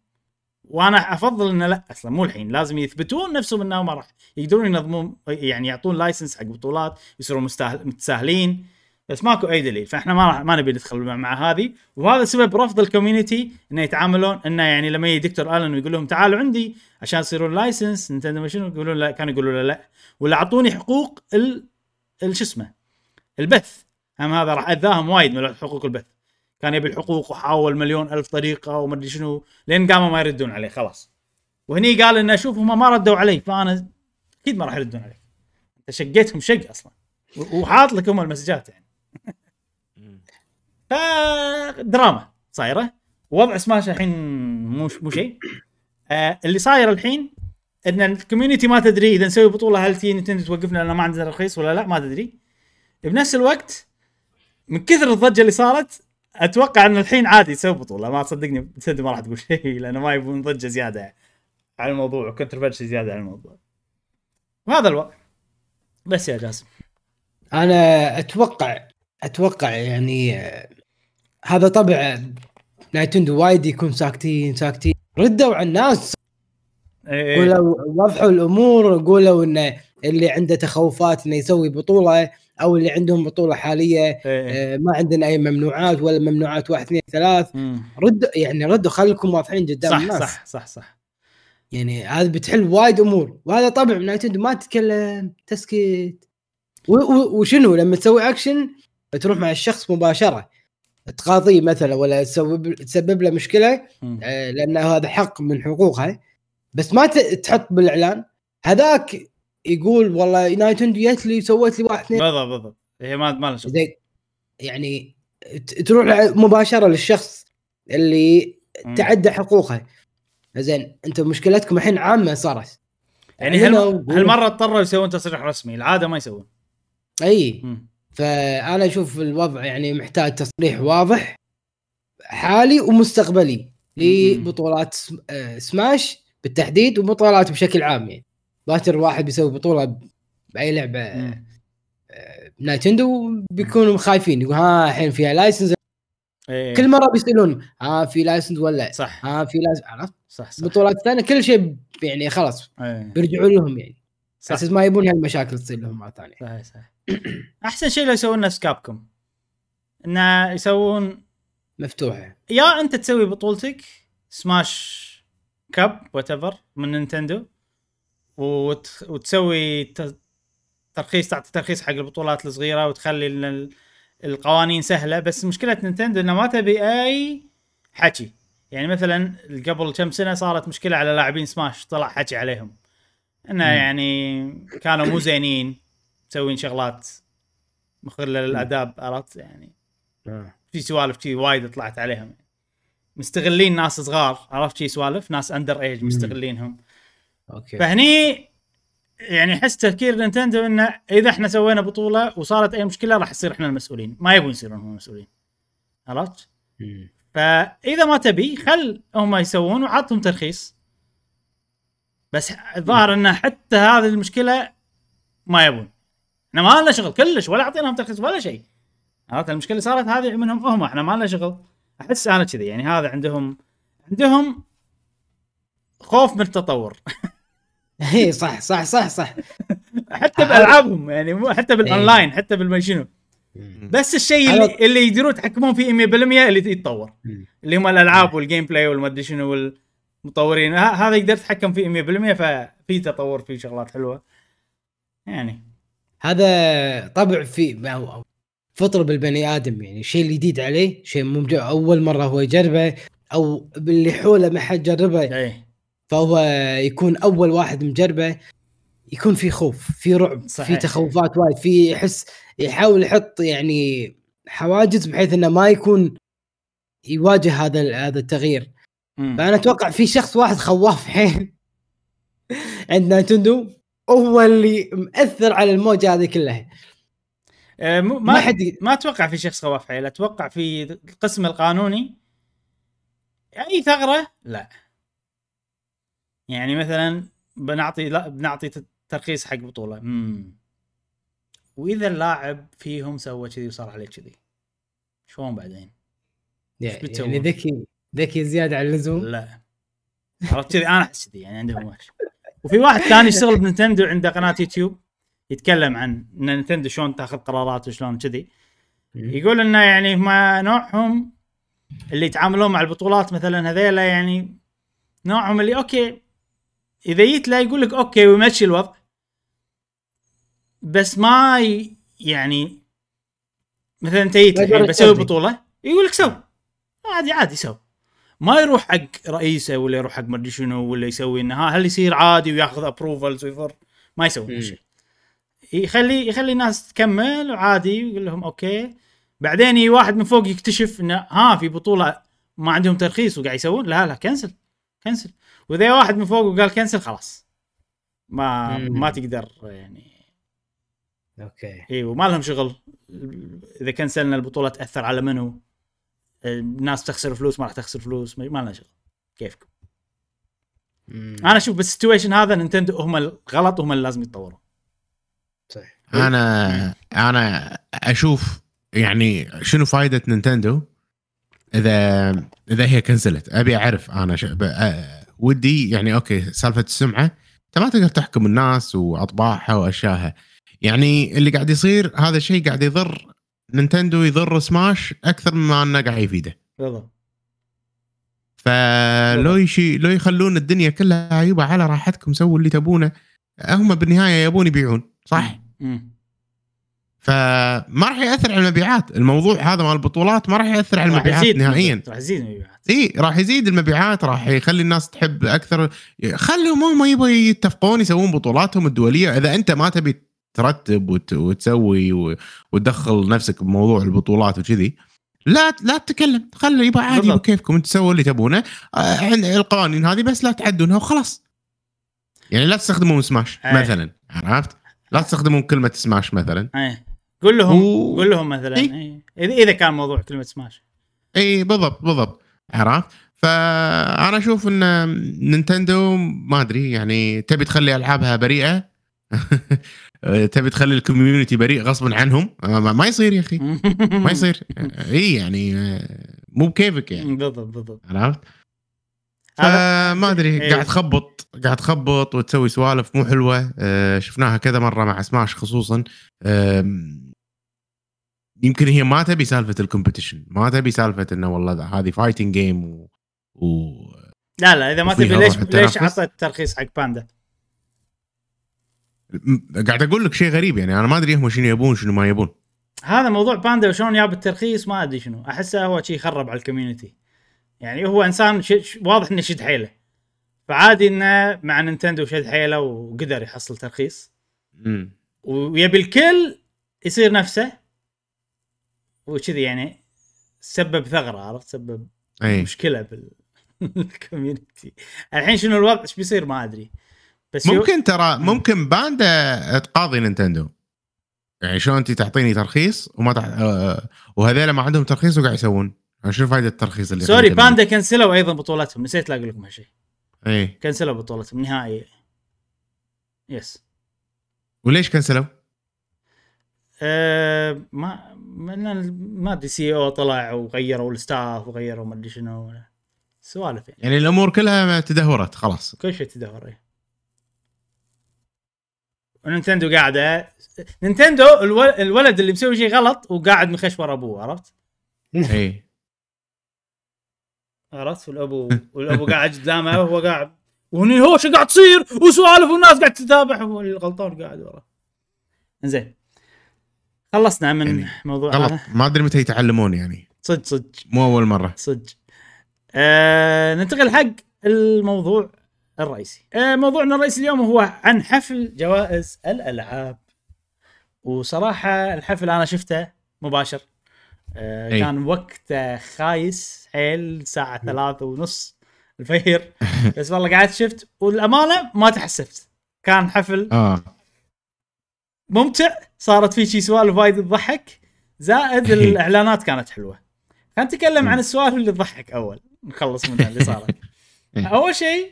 [0.70, 2.50] وأنا افضل انه لا أصلا مو الحين.
[2.52, 4.08] لازم يثبتون نفسهم انهم ما راح
[4.38, 8.66] يقدرون ينظمون يعني يعطون license حق بطولات يصيرون مستاهل متساهلين.
[9.10, 9.86] بس ماكو أي دليل.
[9.86, 11.72] فإحنا ما راح ما نبي ندخل مع, هذه.
[11.96, 16.06] وهذا سبب رفض ال community إنه يتعاملون إنه يعني لما يجي دكتور آلن ويقول لهم
[16.06, 19.82] تعالوا عندي عشان يصيرون license Nintendo شنو يقولون لا كانوا يقولوا لا.
[20.20, 21.68] ولا أعطوني حقوق ال-
[22.22, 22.72] شو اسمه
[23.40, 23.84] البث.
[24.20, 26.06] هم هذا راح أذاهم وايد من حقوق البث.
[26.62, 30.70] كان يبي الحقوق وحاول مليون ألف طريقة وما أدري شنو لين قاموا ما يردون عليه
[30.70, 31.12] خلاص.
[31.68, 33.88] وهني قال إنه شوف هم ما ردوا علي فأنا
[34.42, 35.20] أكيد ما راح يردون عليك
[35.80, 36.92] أنت شقيتهم شق أصلا.
[37.38, 38.86] وحاط لك هم المسجات يعني.
[40.90, 42.94] فدراما صايرة.
[43.32, 44.10] وضع سماش الحين
[44.66, 45.40] مو مو شيء.
[46.12, 47.34] آه اللي صاير الحين
[47.88, 51.24] إن ال community ما تدري إذا نسوي بطولة هل تبي Nintendo توقفنا لأن ما عندنا
[51.24, 52.34] ترخيص ولا لا ما تدري.
[53.04, 53.88] بنفس الوقت
[54.68, 56.02] من كثر الضجة اللي صارت
[56.36, 58.10] أتوقع إن الحين عادي يسوي بطولة.
[58.10, 61.16] ما تصدقني Nintendo ما راح تقول شيء لأنه ما يبون ضجة زيادة
[61.80, 63.58] على الموضوع و controversy زيادة على الموضوع.
[64.68, 65.14] وهذا الوضع
[66.06, 66.66] بس يا جاسم.
[67.54, 68.88] أنا أتوقع
[69.24, 70.70] أتوقع يعني آه،
[71.46, 72.20] هذا طبع
[72.94, 74.94] Nintendo وايد يكون ساكتين ساكتين.
[75.20, 76.14] ردوا على الناس.
[77.08, 77.36] إيه.
[77.36, 82.32] قولوا وضحوا الأمور قولوا انه اللي عنده تخوفات إنه يسوي بطولة.
[82.62, 84.20] أو اللي عندهم بطولة حالية إيه.
[84.26, 87.48] آه، ما عندنا أي ممنوعات ولا ممنوعات واحد اثنين ثلاث.
[88.04, 90.20] ردوا يعني ردوا خليكم واضحين قدام صح الناس.
[90.20, 91.00] صح صح صح.
[91.72, 93.38] يعني هذا بتحل وايد أمور.
[93.46, 96.16] وهذا طبع من ما تتكلم تسكت.
[96.88, 98.70] وشنو؟ لما تسوي أكشن
[99.22, 100.50] تروح مع الشخص مباشرة.
[101.18, 103.82] تقاضيه مثلا ولا تسبب تسبب له مشكلة.
[104.24, 106.20] آه، لأنه هذا حق من حقوقها
[106.74, 108.24] بس ما تحط بالإعلان.
[108.66, 109.30] هذاك
[109.70, 112.20] يقول والله Nintendo جت لي سويت لي واحد اثنين.
[112.20, 112.78] بالضبط بالضبط.
[113.02, 113.88] هي ما ما لها
[114.60, 115.16] يعني
[115.86, 116.06] تروح
[116.36, 117.46] مباشرة للشخص
[117.92, 118.56] اللي
[118.86, 118.96] مم.
[118.96, 119.82] تعدى حقوقه.
[120.58, 122.80] زين انت مشكلتكم الحين عامة صارت.
[123.40, 126.46] يعني هال- و- هالمرة اضطروا يسوون تصريح رسمي العادة ما يسوون.
[127.24, 127.62] أي.
[127.64, 127.88] مم.
[128.12, 131.36] فأنا أشوف الوضع يعني محتاج تصريح واضح
[132.24, 133.72] حالي ومستقبلي.
[133.98, 134.98] لبطولات
[135.30, 138.26] آه، سماش بالتحديد وبطولات بشكل عام يعني.
[138.70, 140.00] باكر واحد بيسوي بطولة
[140.54, 141.00] بأي لعبة.
[141.00, 141.44] آه،
[142.60, 145.74] Nintendo بيكونوا خايفين يقول ها الحين فيها license
[146.50, 146.74] إيه.
[146.74, 149.26] كل مرة بيسألون ها في license ولا صح.
[149.26, 150.64] ها في license عرفت؟ صح صح.
[150.64, 153.12] بطولات ثانية كل شيء يعني خلاص إيه.
[153.16, 153.96] بيرجعون لهم يعني.
[154.40, 154.56] صح.
[154.56, 156.36] أساس ما يبون هالمشاكل تصير لهم مرة ثانية.
[156.42, 156.92] صحيح صح
[157.66, 159.06] أحسن شيء لو يسوون نفس Capcom
[160.06, 161.24] إنه يسوون
[161.80, 162.38] مفتوحة.
[162.50, 163.82] يا أنت تسوي بطولتك
[164.30, 165.10] سماش
[165.74, 166.32] cap what
[166.76, 167.46] من نينتندو
[168.40, 169.06] وت...
[169.10, 170.18] وتسوي ت...
[170.94, 173.70] ترخيص تعطي ترخيص حق البطولات الصغيرة وتخلي ال- ال-
[174.24, 175.20] القوانين سهلة.
[175.20, 177.44] بس مشكلة نينتندو إنه ما تبي أي
[177.94, 178.32] حچي.
[178.72, 179.34] يعني مثلا
[179.68, 182.76] قبل كم سنة صارت مشكلة على لاعبين سماش طلع حچي عليهم.
[183.50, 185.76] إنه يعني كانوا مو زينين
[186.30, 187.08] مسوين شغلات
[188.04, 189.72] مخله للاداب عرفت؟ يعني
[190.28, 190.54] آه.
[190.72, 192.36] في سوالف شي وايد طلعت عليهم.
[193.18, 196.78] مستغلين ناس صغار عرفت شي سوالف؟ ناس under age مستغلينهم.
[197.52, 197.78] okay.
[197.78, 198.50] فهني
[199.20, 203.68] يعني احس تفكير نينتندو إنه إذا إحنا سوينا بطولة وصارت أي مشكلة راح يصير إحنا
[203.68, 204.18] المسؤولين.
[204.20, 205.28] ما يبون يصيرون هم المسؤولين.
[206.08, 206.50] عرفت؟
[207.34, 210.76] فإذا ما تبي خل هم يسوون وعطهم ترخيص.
[212.34, 214.72] بس الظاهر انه حتى هذه المشكلة
[215.46, 215.90] ما يبون.
[216.50, 218.64] إحنا ما لنا شغل كلش ولا أعطيناهم ترخيص ولا شيء.
[219.30, 221.58] عرفت؟ المشكلة صارت هذه منهم هم إحنا ما لنا شغل.
[222.02, 223.58] أحس أنا كذي يعني هذا عندهم
[224.12, 224.64] عندهم
[226.00, 226.98] خوف من التطور.
[228.14, 229.36] اي صح صح صح صح.
[230.12, 233.08] حتى بالالعابهم يعني مو حتى بالاونلاين حتى بالمشينو
[233.90, 236.14] بس الشيء اللي, اللي يقدرون يتحكمون فيه 100%
[236.48, 237.12] اللي يتطور.
[237.64, 239.50] اللي هم الألعاب وال gameplay والمدري شنو
[240.26, 240.74] والمطورين.
[240.74, 244.24] ه- هذا يقدر يتحكم فيه 100% ففي تطور في شغلات حلوة.
[245.28, 245.60] يعني.
[246.22, 248.24] هذا طبع في أو-
[248.74, 252.96] فطر بالبني آدم يعني الشيء الجديد عليه شيء مو مج- أول مرة هو يجربه
[253.34, 255.22] أو باللي حوله ما حد جربه.
[255.22, 255.54] اي
[256.10, 256.40] فهو
[256.80, 258.38] يكون أول واحد مجربه
[259.12, 260.68] يكون في خوف في رعب صحيح.
[260.68, 262.26] في تخوفات وايد في يحس
[262.60, 264.16] يحاول يحط يعني
[264.48, 266.14] حواجز بحيث إنه ما يكون
[267.08, 268.72] يواجه هذا هذا التغيير
[269.18, 269.38] مم.
[269.38, 271.54] فأنا أتوقع في شخص واحد خواف حيل
[272.92, 273.68] عند نايتندو
[274.10, 276.70] هو اللي مأثر على الموجة هذه كلها
[277.80, 282.18] آه، ما ما حد ما أتوقع في شخص خواف حيل أتوقع في القسم القانوني
[283.58, 284.70] اي ثغرة لا
[286.50, 287.24] يعني مثلا
[287.58, 288.72] بنعطي لا بنعطي
[289.10, 289.98] ترخيص حق بطولة.
[289.98, 290.52] امم
[291.78, 294.32] وإذا اللاعب فيهم سوى كذي وصار عليه كذي
[295.28, 295.92] شلون بعدين؟
[296.80, 297.86] يعني؟ يعني ذكي
[298.16, 299.60] ذكي زيادة عن اللزوم؟ لا.
[300.52, 302.12] عرفت كذي؟ أنا أحس كذي يعني عندهم وحش
[302.64, 305.00] وفي واحد ثاني يشتغل بنتندو عنده قناة يوتيوب
[305.50, 308.48] يتكلم عن إن نتندو شلون تاخذ قرارات وشلون كذي.
[309.16, 311.32] يقول إنه يعني ما نوعهم
[312.14, 314.58] اللي يتعاملون مع البطولات مثلا هذيلا يعني
[315.26, 316.22] نوعهم اللي okay
[317.10, 318.94] إذا جيت له يقول لك okay ويمشي الوضع.
[320.82, 321.96] بس ما ي...
[322.20, 322.78] يعني
[324.02, 325.14] مثلا أنت جيت الحين بسوي.
[325.14, 326.32] بطولة يقول لك سو
[327.14, 327.76] عادي عادي سو
[328.40, 332.54] ما يروح حق رئيسه ولا يروح حق مدري شنو ولا يسوي إنه هل يصير عادي
[332.54, 333.74] وياخذ approvals ويفر؟
[334.18, 334.58] ما يسوي.
[334.58, 334.80] هالشيء.
[335.74, 338.96] يخلي يخلي الناس تكمل وعادي ويقول لهم okay.
[339.40, 342.22] بعدين يجي واحد من فوق يكتشف إنه ها في بطولة
[342.58, 344.52] ما عندهم ترخيص وقاعد يسوون لا لا cancel
[345.04, 345.30] cancel
[345.70, 347.48] واذا واحد من فوق وقال cancel خلاص.
[348.30, 349.00] ما مم.
[349.00, 350.12] ما تقدر يعني.
[351.40, 351.86] okay.
[351.92, 352.76] اي وما لهم شغل.
[353.82, 355.62] إذا كنسلنا البطولة تأثر على منو؟
[356.46, 358.90] الناس تخسر فلوس ما راح تخسر فلوس ما لنا شغل.
[359.36, 359.68] كيفكم؟
[361.08, 361.36] مم.
[361.40, 364.60] أنا أشوف بال situation هذا نينتندو هم الغلط وهم اللي لازم يتطوروا.
[365.70, 366.00] صحيح.
[366.14, 368.62] أنا أنا أشوف
[368.94, 370.82] يعني شنو فائده نينتندو؟
[371.76, 372.30] اذا
[372.72, 374.46] إذا هي كنسلت أبي أعرف أنا ش...
[375.40, 377.24] ودي يعني okay سالفة السمعة
[377.68, 380.36] أنت ما تقدر تحكم الناس وأطباعها واشياءها
[380.82, 383.26] يعني اللي قاعد يصير هذا الشيء قاعد يضر
[383.74, 386.58] نينتندو يضر سماش أكثر مما أنه قاعد يفيده.
[386.80, 387.20] بالضبط
[388.58, 393.12] فلو يشي لو يخلون الدنيا كلها يبا على راحتكم سووا اللي تبونه
[393.70, 396.19] هم بالنهاية يبون يبيعون صح؟ مم.
[397.22, 399.12] فما راح يأثر على المبيعات.
[399.12, 402.02] الموضوع هذا مال البطولات ما راح يأثر على راح المبيعات يزيد نهائيا.
[402.08, 402.80] راح يزيد المبيعات.
[402.90, 405.90] إي راح يزيد المبيعات راح يخلي الناس تحب أكثر.
[406.36, 409.38] خليهم هم يبغوا يتفقون يسوون بطولاتهم الدولية.
[409.38, 410.22] إذا أنت ما تبي
[410.54, 411.34] ترتب وت...
[411.34, 412.36] وتسوي و...
[412.72, 414.96] وتدخل نفسك بموضوع البطولات وكذي
[415.46, 416.50] لا لا تتكلم.
[416.56, 417.32] خلي يبقى عادي.
[417.32, 418.64] بكيفكم أنتم سووا اللي تبونه.
[418.96, 421.44] آه، القوانين هذه بس لا تعدونها وخلاص.
[422.52, 423.82] يعني لا تستخدمون سماش أي.
[423.82, 424.78] مثلا عرفت؟
[425.12, 426.70] لا تستخدمون كلمة سماش مثلا.
[426.76, 427.09] إيه.
[427.42, 428.78] قول لهم و- قول لهم مثلا.
[428.78, 428.94] إيه.
[428.94, 429.22] إيه.
[429.38, 430.84] اذا إذا كان موضوع كلمه سماش.
[431.38, 432.42] إي بالضبط بالضبط.
[432.74, 435.08] عرفت؟ فأنا أشوف إن
[435.50, 438.90] نينتندو ما أدري يعني تبي تخلي ألعابها بريئة؟
[440.52, 443.58] تبي تخلي ال community بريء غصبا عنهم؟ ما ما يصير يا أخي.
[444.24, 444.60] ما يصير.
[445.12, 445.74] إي يعني
[446.52, 447.36] مو بكيفك يعني.
[447.36, 448.02] بالضبط بالضبط.
[448.10, 448.40] عرفت؟
[449.60, 450.74] هذا فما أدري إيه.
[450.74, 453.74] قاعد تخبط قاعد تخبط وتسوي سوالف مو حلوة.
[453.80, 456.04] آه، شفناها كذا مرة مع سماش خصوصا.
[456.46, 457.34] آم،
[458.64, 462.84] يمكن هي ما تبي سالفة ال competition ما تبي سالفة إنه والله هذه fighting game
[462.86, 463.10] و,
[463.56, 463.92] و...
[464.60, 465.98] لا لا إذا ما تبي ليش ليش.
[465.98, 467.28] عطيت ترخيص حق باندا
[469.88, 472.50] قاعد أقول لك شيء غريب يعني أنا ما أدري هم شنو يبون شنو ما يبون.
[473.04, 475.44] هذا موضوع باندا وشلون جاب الترخيص؟ ما أدري شنو.
[475.50, 477.16] أحسه هو شيء خرب على ال community
[477.82, 479.00] يعني هو إنسان ش...
[479.06, 479.90] واضح إنه شد حيله.
[480.68, 484.32] فعادي إنه مع نينتندو شد حيله وقدر يحصل ترخيص.
[484.74, 485.12] مم.
[485.44, 486.60] ويبي الكل
[487.06, 487.72] يصير نفسه.
[489.28, 490.00] وكذي يعني
[490.62, 492.08] سبب ثغرة عرفت؟ سبب
[492.44, 492.62] أي.
[492.62, 493.08] مشكلة
[493.82, 494.94] بال community
[495.34, 496.92] الحين شنو الوضع؟ إيش بيصير؟ ما أدري.
[497.54, 500.70] بس يو- ممكن ترى ممكن باندا تقاضي نينتندو.
[501.62, 503.46] يعني شلون انت تعطيني ترخيص وما تح...
[503.46, 505.94] آه، وهذيلا ما عندهم ترخيص وقاعد يسوون.
[506.30, 509.04] شنو فائده الترخيص اللي sorry باندا كنسلوا أيضا بطولتهم.
[509.04, 509.88] نسيت لا أقول لكم هالشيء
[510.48, 512.06] اي كنسلوا بطولتهم نهائي.
[513.50, 513.84] yes
[514.84, 515.46] وليش كنسلوا؟
[517.02, 522.74] أه ما ما أدري CEO طلع وغيروا ال staff وغيروا ما أدري شنو.
[523.42, 524.00] سوالف يعني.
[524.04, 525.96] يعني الأمور كلها تدهورت خلاص.
[525.96, 526.82] كل شيء تدهور إيه.
[529.46, 530.54] ونينتندو قاعدة.
[531.04, 534.74] نينتندو الو- الولد اللي مسوي شيء غلط وقاعد مخش ورا أبوه عرفت؟
[535.36, 535.84] اي
[537.94, 540.52] عرفت؟ والابو والأبو قاعد قدامه وهو قاعد
[540.92, 544.84] وهني هو شو قاعد تصير؟ وسوالف والناس قاعد تتابع هو الغلطان قاعد ورا.
[545.84, 546.16] زين
[547.34, 548.72] خلصنا من يعني موضوع غلط.
[548.72, 548.80] هذا.
[548.94, 550.28] ما أدري متى يتعلمون يعني.
[550.42, 550.92] صدق صدق.
[551.06, 551.74] مو أول مرة.
[551.76, 552.10] صدق.
[552.92, 554.32] آه ننتقل حق
[554.66, 555.50] الموضوع
[556.00, 556.46] الرئيسي.
[556.54, 560.18] آه موضوعنا الرئيسي اليوم هو عن حفل جوائز الألعاب.
[561.24, 563.08] وصراحة الحفل أنا شفته
[563.42, 563.82] مباشر.
[564.56, 565.00] آه أي.
[565.00, 566.79] كان وقته خايس.
[566.94, 568.78] حيل الساعة ثلاثة ونص
[569.20, 569.74] الفير
[570.18, 572.70] بس والله قعدت شفت والأمانة ما تحسفت.
[573.04, 574.04] كان حفل آه.
[575.50, 578.00] ممتع صارت فيه شي سوالف وايد تضحك.
[578.40, 580.20] زائد الإعلانات كانت حلوة.
[580.76, 582.60] خلينا نتكلم عن السوالف اللي تضحك أول.
[582.84, 583.96] نخلص منها اللي صارت.
[584.58, 585.32] أول شيء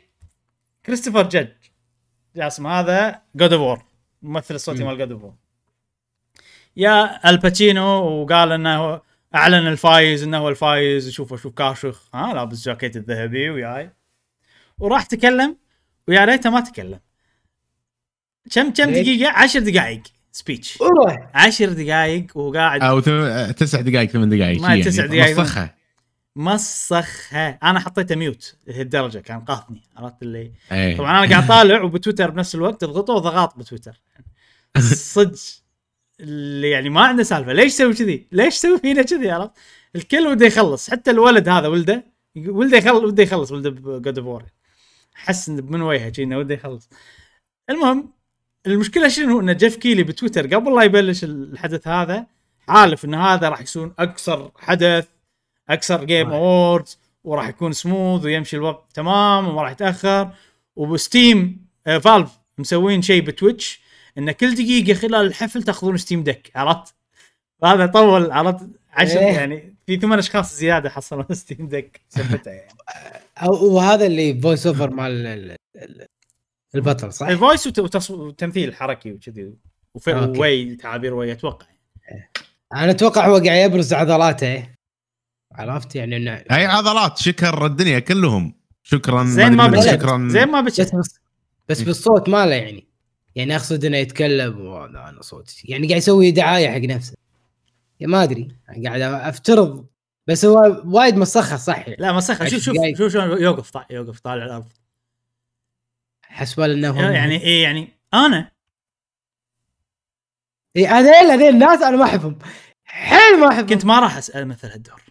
[0.85, 1.57] كريستوفر جاج
[2.35, 3.83] جاسم هذا جود اوف وور
[4.23, 5.33] الممثل الصوتي مال جود اوف وور
[6.77, 9.01] يا الباتشينو وقال إنه
[9.35, 12.09] أعلن الفايز إنه هو الفايز وشوفوا شوف كاشخ.
[12.15, 13.91] ها لابس جاكيت الذهبي وياي.
[14.79, 15.57] وراح تكلم
[16.07, 16.99] ويا ريته ما تكلم.
[18.51, 22.81] كم كم؟ دقيقة؟ عشر دقائق speech وروح عشر دقائق وقاعد.
[22.83, 24.61] أو ثم- تسع دقائق ثمان دقائق.
[24.61, 25.39] ما تسع يعني دقايق.
[25.39, 25.75] مسخها
[26.35, 29.83] مسخها أنا حطيته mute لهالدرجة كان قاطني.
[29.97, 30.97] عرفت اللي؟ إيه.
[30.97, 34.01] طبعا أنا قاعد طالع وبتويتر بنفس الوقت ضغطوا ضغط بتويتر.
[35.13, 35.39] صدق.
[36.19, 37.53] اللي يعني ما عنده سالفة.
[37.53, 39.51] ليش تسوي كذي؟ ليش تسوي فينا كذي؟ عرفت؟
[39.95, 40.89] الكل وده يخلص.
[40.89, 42.03] حتى الولد هذا ولده
[42.47, 44.43] ولده يخلص وده يخلص ولده ب God of
[45.13, 46.89] حس من وجهه إنه وده يخلص.
[47.69, 48.09] المهم
[48.67, 52.25] المشكلة شنو؟ إن جيف كيلي بتويتر قبل لا يبلش الحدث هذا
[52.67, 55.07] حالف إن هذا راح يكون أكثر حدث
[55.69, 60.29] أكثر Game Awards وراح يكون سموث ويمشي الوقت تمام وما راح يتأخر.
[60.75, 63.86] وب Steam آه Valve مسوين شيء ب Twitch.
[64.17, 66.95] إن كل دقيقة خلال الحفل تاخذون Steam Deck عرفت؟
[67.63, 69.25] هذا طول عرفت؟ عشر إيه.
[69.33, 72.71] يعني في ثمان أشخاص زيادة حصلوا Steam Deck سبتها يعني.
[73.39, 76.05] أو- وهذا اللي voice over مال ال- ال-
[76.75, 77.67] البطل صح؟ ال voice
[78.09, 79.53] وتمثيل حركي وكذي
[79.93, 80.39] وف- okay.
[80.39, 81.65] وي تعابير وي أتوقع.
[82.75, 84.69] أنا أتوقع هو قاعد يبرز عضلاته
[85.51, 88.53] عرفت؟ يعني انه هاي عضلات شكر الدنيا كلهم.
[88.83, 90.27] شكرا زين ما بشت شكرا.
[90.29, 91.19] زين ما بشت بس,
[91.69, 92.86] بس بالصوت ماله يعني.
[93.37, 97.13] يعني أقصد إنه يتكلم وهذا أنا صوتي يعني قاعد يسوي دعاية حق نفسه.
[97.99, 98.47] يا ما أدري.
[98.85, 99.87] قاعد أفترض.
[100.27, 102.97] بس هو وايد مسخه صح؟ لا مسخه شوف عشر شوف دقايق.
[102.97, 104.71] شوف شلون يوقف طالع يوقف طالع الأرض.
[106.21, 108.51] حسب إنه يعني إيه يعني أنا
[110.75, 112.39] إيه، هذيل هذيل الناس أنا ما أحبهم.
[112.85, 113.67] حيل ما أحبهم.
[113.67, 115.01] كنت ما راح أسأل مثل هالدور.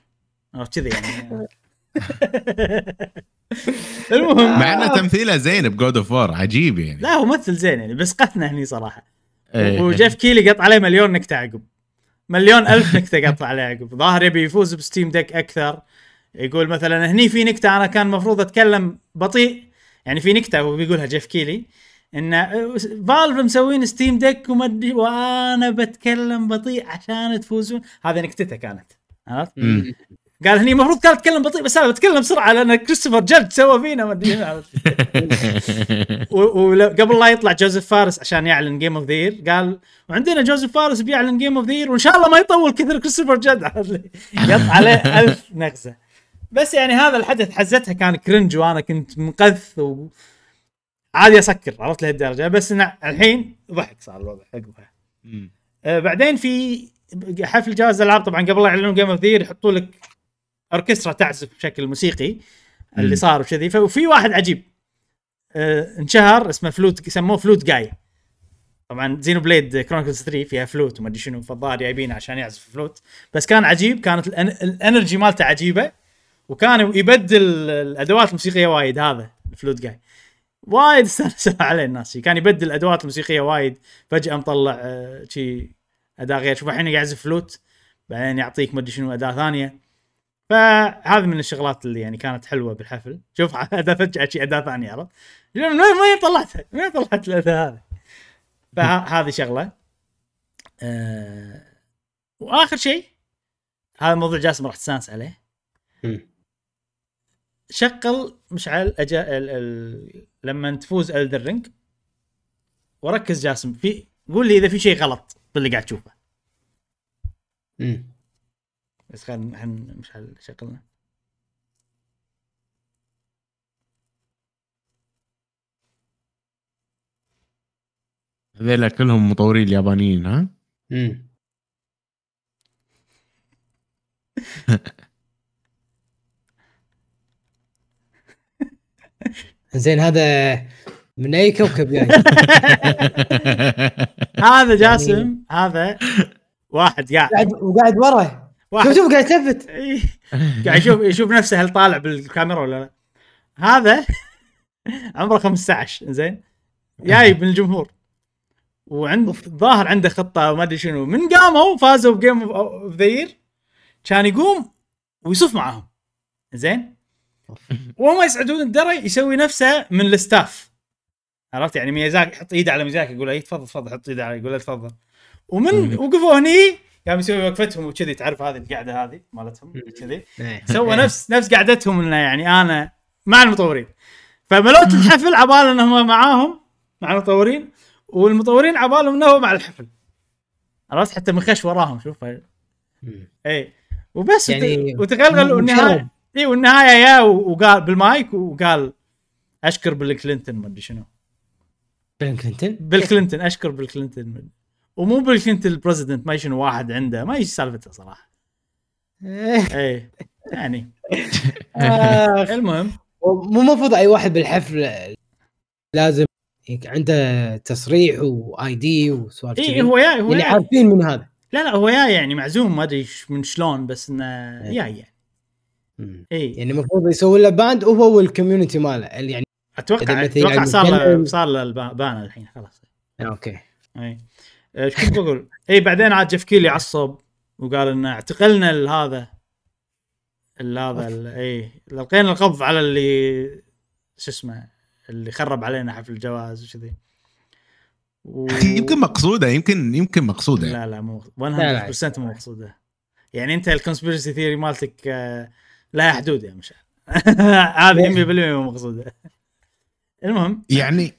[0.55, 1.47] عرفت كذي يعني؟
[4.13, 4.59] المهم.
[4.59, 7.01] مع إنه تمثيله زين ب God of War عجيب يعني.
[7.01, 9.07] لا هو ممثل زين يعني بس قتنا هني صراحة.
[9.55, 9.81] إيه.
[9.81, 11.63] وجيف كيلي قط عليه مليون نكتة عقب.
[12.29, 13.95] مليون ألف نكتة قط عليه عقب.
[13.95, 15.81] ظاهر يبي يفوز ب Steam Deck أكثر.
[16.35, 19.63] يقول مثلا هني في نكتة أنا كان المفروض أتكلم بطيء.
[20.07, 21.65] يعني في نكتة هو بيقولها جيف كيلي
[22.15, 22.47] إن
[23.09, 27.81] Valve مسوين Steam Deck وما أدري وأنا بتكلم بطيء عشان تفوزون.
[28.03, 28.93] هذه نكتته كانت
[29.29, 29.53] عرفت؟
[30.45, 34.05] قال هني المفروض كان اتكلم بطيء بس أنا بتكلم بسرعة لأن كريستوفر جدج سوى فينا
[34.05, 34.37] ما أدري؟
[36.31, 41.39] وقبل لا يطلع جوزيف فارس عشان يعلن game of the قال وعندنا جوزيف فارس بيعلن
[41.39, 43.41] game of the وإن شاء الله ما يطول كثر كريستوفر
[43.83, 45.95] لي؟ قط عليه ألف نغزة
[46.53, 50.09] بس يعني هذا الحدث حزتها كان cringe وأنا كنت منقذ و
[51.15, 52.73] عادي أسكر عرفت لهالدرجة بس
[53.05, 54.91] الحين ضحك صار الوضع عقبها.
[55.85, 56.85] آه، بعدين في
[57.43, 59.89] حفل جوائز الالعاب طبعا قبل لا يعلنون game of the يحطوا لك
[60.73, 62.37] أوركسترا تعزف بشكل موسيقي
[62.99, 63.17] اللي.
[63.17, 63.71] صار وكذي.
[63.71, 64.63] ففي واحد عجيب.
[65.53, 67.93] آه، انشهر اسمه فلوت سموه flute guy.
[68.89, 73.03] طبعا Xenoblade Chronicles 3 فيها فلوت وما أدري شنو فالظاهر جايبينه عشان يعزف فلوت.
[73.35, 75.93] بس كان عجيب كانت ال energy مالته عجيبة
[76.49, 80.01] وكان يبدل الأدوات الموسيقية وايد هذا الفلوت جاي.
[80.63, 82.19] وايد استانسوا عليه الناس.
[82.19, 83.79] كان يبدل الأدوات الموسيقية وايد.
[84.11, 85.71] فجأة مطلع آه، شي
[86.19, 86.55] اداء غير.
[86.57, 87.61] شوف الحين قاعد يعزف فلوت
[88.09, 89.86] بعدين يعطيك ما أدري شنو اداء ثانية.
[90.51, 95.11] فهذه من الشغلات اللي يعني كانت حلوة بالحفل شوف اداء فجأة شي اداء ثاني عرفت
[95.55, 97.83] من وين طلعتها؟ من وين طلعت الاداء هذا؟
[98.77, 99.73] فهذه شغلة
[100.83, 101.63] آه
[102.41, 103.05] وآخر شيء
[103.99, 105.41] هذا موضوع جاسم راح تستانس عليه.
[107.71, 111.67] شغل مشعل أجا ال ال لما تفوز الدر رينج
[113.03, 116.13] وركز جاسم في قول لي إذا في شيء غلط باللي قاعد تشوفه
[117.79, 118.16] مم.
[119.11, 119.67] بس خلينا
[119.97, 120.83] مشعل شغلنا
[128.61, 130.49] هذيلا كلهم مطورين اليابانيين ها
[130.91, 131.27] مم.
[139.75, 140.55] زين هذا
[141.17, 142.09] من أي كوكب جاي؟
[144.49, 145.99] هذا جاسم هذا
[146.71, 148.93] واحد قاعد قاعد وقاعد ورا واحد.
[148.93, 149.69] شوف قاعد يثبت.
[149.71, 150.01] إيه.
[150.65, 152.91] قاعد يشوف يشوف نفسه هل طالع بالكاميرا ولا لا.
[153.59, 154.07] هذا
[155.17, 156.41] عمره 15 زين
[157.01, 157.91] جاي من الجمهور
[158.87, 161.07] وعند ظاهر عنده خطة وما أدري شنو.
[161.07, 163.37] من قاموا فازوا ب game of the year
[164.05, 164.71] كان يقوم
[165.25, 165.87] ويصف معاهم.
[166.55, 166.97] زين
[167.97, 170.71] وهم يصعدون الدرج يسوي نفسه من ال staff.
[171.55, 173.91] عرفت؟ يعني ميازاكي يحط إيده على ميازاكي يقول له "إيه، تفضل تفضل.
[173.91, 174.91] حط إيده عليه يقول له تفضل.
[175.49, 180.25] ومن وقفوا هني قام يسوي وقفتهم وكذي تعرف هذه القعدة هذه مالتهم؟ كذي.
[180.41, 180.65] إيه.
[180.65, 182.93] سوى نفس نفس قعدتهم انه يعني أنا
[183.27, 183.87] مع المطورين.
[184.47, 186.61] فملوت الحفل عبال انهم معاهم
[187.03, 187.71] مع المطورين
[188.09, 189.87] والمطورين عبالهم انه هو مع الحفل.
[190.91, 192.25] عرفت؟ حتى من خش وراهم شوف.
[193.47, 193.73] اي
[194.15, 196.09] وبس يعني وتغلغل والنهايه.
[196.37, 198.93] اي والنهاية يا وقال بالمايك وقال
[199.65, 201.05] أشكر بيل كلينتون ما أدري شنو.
[202.21, 204.51] بيل كلينتون؟ بيل كلينتون أشكر بيل كلينتون
[204.97, 208.31] ومو بيل كلينتون ال president ما شنو واحد عنده ما إيش سالفته صراحة.
[209.25, 210.11] اي
[210.53, 210.91] يعني.
[211.77, 212.91] آه، المهم.
[213.25, 214.91] مو المفروض أي واحد بالحفل
[215.95, 216.25] لازم
[216.87, 219.65] عنده تصريح و ID وسوالف اي.
[219.65, 221.27] إيه، هو جاي هو يعني عارفين من هذا.
[221.53, 224.73] لا لا هو جاي يعني معزوم ما أدري من شلون بس إنه إيه.
[224.73, 225.15] جاي يعني.
[226.33, 229.07] اي يعني المفروض يسوي له ban وهو وال community ماله.
[229.07, 229.45] يعني
[229.79, 232.83] أتوقع أتوقع صار له صار له الب- ban الحين خلاص.
[233.21, 233.59] okay.
[233.97, 234.19] اي
[234.77, 237.15] إيش كنت بقول؟ اي بعدين عاد جيف كيلي عصب
[237.59, 239.29] وقال ان اعتقلنا ال- هذا.
[240.61, 243.47] ال- هذا ال- اي لقينا القبض على اللي
[244.17, 244.69] شو اسمه
[245.11, 246.95] اللي خرب علينا حفل الجوائز وكذي
[248.25, 248.47] و...
[248.79, 250.73] يمكن مقصوده يمكن يمكن مقصوده.
[250.73, 251.93] لا لا مو لا.
[251.93, 252.77] 100% مو مقصوده
[253.33, 255.51] يعني أنت ال conspiracy theory مالتك آه،
[255.95, 256.79] لها حدود يا مشعل.
[257.77, 259.15] هذه 100% مو مقصوده
[260.25, 260.63] المهم.
[260.71, 261.13] يعني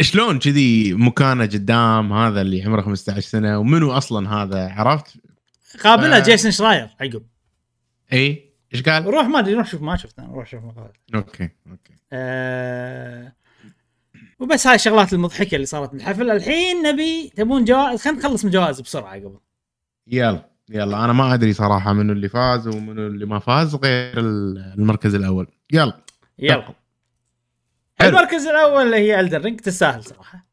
[0.00, 5.16] شلون كذي مكانه قدام هذا اللي عمره 15 سنة؟ ومنو أصلا هذا؟ عرفت؟
[5.84, 6.22] قابلها آه.
[6.22, 7.22] جيسون شراير عقب.
[8.12, 11.94] إي؟ إيش قال؟ روح ما أدري روح شوف ما شفته روح شوف مقابل okay okay.
[12.12, 13.32] آه
[14.38, 18.80] وبس هاي الشغلات المضحكة اللي صارت بالحفل الحين نبي تبون جوائز؟ خلينا نخلص من الجوائز
[18.80, 19.38] بسرعة قبل
[20.06, 21.04] يلا يلا.
[21.04, 25.46] أنا ما أدري صراحة منو اللي فاز ومنو اللي ما فاز غير المركز الأول.
[25.72, 26.00] يلا.
[26.38, 26.74] يلا.
[28.08, 30.46] المركز الأول اللي هي Elden Ring تستاهل صراحة.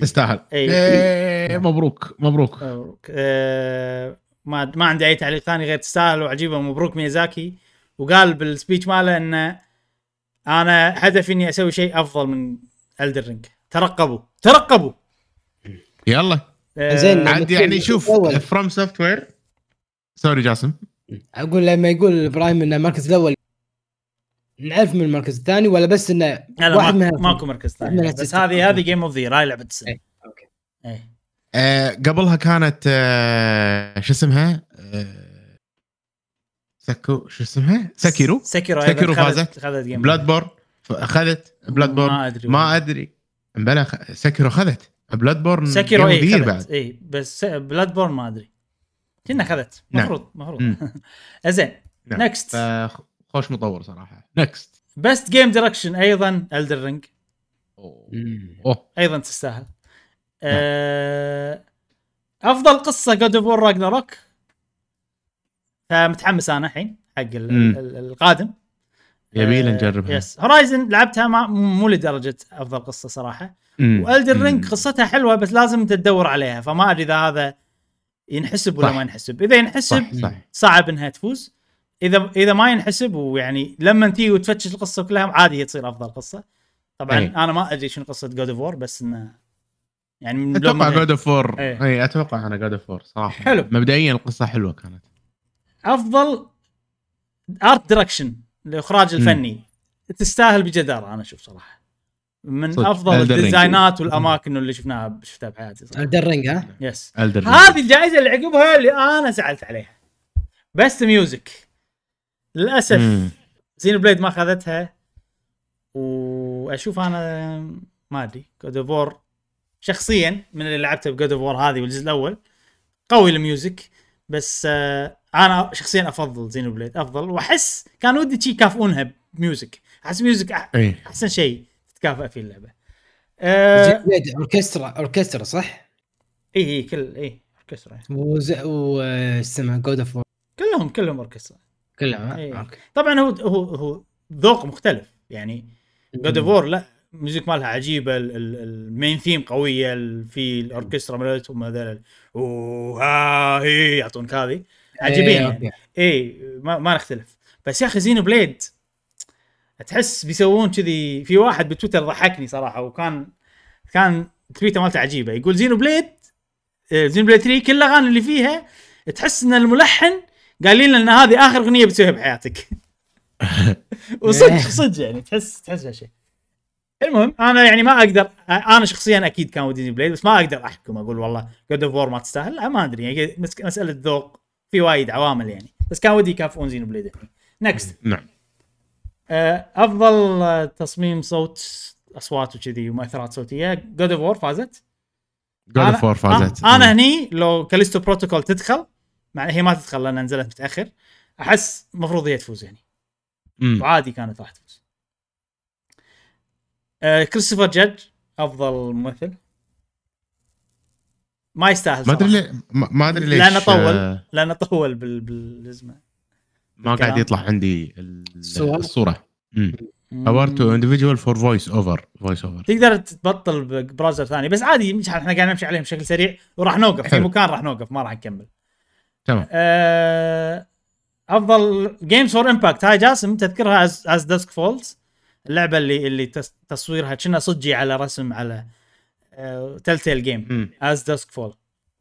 [0.00, 0.40] تستاهل.
[0.52, 0.70] إي.
[0.70, 2.62] إيه مبروك مبروك.
[3.10, 7.54] آه ما ما عندي أي تعليق ثاني غير تستاهل وعجيبه مبروك ميازاكي.
[7.98, 9.60] وقال بال speech ماله انه
[10.46, 12.56] أنا هدفي إني أسوي شيء أفضل من
[13.00, 14.92] Elden Ring ترقبوا ترقبوا.
[16.06, 16.40] يلا.
[16.78, 17.28] آه، زين.
[17.28, 18.10] عاد يعني شوف.
[18.38, 19.28] FromSoftware
[20.16, 20.72] sorry جاسم.
[21.34, 23.34] أقول لما يقول إبراهيم إنه المركز الأول
[24.60, 28.12] نعرف من المركز الثاني ولا بس إنه لا لا واحد ما من ماكو مركز ثاني.
[28.12, 30.46] بس هذه هذه game of the هاي لعبة السنة إيه، okay.
[30.84, 31.10] إيه
[31.54, 35.56] آه قبلها كانت آه شو اسمها؟ آه
[36.78, 39.66] سكو شو اسمها؟ Sekiro Sekiro Sekiro فازت.
[39.66, 40.48] Bloodborne
[40.90, 43.12] اخذت Bloodborne ما أدري ما أدري
[43.54, 44.12] بلا خ...
[44.12, 48.50] Sekiro اخذت Bloodborne Sekiro اي خذت اي بس Bloodborne ما أدري
[49.26, 50.06] كنا خذت نعم.
[50.06, 50.76] المفروض المفروض مم.
[51.46, 51.72] زين
[52.06, 52.22] نعم.
[52.22, 54.28] next ف- خوش مطور صراحة.
[54.36, 57.04] next best game direction أيضا Elden Ring.
[57.78, 58.86] أوه.
[58.98, 59.66] أيضا تستاهل.
[60.42, 61.62] آه،
[62.42, 64.14] أفضل قصة God of War Ragnarok
[65.90, 67.78] فمتحمس أنا الحين حق ال- مم.
[67.78, 68.50] ال- القادم.
[69.34, 73.54] يبينا آه، نجربها yes Horizon لعبتها ما مو لدرجة أفضل قصة صراحة.
[73.80, 74.68] و Elden Ring.
[74.70, 77.54] قصتها حلوة بس لازم انت تدور عليها فما أدري إذا هذا
[78.28, 78.94] ينحسب ولا صح.
[78.94, 79.42] ما ينحسب.
[79.42, 80.32] إذا ينحسب صح صح.
[80.52, 81.55] صعب إنها تفوز.
[82.02, 86.44] اذا إذا ما ينحسب ويعني لما تيجي وتفتش القصة كلها عادي هي تصير أفضل قصة.
[86.98, 87.26] طبعا أي.
[87.26, 89.32] أنا ما أدري شنو قصة God of War بس إنه
[90.20, 91.84] يعني من أتوقع God of War إيه.
[91.84, 93.44] اي أتوقع أنا God of War صراحة.
[93.44, 93.68] حلو.
[93.70, 95.04] مبدئيا القصة حلوة كانت.
[95.84, 96.46] أفضل
[97.62, 98.34] art direction
[98.66, 99.60] الاخراج الفني.
[100.16, 101.82] تستاهل بجدارة أنا أشوف صراحة.
[102.44, 102.88] من صدق.
[102.88, 103.20] أفضل.
[103.20, 106.02] ال designات والأماكن اللي شفناها شفتها بحياتي صراحة.
[106.02, 109.96] Elden Ring ها؟ yes هذه الجائزة اللي عقبها اللي أنا زعلت عليها.
[110.74, 111.65] best music
[112.56, 113.32] للأسف.
[113.78, 114.94] Xenoblade ما أخذتها
[115.94, 117.58] وأشوف أنا
[118.10, 119.20] ما أدري God of War
[119.80, 122.38] شخصيا من اللي لعبته ب God of War هذه والجزء الأول.
[123.08, 123.90] قوي ال music
[124.28, 127.30] بس آه أنا شخصيا أفضل Xenoblade أفضل.
[127.30, 129.80] وأحس كان ودي شي يكافئونها ب music.
[130.06, 131.64] أحس music أحسن شيء
[131.94, 132.70] تتكافئ فيه اللعبة.
[133.40, 134.04] آه
[134.36, 135.90] أوركسترا أوركسترا صح؟
[136.56, 137.98] إي إي كل إي أوركسترا.
[138.10, 138.52] وز...
[138.64, 139.00] و
[139.40, 140.18] اسمها God of
[140.58, 141.58] كلهم كلهم أوركسترا.
[141.98, 142.54] كلها إيه.
[142.54, 144.02] ها؟ okay طبعا هو هو هو
[144.32, 145.64] ذوق مختلف يعني
[146.14, 149.94] God of لا ال music مالها عجيبة ال- ال- ال main theme قوية
[150.30, 152.00] في الأوركسترا مالتهم هذول
[152.34, 154.62] وها هي يعطونك هذه
[155.00, 155.54] عجيبين إيه، يعني.
[155.54, 155.70] okay.
[155.98, 157.36] اي ما, ما نختلف
[157.66, 158.62] بس يا أخي Xenoblade
[159.86, 163.26] تحس بيسوون كذي في واحد بتويتر ضحكني صراحة وكان
[163.92, 166.04] كان تويته مالته عجيبة يقول Xenoblade
[166.92, 168.66] آه، Xenoblade 3 كل الأغاني اللي فيها
[169.14, 170.20] تحس إن الملحن
[170.64, 172.68] قايلين لنا إن هذه آخر أغنية بتسويها بحياتك.
[174.22, 176.08] وصدق صدق يعني تحس تحس هالشيء
[177.02, 180.98] المهم أنا يعني ما أقدر أنا شخصيا أكيد كان ودي Blade بس ما أقدر أحكم
[180.98, 184.80] أقول والله God of War ما تستاهل لا ما أدري يعني مس- مسألة ذوق في
[184.80, 187.30] وايد عوامل يعني بس كان ودي يكافئون Xenoblade يعني.
[187.62, 188.26] next نعم.
[189.76, 191.82] أفضل آه، تصميم صوت
[192.16, 194.82] أصوات وكذي ومؤثرات صوتية God of War فازت.
[195.68, 196.64] God of War فازت.
[196.64, 198.86] آه، أنا هني لو Callisto Protocol تدخل
[199.36, 200.88] مع هي ما تدخل لأن نزلت متأخر.
[201.40, 202.78] أحس المفروض هي تفوز يعني.
[203.58, 203.82] مم.
[203.82, 204.82] وعادي كانت راح تفوز.
[207.02, 208.00] آه Christopher Judge
[208.38, 209.34] أفضل ممثل.
[211.54, 212.28] ما يستاهل ما أدري.
[212.28, 216.00] ليه ما ما أدري ليش لأنه طول آه، لأنه طول بال بالازمه
[216.76, 217.18] ما قاعد.
[217.18, 219.26] يطلع عندي ال- الصور؟ الصورة.
[220.12, 224.48] award to individual for voice over voice over تقدر تبطل ب browser ثاني.
[224.48, 226.36] بس عادي مش إحنا قاعد نمشي عليهم بشكل سريع.
[226.56, 227.06] وراح نوقف.
[227.14, 227.20] في.
[227.20, 228.46] مكان راح نوقف ما راح نكمل.
[229.26, 229.46] تمام.
[229.50, 230.66] آه،
[231.28, 234.98] أفضل games for impact هاي جاسم تذكرها As As Dusk Falls
[235.46, 236.30] اللعبة اللي اللي
[236.68, 238.64] تصويرها كنا صجي على رسم على
[239.84, 240.70] Telltale game.
[240.82, 241.54] As Dusk Fall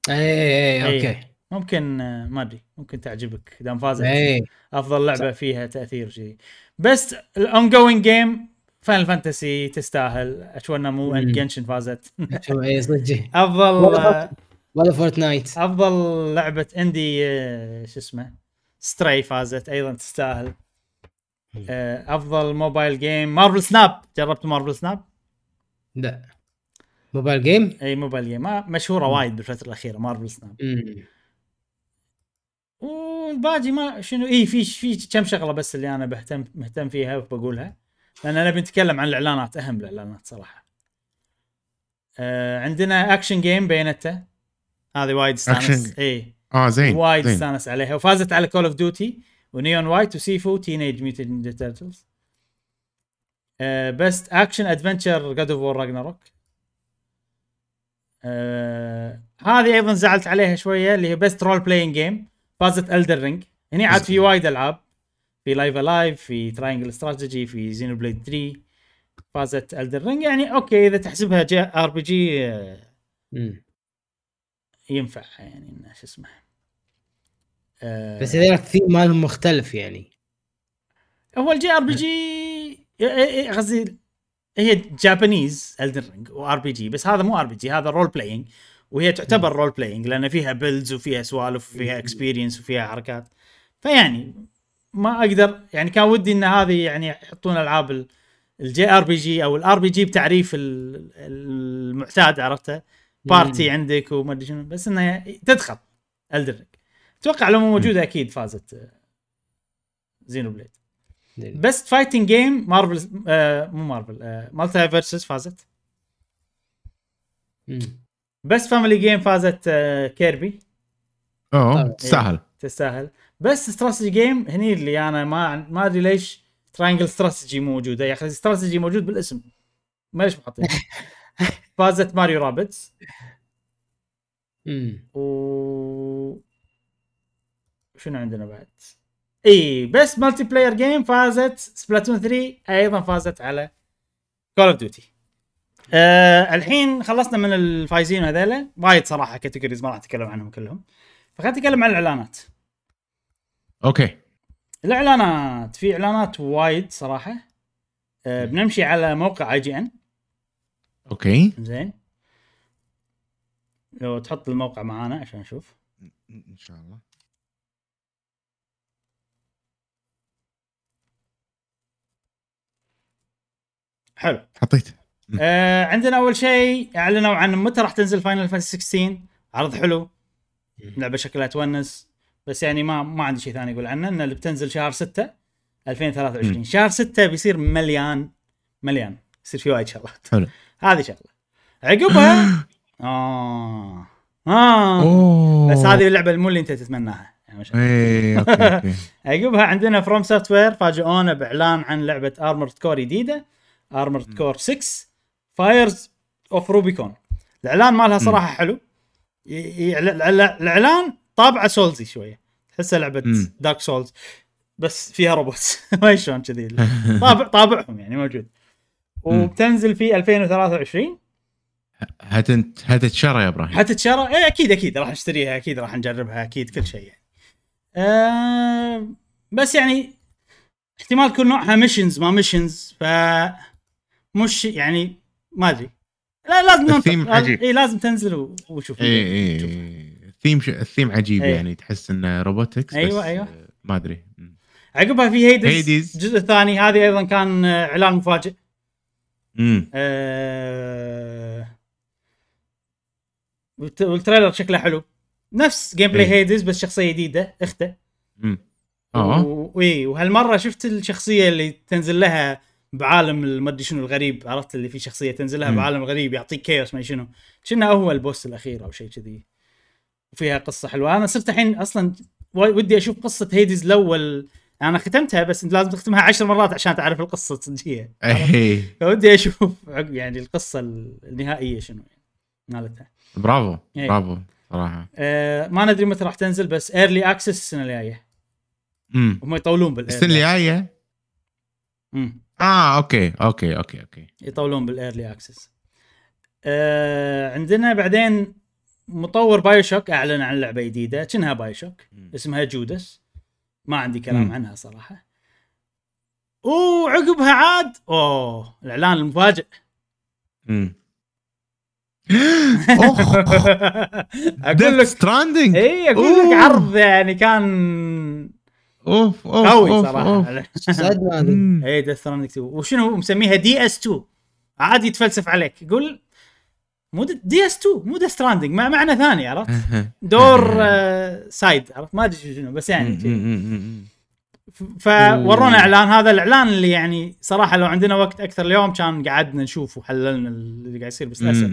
[0.10, 1.08] اي اي إيه.
[1.10, 1.20] okay.
[1.52, 3.58] ممكن آه، ما أدري ممكن تعجبك.
[3.62, 4.04] دام فازت.
[4.04, 4.44] اي
[4.74, 6.36] أفضل لعبة فيها تأثير شيء
[6.80, 8.50] بس ال ongoing game
[8.82, 11.16] Final Fantasy تستاهل اتمنى مو.
[11.16, 12.14] Genshin فازت.
[12.64, 14.30] اي صدق أفضل آه،
[14.76, 15.58] ولا Fortnite.
[15.58, 15.94] أفضل
[16.36, 18.34] لعبة indie آه، شو اسمه؟
[18.80, 20.54] Stray فازت أيضا تستاهل.
[21.70, 23.36] آه، أفضل mobile game.
[23.36, 25.06] Marvel Snap جربت Marvel Snap
[25.96, 26.22] لا.
[27.14, 28.72] mobile game؟ إي mobile game.
[28.72, 31.04] مشهورة وايد بالفترة الأخيرة Marvel Snap مم.
[32.80, 37.76] والباقي ما شنو إي في في كم شغلة بس اللي أنا بهتم مهتم فيها وبقولها.
[38.24, 40.66] لأن نبي نتكلم عن الإعلانات أهم الإعلانات صراحة.
[42.20, 44.24] آه عندنا action game Bayonetta
[44.96, 46.00] هذه وايد استانس.
[46.00, 47.28] اي آه زين وايد.
[47.28, 47.96] استانس عليها.
[47.96, 49.20] وفازت على Call of Duty
[49.54, 52.06] و Neon White و Sifu Teenage Mutant Turtles.
[53.98, 56.18] best action adventure God of War Ragnarok
[59.40, 62.28] هذه أيضا زعلت عليها شوية اللي هي best role playing game
[62.60, 63.44] فازت Elden Ring
[63.74, 64.80] هني عاد في وايد ألعاب.
[65.46, 68.54] في Live A Live في Triangle Strategy في Xenoblade 3
[69.34, 72.54] فازت Elden Ring يعني okay إذا تحسبها JRPG.
[74.90, 76.28] ينفع يعني شو اسمه
[77.84, 80.12] آه، بس إذا الثيم مالهم مختلف يعني.
[81.38, 83.98] هو ال JRPG قصدي
[84.58, 88.48] هي Japanese Elden Ring و RPG بس هذا مو RPG هذا role playing
[88.92, 93.28] وهي تعتبر role playing لأن فيها builds وفيها سوالف وفيها experience وفيها حركات.
[93.82, 94.34] فيعني
[94.94, 98.06] ما أقدر يعني كان ودي إن هذه يعني يحطون ألعاب
[98.60, 102.82] ال JRPG أو ال RPG بتعريف ال- المعتاد عرفته؟
[103.26, 105.78] party عندك وما أدري شنو بس إنها تدخل.
[106.34, 106.66] Elden Ring
[107.22, 108.90] أتوقع لو مو موجودة أكيد فازت
[110.26, 110.72] Xenoblade
[111.38, 115.68] best fighting game Marvel آه مو مارفل آه MultiVersus فازت.
[118.44, 120.60] best family game فازت آه Kirby
[121.54, 121.88] أوه طبعاً.
[121.94, 122.40] تستاهل.
[122.60, 123.10] تستاهل.
[123.40, 126.44] بس strategy game هني اللي أنا ما ما أدري ليش
[126.74, 128.06] Triangle Strategy موجودة.
[128.06, 129.42] يا أخي استراتيجي موجود بالاسم.
[130.14, 130.66] ما ليش محطين؟
[131.78, 132.94] فازت Mario Rabbids.
[135.14, 136.40] و
[137.98, 138.68] شنو عندنا بعد؟
[139.46, 143.70] إي بس multiplayer game فازت Splatoon 3 أيضا فازت على
[144.58, 145.14] Call of Duty.
[145.94, 150.84] آه الحين خلصنا من الفايزين هذيلا وايد صراحة categories ما راح أتكلم عنهم كلهم.
[151.34, 152.38] فخلينا نتكلم عن الإعلانات.
[153.86, 154.18] okay
[154.86, 157.36] الإعلانات في إعلانات وايد صراحة.
[158.26, 159.92] آه بنمشي على موقع IGN
[161.12, 161.54] okay.
[161.60, 161.94] زين.
[164.02, 165.76] لو تحط الموقع معانا عشان نشوف.
[166.30, 167.00] ان شاء الله.
[174.16, 174.40] حلو.
[174.62, 174.90] حطيت.
[175.42, 179.20] آه عندنا أول شيء أعلنوا عن متى راح تنزل Final Fantasy 16
[179.54, 180.10] عرض حلو.
[180.98, 182.08] لعبة شكلها تونس.
[182.48, 185.30] بس يعني ما ما عندي شيء ثاني أقول عنه إن اللي بتنزل شهر 6
[185.88, 186.64] 2023 مم.
[186.64, 188.30] شهر 6 بيصير مليان.
[188.84, 189.18] مليان.
[189.46, 190.28] يصير في وايد شغلات.
[190.32, 190.48] حلو.
[190.80, 191.36] هذه شغلة.
[191.84, 192.66] عقبها
[193.04, 194.08] آه.
[194.48, 195.68] آه.
[195.72, 197.36] بس هذه اللعبة مو اللي انت تتمناها.
[197.48, 198.94] يعني okay
[199.26, 203.46] عقبها عندنا FromSoftware فاجئونا بإعلان عن لعبة Armored Core جديدة
[203.94, 204.80] Armored Core 6
[205.56, 206.12] Fires
[206.52, 207.14] of Rubicon
[207.64, 208.80] الإعلان مالها صراحة حلو.
[209.48, 212.40] الإعلان طابعه Soulsy شوية.
[212.78, 213.24] تحسها لعبة.
[213.60, 214.14] Dark Souls
[214.78, 216.68] بس فيها روبوت ما شلون كذي؟
[217.22, 218.48] طابع طابعهم يعني موجود.
[219.26, 221.18] وبتنزل في 2023
[222.22, 226.86] هت- هتنشرى يا إبراهيم حتنشرى إيه أكيد أكيد راح نشتريها أكيد راح نجربها أكيد كل
[226.88, 227.22] شيء يعني.
[227.96, 229.08] آه
[229.52, 230.10] بس يعني
[231.02, 233.04] احتمال تكون نوعها missions ما missions ف
[234.36, 235.16] مش يعني
[235.52, 235.90] ما أدري
[236.50, 237.64] لا لازم ننطر الثيم لازم- عجيب.
[237.64, 239.56] اي لازم تنزل وشوف اي اي.
[240.28, 240.70] الثيم ش...
[240.70, 241.56] الثيم عجيب إيه.
[241.56, 243.44] يعني تحس إنه روبوتكس أيوة، بس أيوة.
[243.44, 244.24] آه، ما أدري.
[244.96, 246.16] عقبها في هيدز هيديز.
[246.16, 248.54] الجزء الثاني هذه أيضا كان إعلان مفاجئ
[249.60, 251.68] امم آه...
[253.78, 255.04] والت- والتريلر شكله حلو.
[255.54, 256.26] نفس جيم بلاي.
[256.26, 257.94] هيدز بس شخصية جديدة أخته.
[258.44, 258.58] امم
[259.16, 259.46] آه.
[259.46, 262.62] و- وي وهالمرة شفت الشخصية اللي تنزل لها
[262.94, 264.44] بعالم المدري شنو الغريب.
[264.48, 265.72] عرفت اللي في شخصية تنزل لها.
[265.72, 267.28] بعالم غريب يعطيك كيوس ما شنو.
[267.70, 269.46] كنا هو ال boss الأخير أو شيء كذي.
[270.34, 271.18] وفيها قصة حلوة.
[271.18, 272.14] أنا صرت الحين أصلا
[272.54, 274.48] ودي أشوف قصة Hades الأول
[274.82, 279.74] أنا ختمتها بس انت لازم تختمها عشر مرات عشان تعرف القصة الصجيه اي فودي أشوف
[279.90, 282.22] عقب يعني القصة النهائية شنو يعني
[282.68, 283.08] مالتها.
[283.38, 284.08] برافو إيه.
[284.08, 284.38] برافو
[284.72, 285.08] صراحة.
[285.16, 288.26] أه ما ندري متى راح تنزل بس early access السنة الجاية.
[289.16, 290.94] امم هم يطولون بال السنة الجاية؟
[292.14, 292.42] مم.
[292.62, 294.28] آه okay okay okay okay.
[294.42, 295.70] يطولون بال early access
[296.64, 298.54] آه عندنا بعدين
[299.08, 302.32] مطور BioShock أعلن عن لعبة جديدة كأنها BioShock مم.
[302.36, 303.22] اسمها Judas
[303.88, 304.52] ما عندي كلام مم.
[304.52, 305.26] عنها صراحة.
[306.64, 309.66] وعقبها عاد أوه الإعلان المفاجئ.
[310.70, 310.96] امم
[314.64, 316.54] أقول لك Stranding اي أقول لك.
[316.54, 318.50] عرض يعني كان
[319.08, 320.36] أوف أوف قوي أوف، صراحة.
[320.36, 320.48] أوف.
[320.78, 321.86] صدمه.
[321.88, 324.22] اي Death Stranding 2 وشنو مسميها DS 2
[324.80, 325.82] عادي يتفلسف عليك.
[325.82, 326.22] يقول
[327.16, 329.72] مو DS 2 مو ديث ستراندنج مع معنى ثاني عرفت؟
[330.22, 333.18] دور آه، side عرفت؟ ما أدري شنو بس يعني
[335.00, 335.80] وورونا.
[335.80, 336.08] إعلان.
[336.08, 341.00] هذا الإعلان اللي يعني صراحة لو عندنا وقت أكثر اليوم كان قعدنا نشوف وحللنا اللي
[341.00, 341.70] قاعد يصير بس للأسف.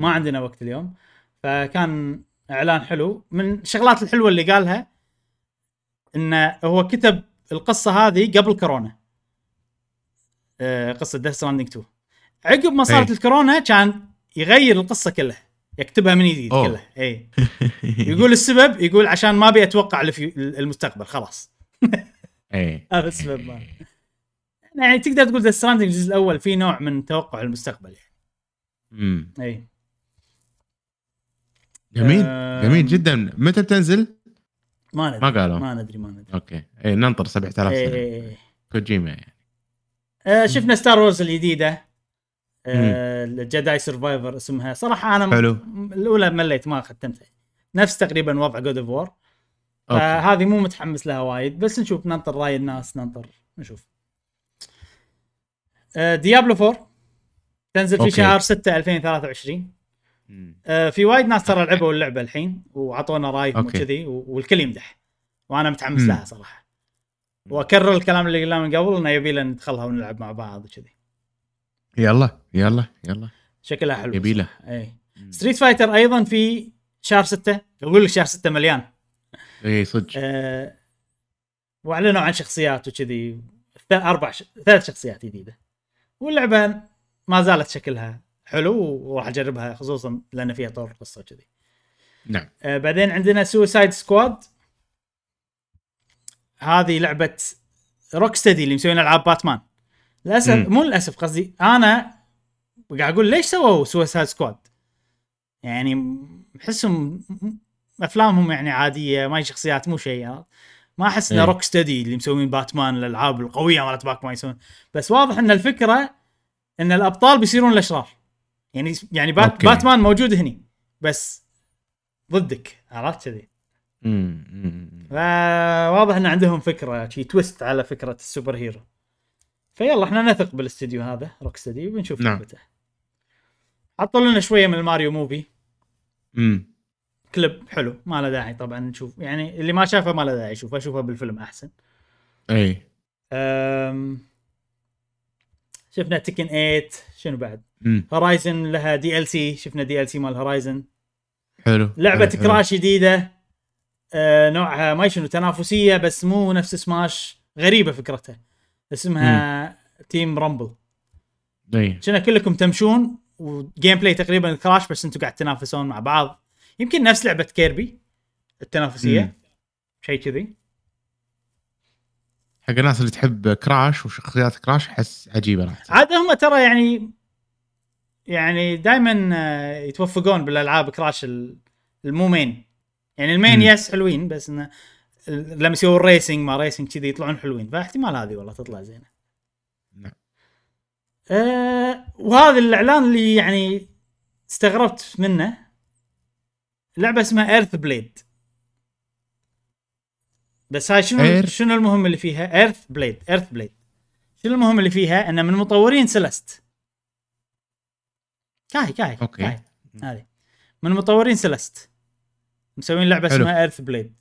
[0.00, 0.94] ما عندنا وقت اليوم.
[1.42, 3.24] فكان إعلان حلو.
[3.30, 4.86] من الشغلات الحلوة اللي قالها
[6.16, 7.22] انه هو كتب
[7.52, 8.96] القصة هذه قبل كورونا.
[10.60, 11.84] آه، قصة Death Stranding 2
[12.44, 13.14] عقب ما صارت أي.
[13.14, 14.00] الكورونا كان
[14.36, 15.42] يغير القصة كلها
[15.78, 16.50] يكتبها من جديد.
[16.50, 17.26] كلها إي.
[18.10, 21.50] يقول السبب يقول عشان ما أبي أتوقع المستقبل خلاص.
[22.54, 23.60] إيه هذا السبب ما.
[24.78, 28.14] يعني تقدر تقول Death Stranding الجزء الأول في نوع من توقع المستقبل يعني.
[28.90, 29.32] مم.
[29.40, 29.64] إي.
[31.92, 32.24] جميل.
[32.62, 33.30] جميل جدا.
[33.38, 34.06] متى بتنزل؟
[34.92, 35.58] ما ندري ما قالوا.
[35.58, 36.34] ما ندري ما ندري.
[36.34, 36.62] okay.
[36.84, 38.36] إيه ننطر 7000 إيه سنة.
[38.72, 39.34] كوجيما يعني.
[40.26, 41.84] آه شفنا Star Wars الجديدة.
[42.66, 44.74] آه ال Jedi Survivor اسمها.
[44.74, 45.56] صراحة أنا حلو.
[45.92, 47.26] الأولى مليت ما ختمتها.
[47.74, 49.10] نفس تقريبا وضع God of War
[49.88, 53.26] فهذه مو متحمس لها وايد بس نشوف ننطر رأي الناس ننطر
[53.58, 53.86] نشوف.
[55.96, 56.90] آه Diablo 4
[57.74, 58.16] تنزل في okay.
[58.16, 59.72] شهر 6 2023
[60.28, 60.56] مم.
[60.66, 63.66] آه في وايد ناس ترى لعبوا اللعبة الحين وعطونا رايهم.
[63.66, 64.98] وكذي والكل يمدح.
[65.48, 66.08] وأنا متحمس مم.
[66.08, 66.66] لها صراحة.
[67.50, 70.93] وأكرر الكلام اللي قلناه من قبل إنه يبي لنا ندخلها ونلعب مع بعض وكذي.
[71.98, 73.28] يلا يلا يلا.
[73.62, 74.14] شكلها حلو.
[74.14, 74.48] يبي له.
[74.58, 74.72] صراحة.
[74.72, 74.94] اي
[75.30, 76.72] Street Fighter أيضا في
[77.02, 78.84] شهر 6 أقول لك شهر 6 مليان.
[79.64, 80.12] اي صدق.
[80.16, 80.78] أه
[81.84, 83.40] وأعلنوا عن شخصيات وكذي.
[83.92, 84.44] أربع ش...
[84.66, 85.58] ثلاث شخصيات جديدة.
[86.20, 86.80] واللعبة
[87.28, 91.46] ما زالت شكلها حلو وراح أجربها خصوصا لأن فيها طور قصة كذي
[92.26, 92.48] نعم.
[92.62, 94.44] أه بعدين عندنا Suicide Squad
[96.58, 97.36] هذه لعبة
[98.14, 99.60] Rocksteady اللي مسوين ألعاب باتمان
[100.24, 100.68] للاسف.
[100.68, 102.14] مو للأسف قصدي أنا
[102.98, 104.56] قاعد أقول ليش سووا Suicide Squad
[105.62, 106.18] يعني
[106.60, 107.20] احسهم
[108.02, 110.28] أفلامهم يعني عادية ما هي شخصيات مو شيء
[110.98, 111.44] ما أحس انه.
[111.44, 114.58] Rocksteady اللي مسوين باتمان الألعاب القوية مالت باتمان يسوون
[114.94, 116.14] بس واضح إن الفكرة
[116.80, 118.08] إن الأبطال بيصيرون الأشرار
[118.74, 119.66] يعني يعني بات okay.
[119.66, 120.62] باتمان موجود هني
[121.00, 121.44] بس
[122.32, 123.48] ضدك عرفت كذي.
[125.10, 128.80] فواضح إن عندهم فكرة شي twist على فكرة ال super hero
[129.74, 132.32] villain إحنا نثق بالاستديو هذا Rocksteady وبنشوف نعم.
[132.32, 132.58] لعبته.
[133.98, 135.44] حطوا لنا شوية من ال Mario movie.
[136.34, 136.74] مم.
[137.34, 139.18] كليب حلو ما له داعي طبعا نشوف.
[139.18, 141.70] يعني اللي ما شافه ما له داعي يشوفه أشوفه بالفيلم أحسن.
[142.50, 142.82] أي.
[143.32, 144.18] أم...
[145.90, 148.06] شفنا Tekken 8 شنو بعد؟ مم.
[148.12, 150.84] Horizon لها DLC شفنا DLC مال Horizon
[151.64, 151.90] حلو.
[151.96, 152.42] لعبة حلو.
[152.42, 153.32] Crash جديدة
[154.14, 158.40] أه نوعها ما شنو تنافسية بس مو نفس سماش غريبة فكرتها.
[158.92, 159.78] اسمها
[160.08, 160.74] Team Rumble
[161.74, 161.92] إي.
[161.92, 166.44] كنا كلكم تمشون و gameplay تقريبا Crash بس أنتم قاعد تنافسون مع بعض.
[166.78, 167.98] يمكن نفس لعبة Kirby
[168.62, 169.20] التنافسية.
[169.20, 169.32] مم.
[170.02, 170.54] شيء كذي.
[172.62, 175.82] حق الناس اللي تحب Crash وشخصيات Crash أحس عجيبة راح.
[175.88, 177.10] عاد هم ترى يعني
[178.26, 179.12] يعني دائما
[179.84, 181.56] يتوفقون بالألعاب Crash ال-
[182.04, 182.64] المو main
[183.18, 183.62] يعني ال main مم.
[183.62, 184.70] yes حلوين بس إنه
[185.28, 187.70] لما يسوون racing ما racing كذي يطلعون حلوين.
[187.70, 189.06] فاحتمال هذه والله تطلع زينة.
[189.96, 190.12] نعم.
[191.30, 193.88] أه وهذا الإعلان اللي يعني
[194.50, 195.58] استغربت منه.
[196.96, 198.18] لعبة اسمها Earthblade
[200.70, 203.72] بس هاي شنو شنو المهم اللي فيها؟ Earthblade Earthblade
[204.42, 206.62] شنو المهم اللي فيها؟ إنه من مطورين Celeste
[208.68, 209.42] كاهي كاهي okay.
[209.42, 209.60] كاهي
[210.02, 210.26] هذه.
[210.82, 211.90] من مطورين Celeste
[212.76, 213.28] مسوين لعبة.
[213.28, 214.14] اسمها Earthblade.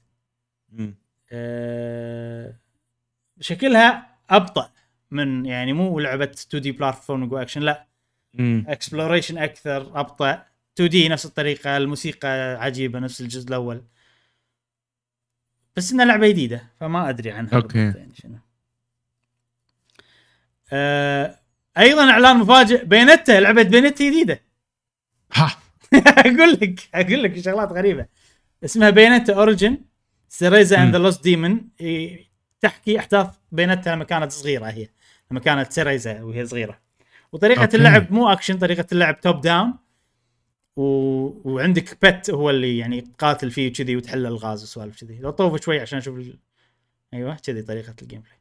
[1.32, 2.56] أه
[3.40, 4.72] شكلها أبطأ
[5.12, 7.88] من يعني مو لعبة 2D platform action لا.
[8.40, 10.46] exploration أكثر أبطأ.
[10.76, 13.84] 2D نفس الطريقة الموسيقى عجيبة نفس الجزء الأول.
[15.76, 17.52] بس إنها لعبة جديدة فما أدري عنها.
[17.60, 18.38] بالضبط يعني شنو.
[20.72, 21.40] آه
[21.78, 22.86] أيضا إعلان مفاجئ.
[22.86, 24.42] Bayonetta لعبة Bayonetta جديدة.
[25.34, 25.58] ها.
[26.26, 28.06] أقول لك أقول لك شغلات غريبة.
[28.64, 29.78] اسمها Bayonetta Origins
[30.34, 31.70] Cereza and the Lost Demon
[32.62, 34.88] تحكي أحداث Bayonetta لما كانت صغيرة هي
[35.32, 36.80] لما كانت Cereza وهي صغيرة.
[37.32, 37.78] وطريقة okay.
[37.78, 39.74] اللعب مو اكشن طريقة اللعب top down
[40.76, 40.84] و...
[41.50, 45.20] وعندك pet هو اللي يعني تقاتل فيه وكذي وتحل الغاز وسوالف كذي.
[45.20, 46.40] لو طوف شوي عشان أشوف ال...
[47.14, 48.38] أيوه كذي طريقة ال gameplay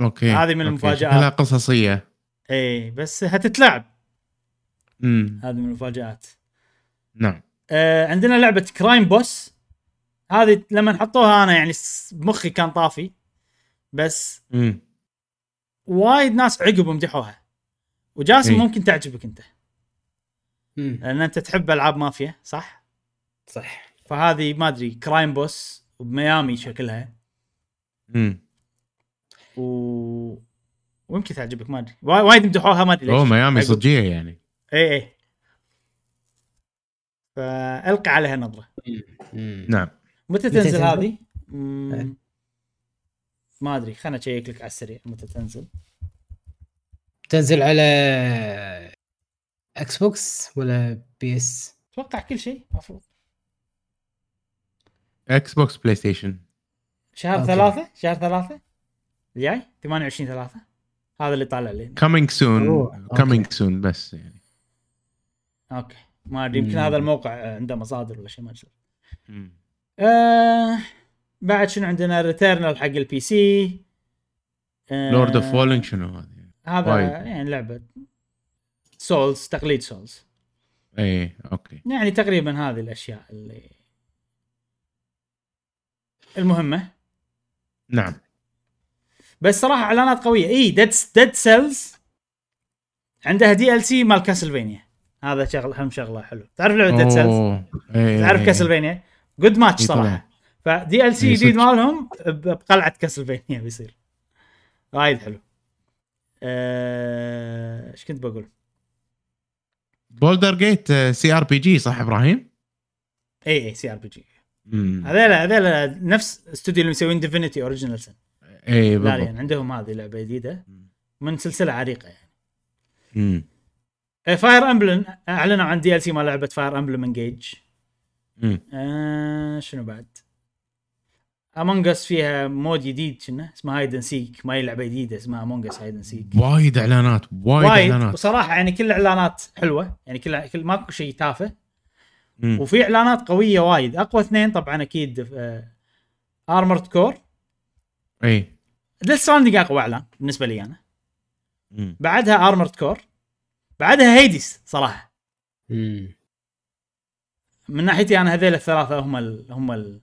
[0.00, 0.68] okay هذه من okay.
[0.68, 1.12] المفاجآت.
[1.12, 2.08] شكلها قصصية.
[2.50, 3.84] إي بس هتتلعب.
[5.04, 6.26] امم هذه من المفاجآت.
[7.14, 7.42] نعم.
[7.70, 9.59] آه عندنا لعبة Crime Boss
[10.30, 11.72] هذه لما حطوها أنا يعني
[12.12, 13.10] مخي كان طافي
[13.92, 14.80] بس امم
[15.86, 17.42] وايد ناس عقب مدحوها
[18.16, 18.58] وجاسم إي.
[18.58, 19.40] ممكن تعجبك أنت.
[20.76, 20.98] مم.
[21.02, 22.84] لأن أنت تحب ألعاب مافيا صح؟
[23.46, 23.94] صح.
[24.06, 27.12] فهذه ما أدري Crime Boss وبميامي شكلها.
[28.14, 28.38] امم
[29.56, 29.62] و...
[31.08, 31.94] ويمكن تعجبك ما أدري.
[32.02, 33.14] وا- وايد مدحوها ما أدري ليش.
[33.14, 33.62] أوه ميامي.
[33.62, 34.40] صجيه يعني.
[34.72, 35.16] اي اي
[37.36, 38.68] فألقى عليها نظرة.
[39.32, 39.66] مم.
[39.68, 39.88] نعم.
[40.30, 41.18] متى تنزل؟ هذه؟
[41.54, 42.14] إيه.
[43.60, 45.66] ما أدري خلنا أشيك لك على السريع متى تنزل
[47.28, 47.82] تنزل على
[49.76, 53.00] Xbox ولا PS؟ أتوقع كل شيء المفروض
[55.28, 56.38] Xbox PlayStation
[57.14, 57.46] شهر okay.
[57.46, 58.60] ثلاثة شهر ثلاثة
[59.36, 60.60] الجاي 28 ثلاثة
[61.20, 63.08] هذا اللي طالع لي coming soon.
[63.16, 64.40] coming soon بس يعني
[65.72, 65.96] okay
[66.26, 66.78] ما أدري يمكن.
[66.78, 68.70] هذا الموقع عنده مصادر ولا شيء ما أدري.
[70.00, 70.78] آه
[71.40, 73.80] بعد شنو عندنا Returnal حق ال PC Lords
[74.90, 76.26] of the Fallen شنو هذه؟
[76.64, 77.08] هذا وايد.
[77.08, 77.80] يعني لعبة.
[78.98, 80.24] Souls تقليد Souls
[80.98, 81.82] إيه okay.
[81.86, 83.70] يعني تقريبا هذه الأشياء اللي
[86.38, 86.88] المهمة.
[87.88, 88.14] نعم.
[89.40, 90.46] بس صراحة إعلانات قوية.
[90.46, 91.96] إي Dead Dead Cells
[93.24, 94.82] عندها DLC مال Castlevania
[95.24, 97.64] هذا شغل اهم شغلة حلو تعرف لعبة Dead Cells.
[97.94, 98.20] إيه.
[98.20, 99.02] تعرف Castlevania
[99.40, 99.82] good match.
[99.82, 100.26] صراحة.
[100.64, 101.54] ف DLC جديد.
[101.54, 103.94] مالهم ب- بقلعة Castlevania بيصير.
[104.92, 105.38] وايد حلو.
[106.42, 108.48] آه، إيش كنت بقول؟
[110.10, 112.48] Baldur's Gate CRPG صح إبراهيم؟
[113.46, 114.24] إي إي CRPG
[115.04, 118.12] هذول هذول نفس استوديو اللي مسوين Divinity Original Sin
[118.68, 119.38] Larian بالضبط.
[119.38, 120.64] عندهم هذه لعبة جديدة.
[121.20, 122.30] من سلسلة عريقة يعني.
[123.16, 123.44] امم
[124.38, 127.54] Fire Emblem أعلنوا عن DLC مال لعبة Fire Emblem Engage
[128.42, 128.60] أمم.
[128.74, 130.06] آه شنو بعد؟
[131.58, 135.42] Among Us فيها mode جديد كنا اسمه Hide n Seek ما هي لعبة جديدة اسمها
[135.42, 137.90] Among Us Hide n Seek وايد إعلانات وايد, وايد.
[137.90, 138.14] إعلانات.
[138.14, 141.52] وصراحه يعني كل الاعلانات حلوة يعني كل كل ماكو شيء تافه.
[142.38, 142.60] مم.
[142.60, 143.96] وفي إعلانات قوية وايد.
[143.96, 145.28] أقوى اثنين طبعا أكيد
[146.50, 147.14] Armored Core
[148.24, 148.56] إيه
[149.02, 150.76] Death Stranding أقوى إعلان بالنسبة لي أنا.
[151.70, 151.96] مم.
[152.00, 152.98] بعدها Armored Core
[153.80, 155.12] بعدها Hades صراحة.
[155.68, 156.19] مم.
[157.70, 160.00] من ناحيتي أنا هذيل الثلاثة هم ال هم ال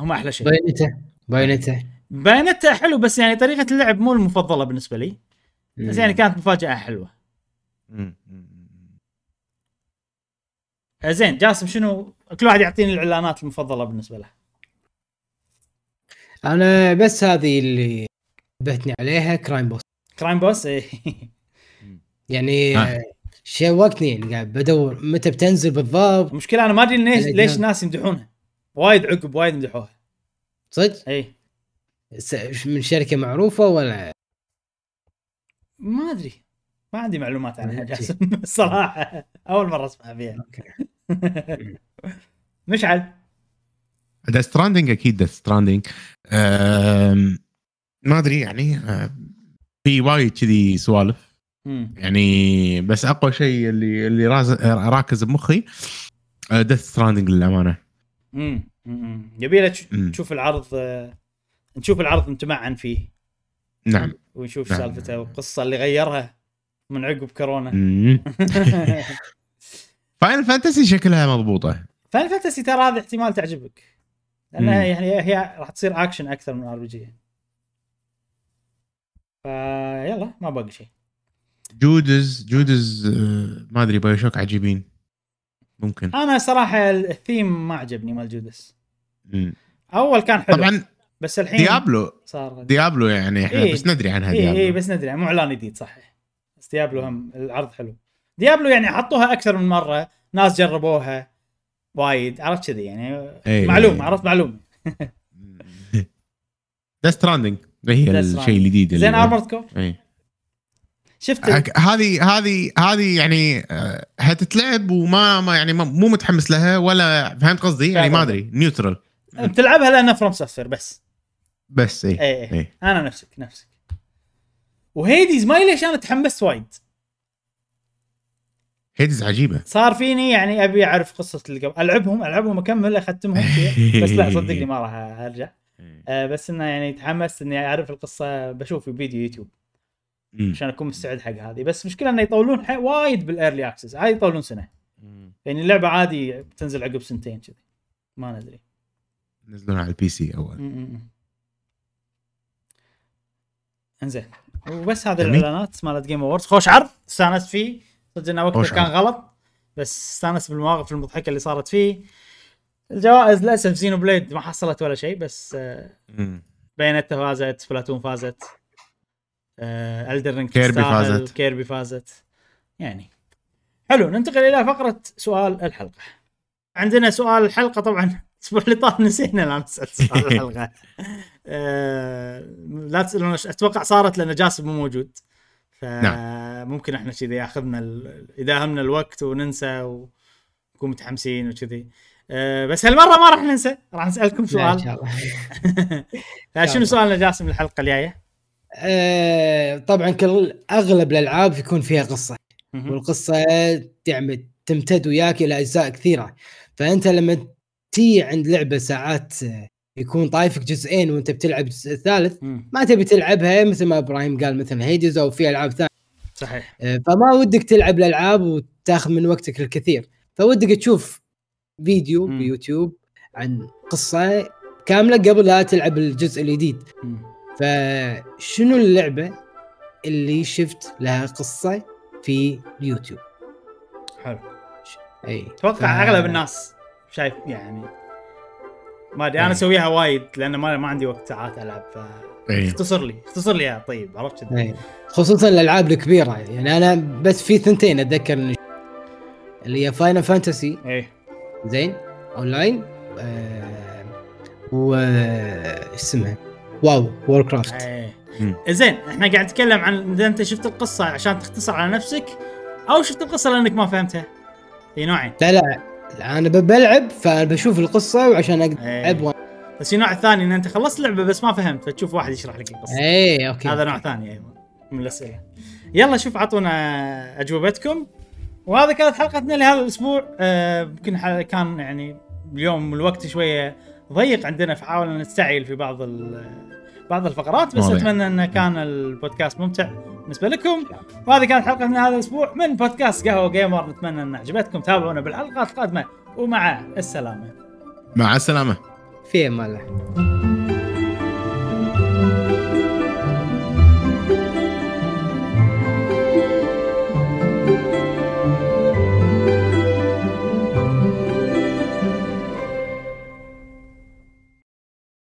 [0.00, 0.46] هم أحلى شيء.
[0.46, 0.96] Bayonetta
[1.28, 5.16] Bayonetta Bayonetta حلو بس يعني طريقة اللعب مو المفضلة بالنسبة لي.
[5.76, 7.10] بس يعني كانت مفاجأة حلوة.
[11.06, 14.30] زين جاسم شنو كل واحد يعطيني الإعلانات المفضلة بالنسبة له؟
[16.44, 18.06] أنا بس هذه اللي
[18.62, 19.80] نبهتني عليها Crime Boss
[20.18, 20.68] Crime Boss.
[22.28, 23.02] يعني آه.
[23.50, 26.30] شوقتني يعني قاعد بدور متى بتنزل بالضبط.
[26.30, 27.56] المشكلة أنا ما أدري ليش ليش.
[27.56, 28.28] الناس يمدحونها.
[28.74, 29.88] وايد عقب وايد يمدحوها
[30.70, 31.32] صدق؟ اي
[32.18, 34.12] س- من شركة معروفة ولا؟
[35.78, 36.32] ما أدري.
[36.92, 37.84] ما عندي معلومات عنها.
[37.84, 38.18] جاسم.
[38.42, 40.44] الصراحه أول مرة اسمع فيها.
[42.68, 43.12] مشعل.
[44.28, 45.86] Death Stranding أكيد Death Stranding
[48.02, 49.10] ما أدري يعني آه،
[49.84, 51.27] في وايد كذي سوالف.
[51.64, 51.94] مم.
[51.96, 55.64] يعني بس أقوى شيء اللي اللي راز- راكز بمخي
[56.52, 57.76] Death Stranding للأمانة
[58.32, 58.68] مم.
[58.86, 59.30] مم.
[59.38, 60.10] يبي له تش- مم.
[60.10, 61.14] تشوف العرض آه،
[61.76, 63.08] نشوف العرض نتمعن فيه
[63.86, 64.80] نعم ونشوف نعم.
[64.80, 66.34] سالفته والقصة اللي غيرها
[66.90, 67.70] من عقب كورونا.
[70.20, 73.82] Final Fantasy شكلها مضبوطة Final Fantasy ترى هذه احتمال تعجبك
[74.52, 74.86] لأنها مم.
[74.86, 77.14] يعني هي راح تصير اكشن أكثر من RPG
[79.42, 80.86] فيلا ما باقي شيء
[81.74, 84.82] Judas Judas آه، ما أدري BioShock عجيبين.
[85.78, 86.10] ممكن.
[86.14, 88.74] أنا صراحة الثيم ما عجبني مال Judas.
[89.94, 90.84] أول كان حلو طبعا
[91.20, 92.12] بس الحين Diablo.
[92.24, 92.62] صار.
[92.62, 93.72] Diablo يعني إحنا إيه.
[93.72, 94.76] بس ندري عنها اي اي Diablo.
[94.76, 96.14] بس ندري مو إعلان جديد صحيح.
[96.56, 97.96] بس Diablo هم العرض حلو.
[98.38, 101.30] Diablo يعني حطوها أكثر من مرة ناس جربوها
[101.94, 103.66] وايد عرفت كذي يعني؟ إيه.
[103.66, 104.60] معلوم عرفت معلوم.
[107.04, 107.58] Death Stranding
[107.88, 108.56] هي الشيء.
[108.56, 110.07] الجديد زين Armored Core إيه.
[111.18, 117.60] شفت هذه هذه هذه يعني آه، هتتلعب وما ما يعني مو متحمس لها ولا فهمت
[117.60, 118.96] قصدي؟ يعني ما أدري neutral
[119.34, 121.02] بتلعبها لأنها FromSoftware بس.
[121.68, 122.76] بس اي اي إيه.
[122.82, 123.68] أنا نفسك نفسك.
[124.94, 126.74] و Hades ما ليش أنا تحمست وايد.
[128.96, 129.62] Hades عجيبة.
[129.64, 131.82] صار فيني يعني أبي أعرف قصة اللي قبل.
[131.82, 133.44] ألعبهم ألعبهم اكمل أختمهم.
[134.02, 135.50] بس لا صدقني ما راح أرجع.
[136.08, 139.48] آه، بس إنه يعني تحمست إني أعرف القصة بشوف فيديو يوتيوب.
[140.40, 141.62] عشان اكون مستعد حق هذه.
[141.62, 144.68] بس مشكلة إنه يطولون وايد بال early access عادي يطولون سنة.
[145.44, 147.56] يعني اللعبة عادي بتنزل عقب سنتين كذي.
[148.16, 148.60] ما ندري.
[149.48, 150.98] نزلونها على ال PC اول.
[154.02, 154.24] انزين.
[154.70, 155.22] وبس هذه.
[155.22, 157.80] الإعلانات مالت Game Awards خوش عرض استانست فيه.
[158.14, 158.84] صدق إنه وقته كان.
[158.84, 159.24] غلط.
[159.76, 162.02] بس استانست بالمواقف المضحكة اللي صارت فيه.
[162.90, 165.90] الجوائز للأسف Xenoblade ما حصلت ولا شيء بس آه،.
[166.78, 168.42] Bayonetta فازت Splatoon فازت.
[169.58, 171.32] آه Elden Ring كيربي فازت.
[171.32, 172.24] كيربي فازت.
[172.78, 173.10] يعني.
[173.90, 175.98] حلو ننتقل إلى فقرة سؤال الحلقة.
[176.76, 178.04] عندنا سؤال الحلقة طبعا.
[178.40, 180.70] الأسبوع اللي طاف نسينا لا نسأل سؤال الحلقة.
[181.46, 185.18] آه لا تسألون أتوقع صارت لأن جاسم مو موجود.
[185.80, 191.88] فممكن إحنا كذي ياخذنا ال- إذا همنا الوقت وننسى ونكون متحمسين وكذي.
[192.30, 193.76] آه بس هالمرة ما راح ننسى.
[193.94, 194.80] راح نسألكم لا، إن سؤال.
[194.80, 196.04] شاء الله.
[196.54, 198.27] فشنو سؤالنا جاسم الحلقة الجاية؟
[198.76, 202.36] آه، طبعا كل أغلب الألعاب يكون فيها قصة.
[202.90, 203.44] والقصة
[204.04, 206.34] تعمد تمتد وياك إلى أجزاء كثيرة
[206.76, 207.46] فأنت لما
[207.92, 209.34] تي عند لعبة ساعات
[209.96, 212.36] يكون طايفك جزئين وأنت بتلعب الجزء الثالث.
[212.72, 215.88] ما تبي تلعبها مثل ما إبراهيم قال مثلا Hades أو في ألعاب ثانية
[216.34, 221.20] صحيح آه، فما ودك تلعب الألعاب وتاخذ من وقتك الكثير فودك تشوف
[221.84, 222.38] فيديو مم.
[222.38, 222.96] بيوتيوب
[223.34, 224.48] عن قصة
[224.86, 226.82] كاملة قبل لا تلعب الجزء الجديد.
[227.60, 229.30] فشنو اللعبة
[230.04, 231.82] اللي شفت لها قصة
[232.22, 233.20] في اليوتيوب
[234.24, 234.38] حلو
[235.28, 236.74] أي أتوقع ف- أغلب الناس
[237.10, 237.82] شايف يعني
[239.16, 239.52] ما أدري أنا.
[239.52, 241.82] أسويها وايد لأن ما ما عندي وقت ساعات ألعب
[242.50, 242.64] إيه.
[242.66, 244.44] فاختصر لي اختصر لي يا طيب عرفت.
[245.08, 248.54] خصوصا الألعاب الكبيرة يعني أنا بس في ثنتين أتذكر
[249.66, 251.08] اللي هي Final Fantasy إيه
[251.66, 251.94] زين
[252.36, 252.84] أونلاين
[253.18, 254.04] آه
[254.72, 256.34] و آه، اسمها
[256.82, 258.08] WoW Warcraft إيه.
[258.40, 258.54] مم.
[258.68, 262.24] زين إحنا قاعد نتكلم عن إذا أنت شفت القصة عشان تختصر على نفسك
[262.90, 264.24] أو شفت القصة لأنك ما فهمتها.
[264.94, 265.32] في نوعين.
[265.40, 269.10] لا لا أنا بلعب فبشوف القصة وعشان أقدر إيه.
[269.10, 269.34] ألعب.
[269.80, 272.70] بس في نوع ثاني إن أنت خلصت لعبة بس ما فهمت فتشوف واحد يشرح لك
[272.70, 272.98] القصة.
[272.98, 273.68] اي okay.
[273.68, 274.54] هذا نوع ثاني أيضا
[274.92, 275.40] من الأسئلة.
[275.94, 278.06] يلا شوف عطونا أجوبتكم.
[278.66, 280.24] وهذا كانت حلقتنا لهذا الأسبوع.
[280.40, 282.16] آه، يمكن ح- كان يعني
[282.54, 283.76] اليوم الوقت شوية
[284.12, 286.44] ضيق عندنا فحاولنا نستعجل في بعض ال-
[287.10, 287.96] بعض الفقرات بس واضح.
[288.06, 289.88] أتمنى ان كان البودكاست ممتع
[290.22, 290.84] بالنسبة لكم.
[291.26, 293.90] وهذه كانت حلقتنا هذا الأسبوع من بودكاست قهوة جيمر.
[293.90, 296.04] نتمنى إن عجبتكم تابعونا بالحلقات القادمة.
[296.36, 297.50] ومع السلامة.
[298.16, 298.76] مع السلامة.
[299.30, 300.77] في أمان الله.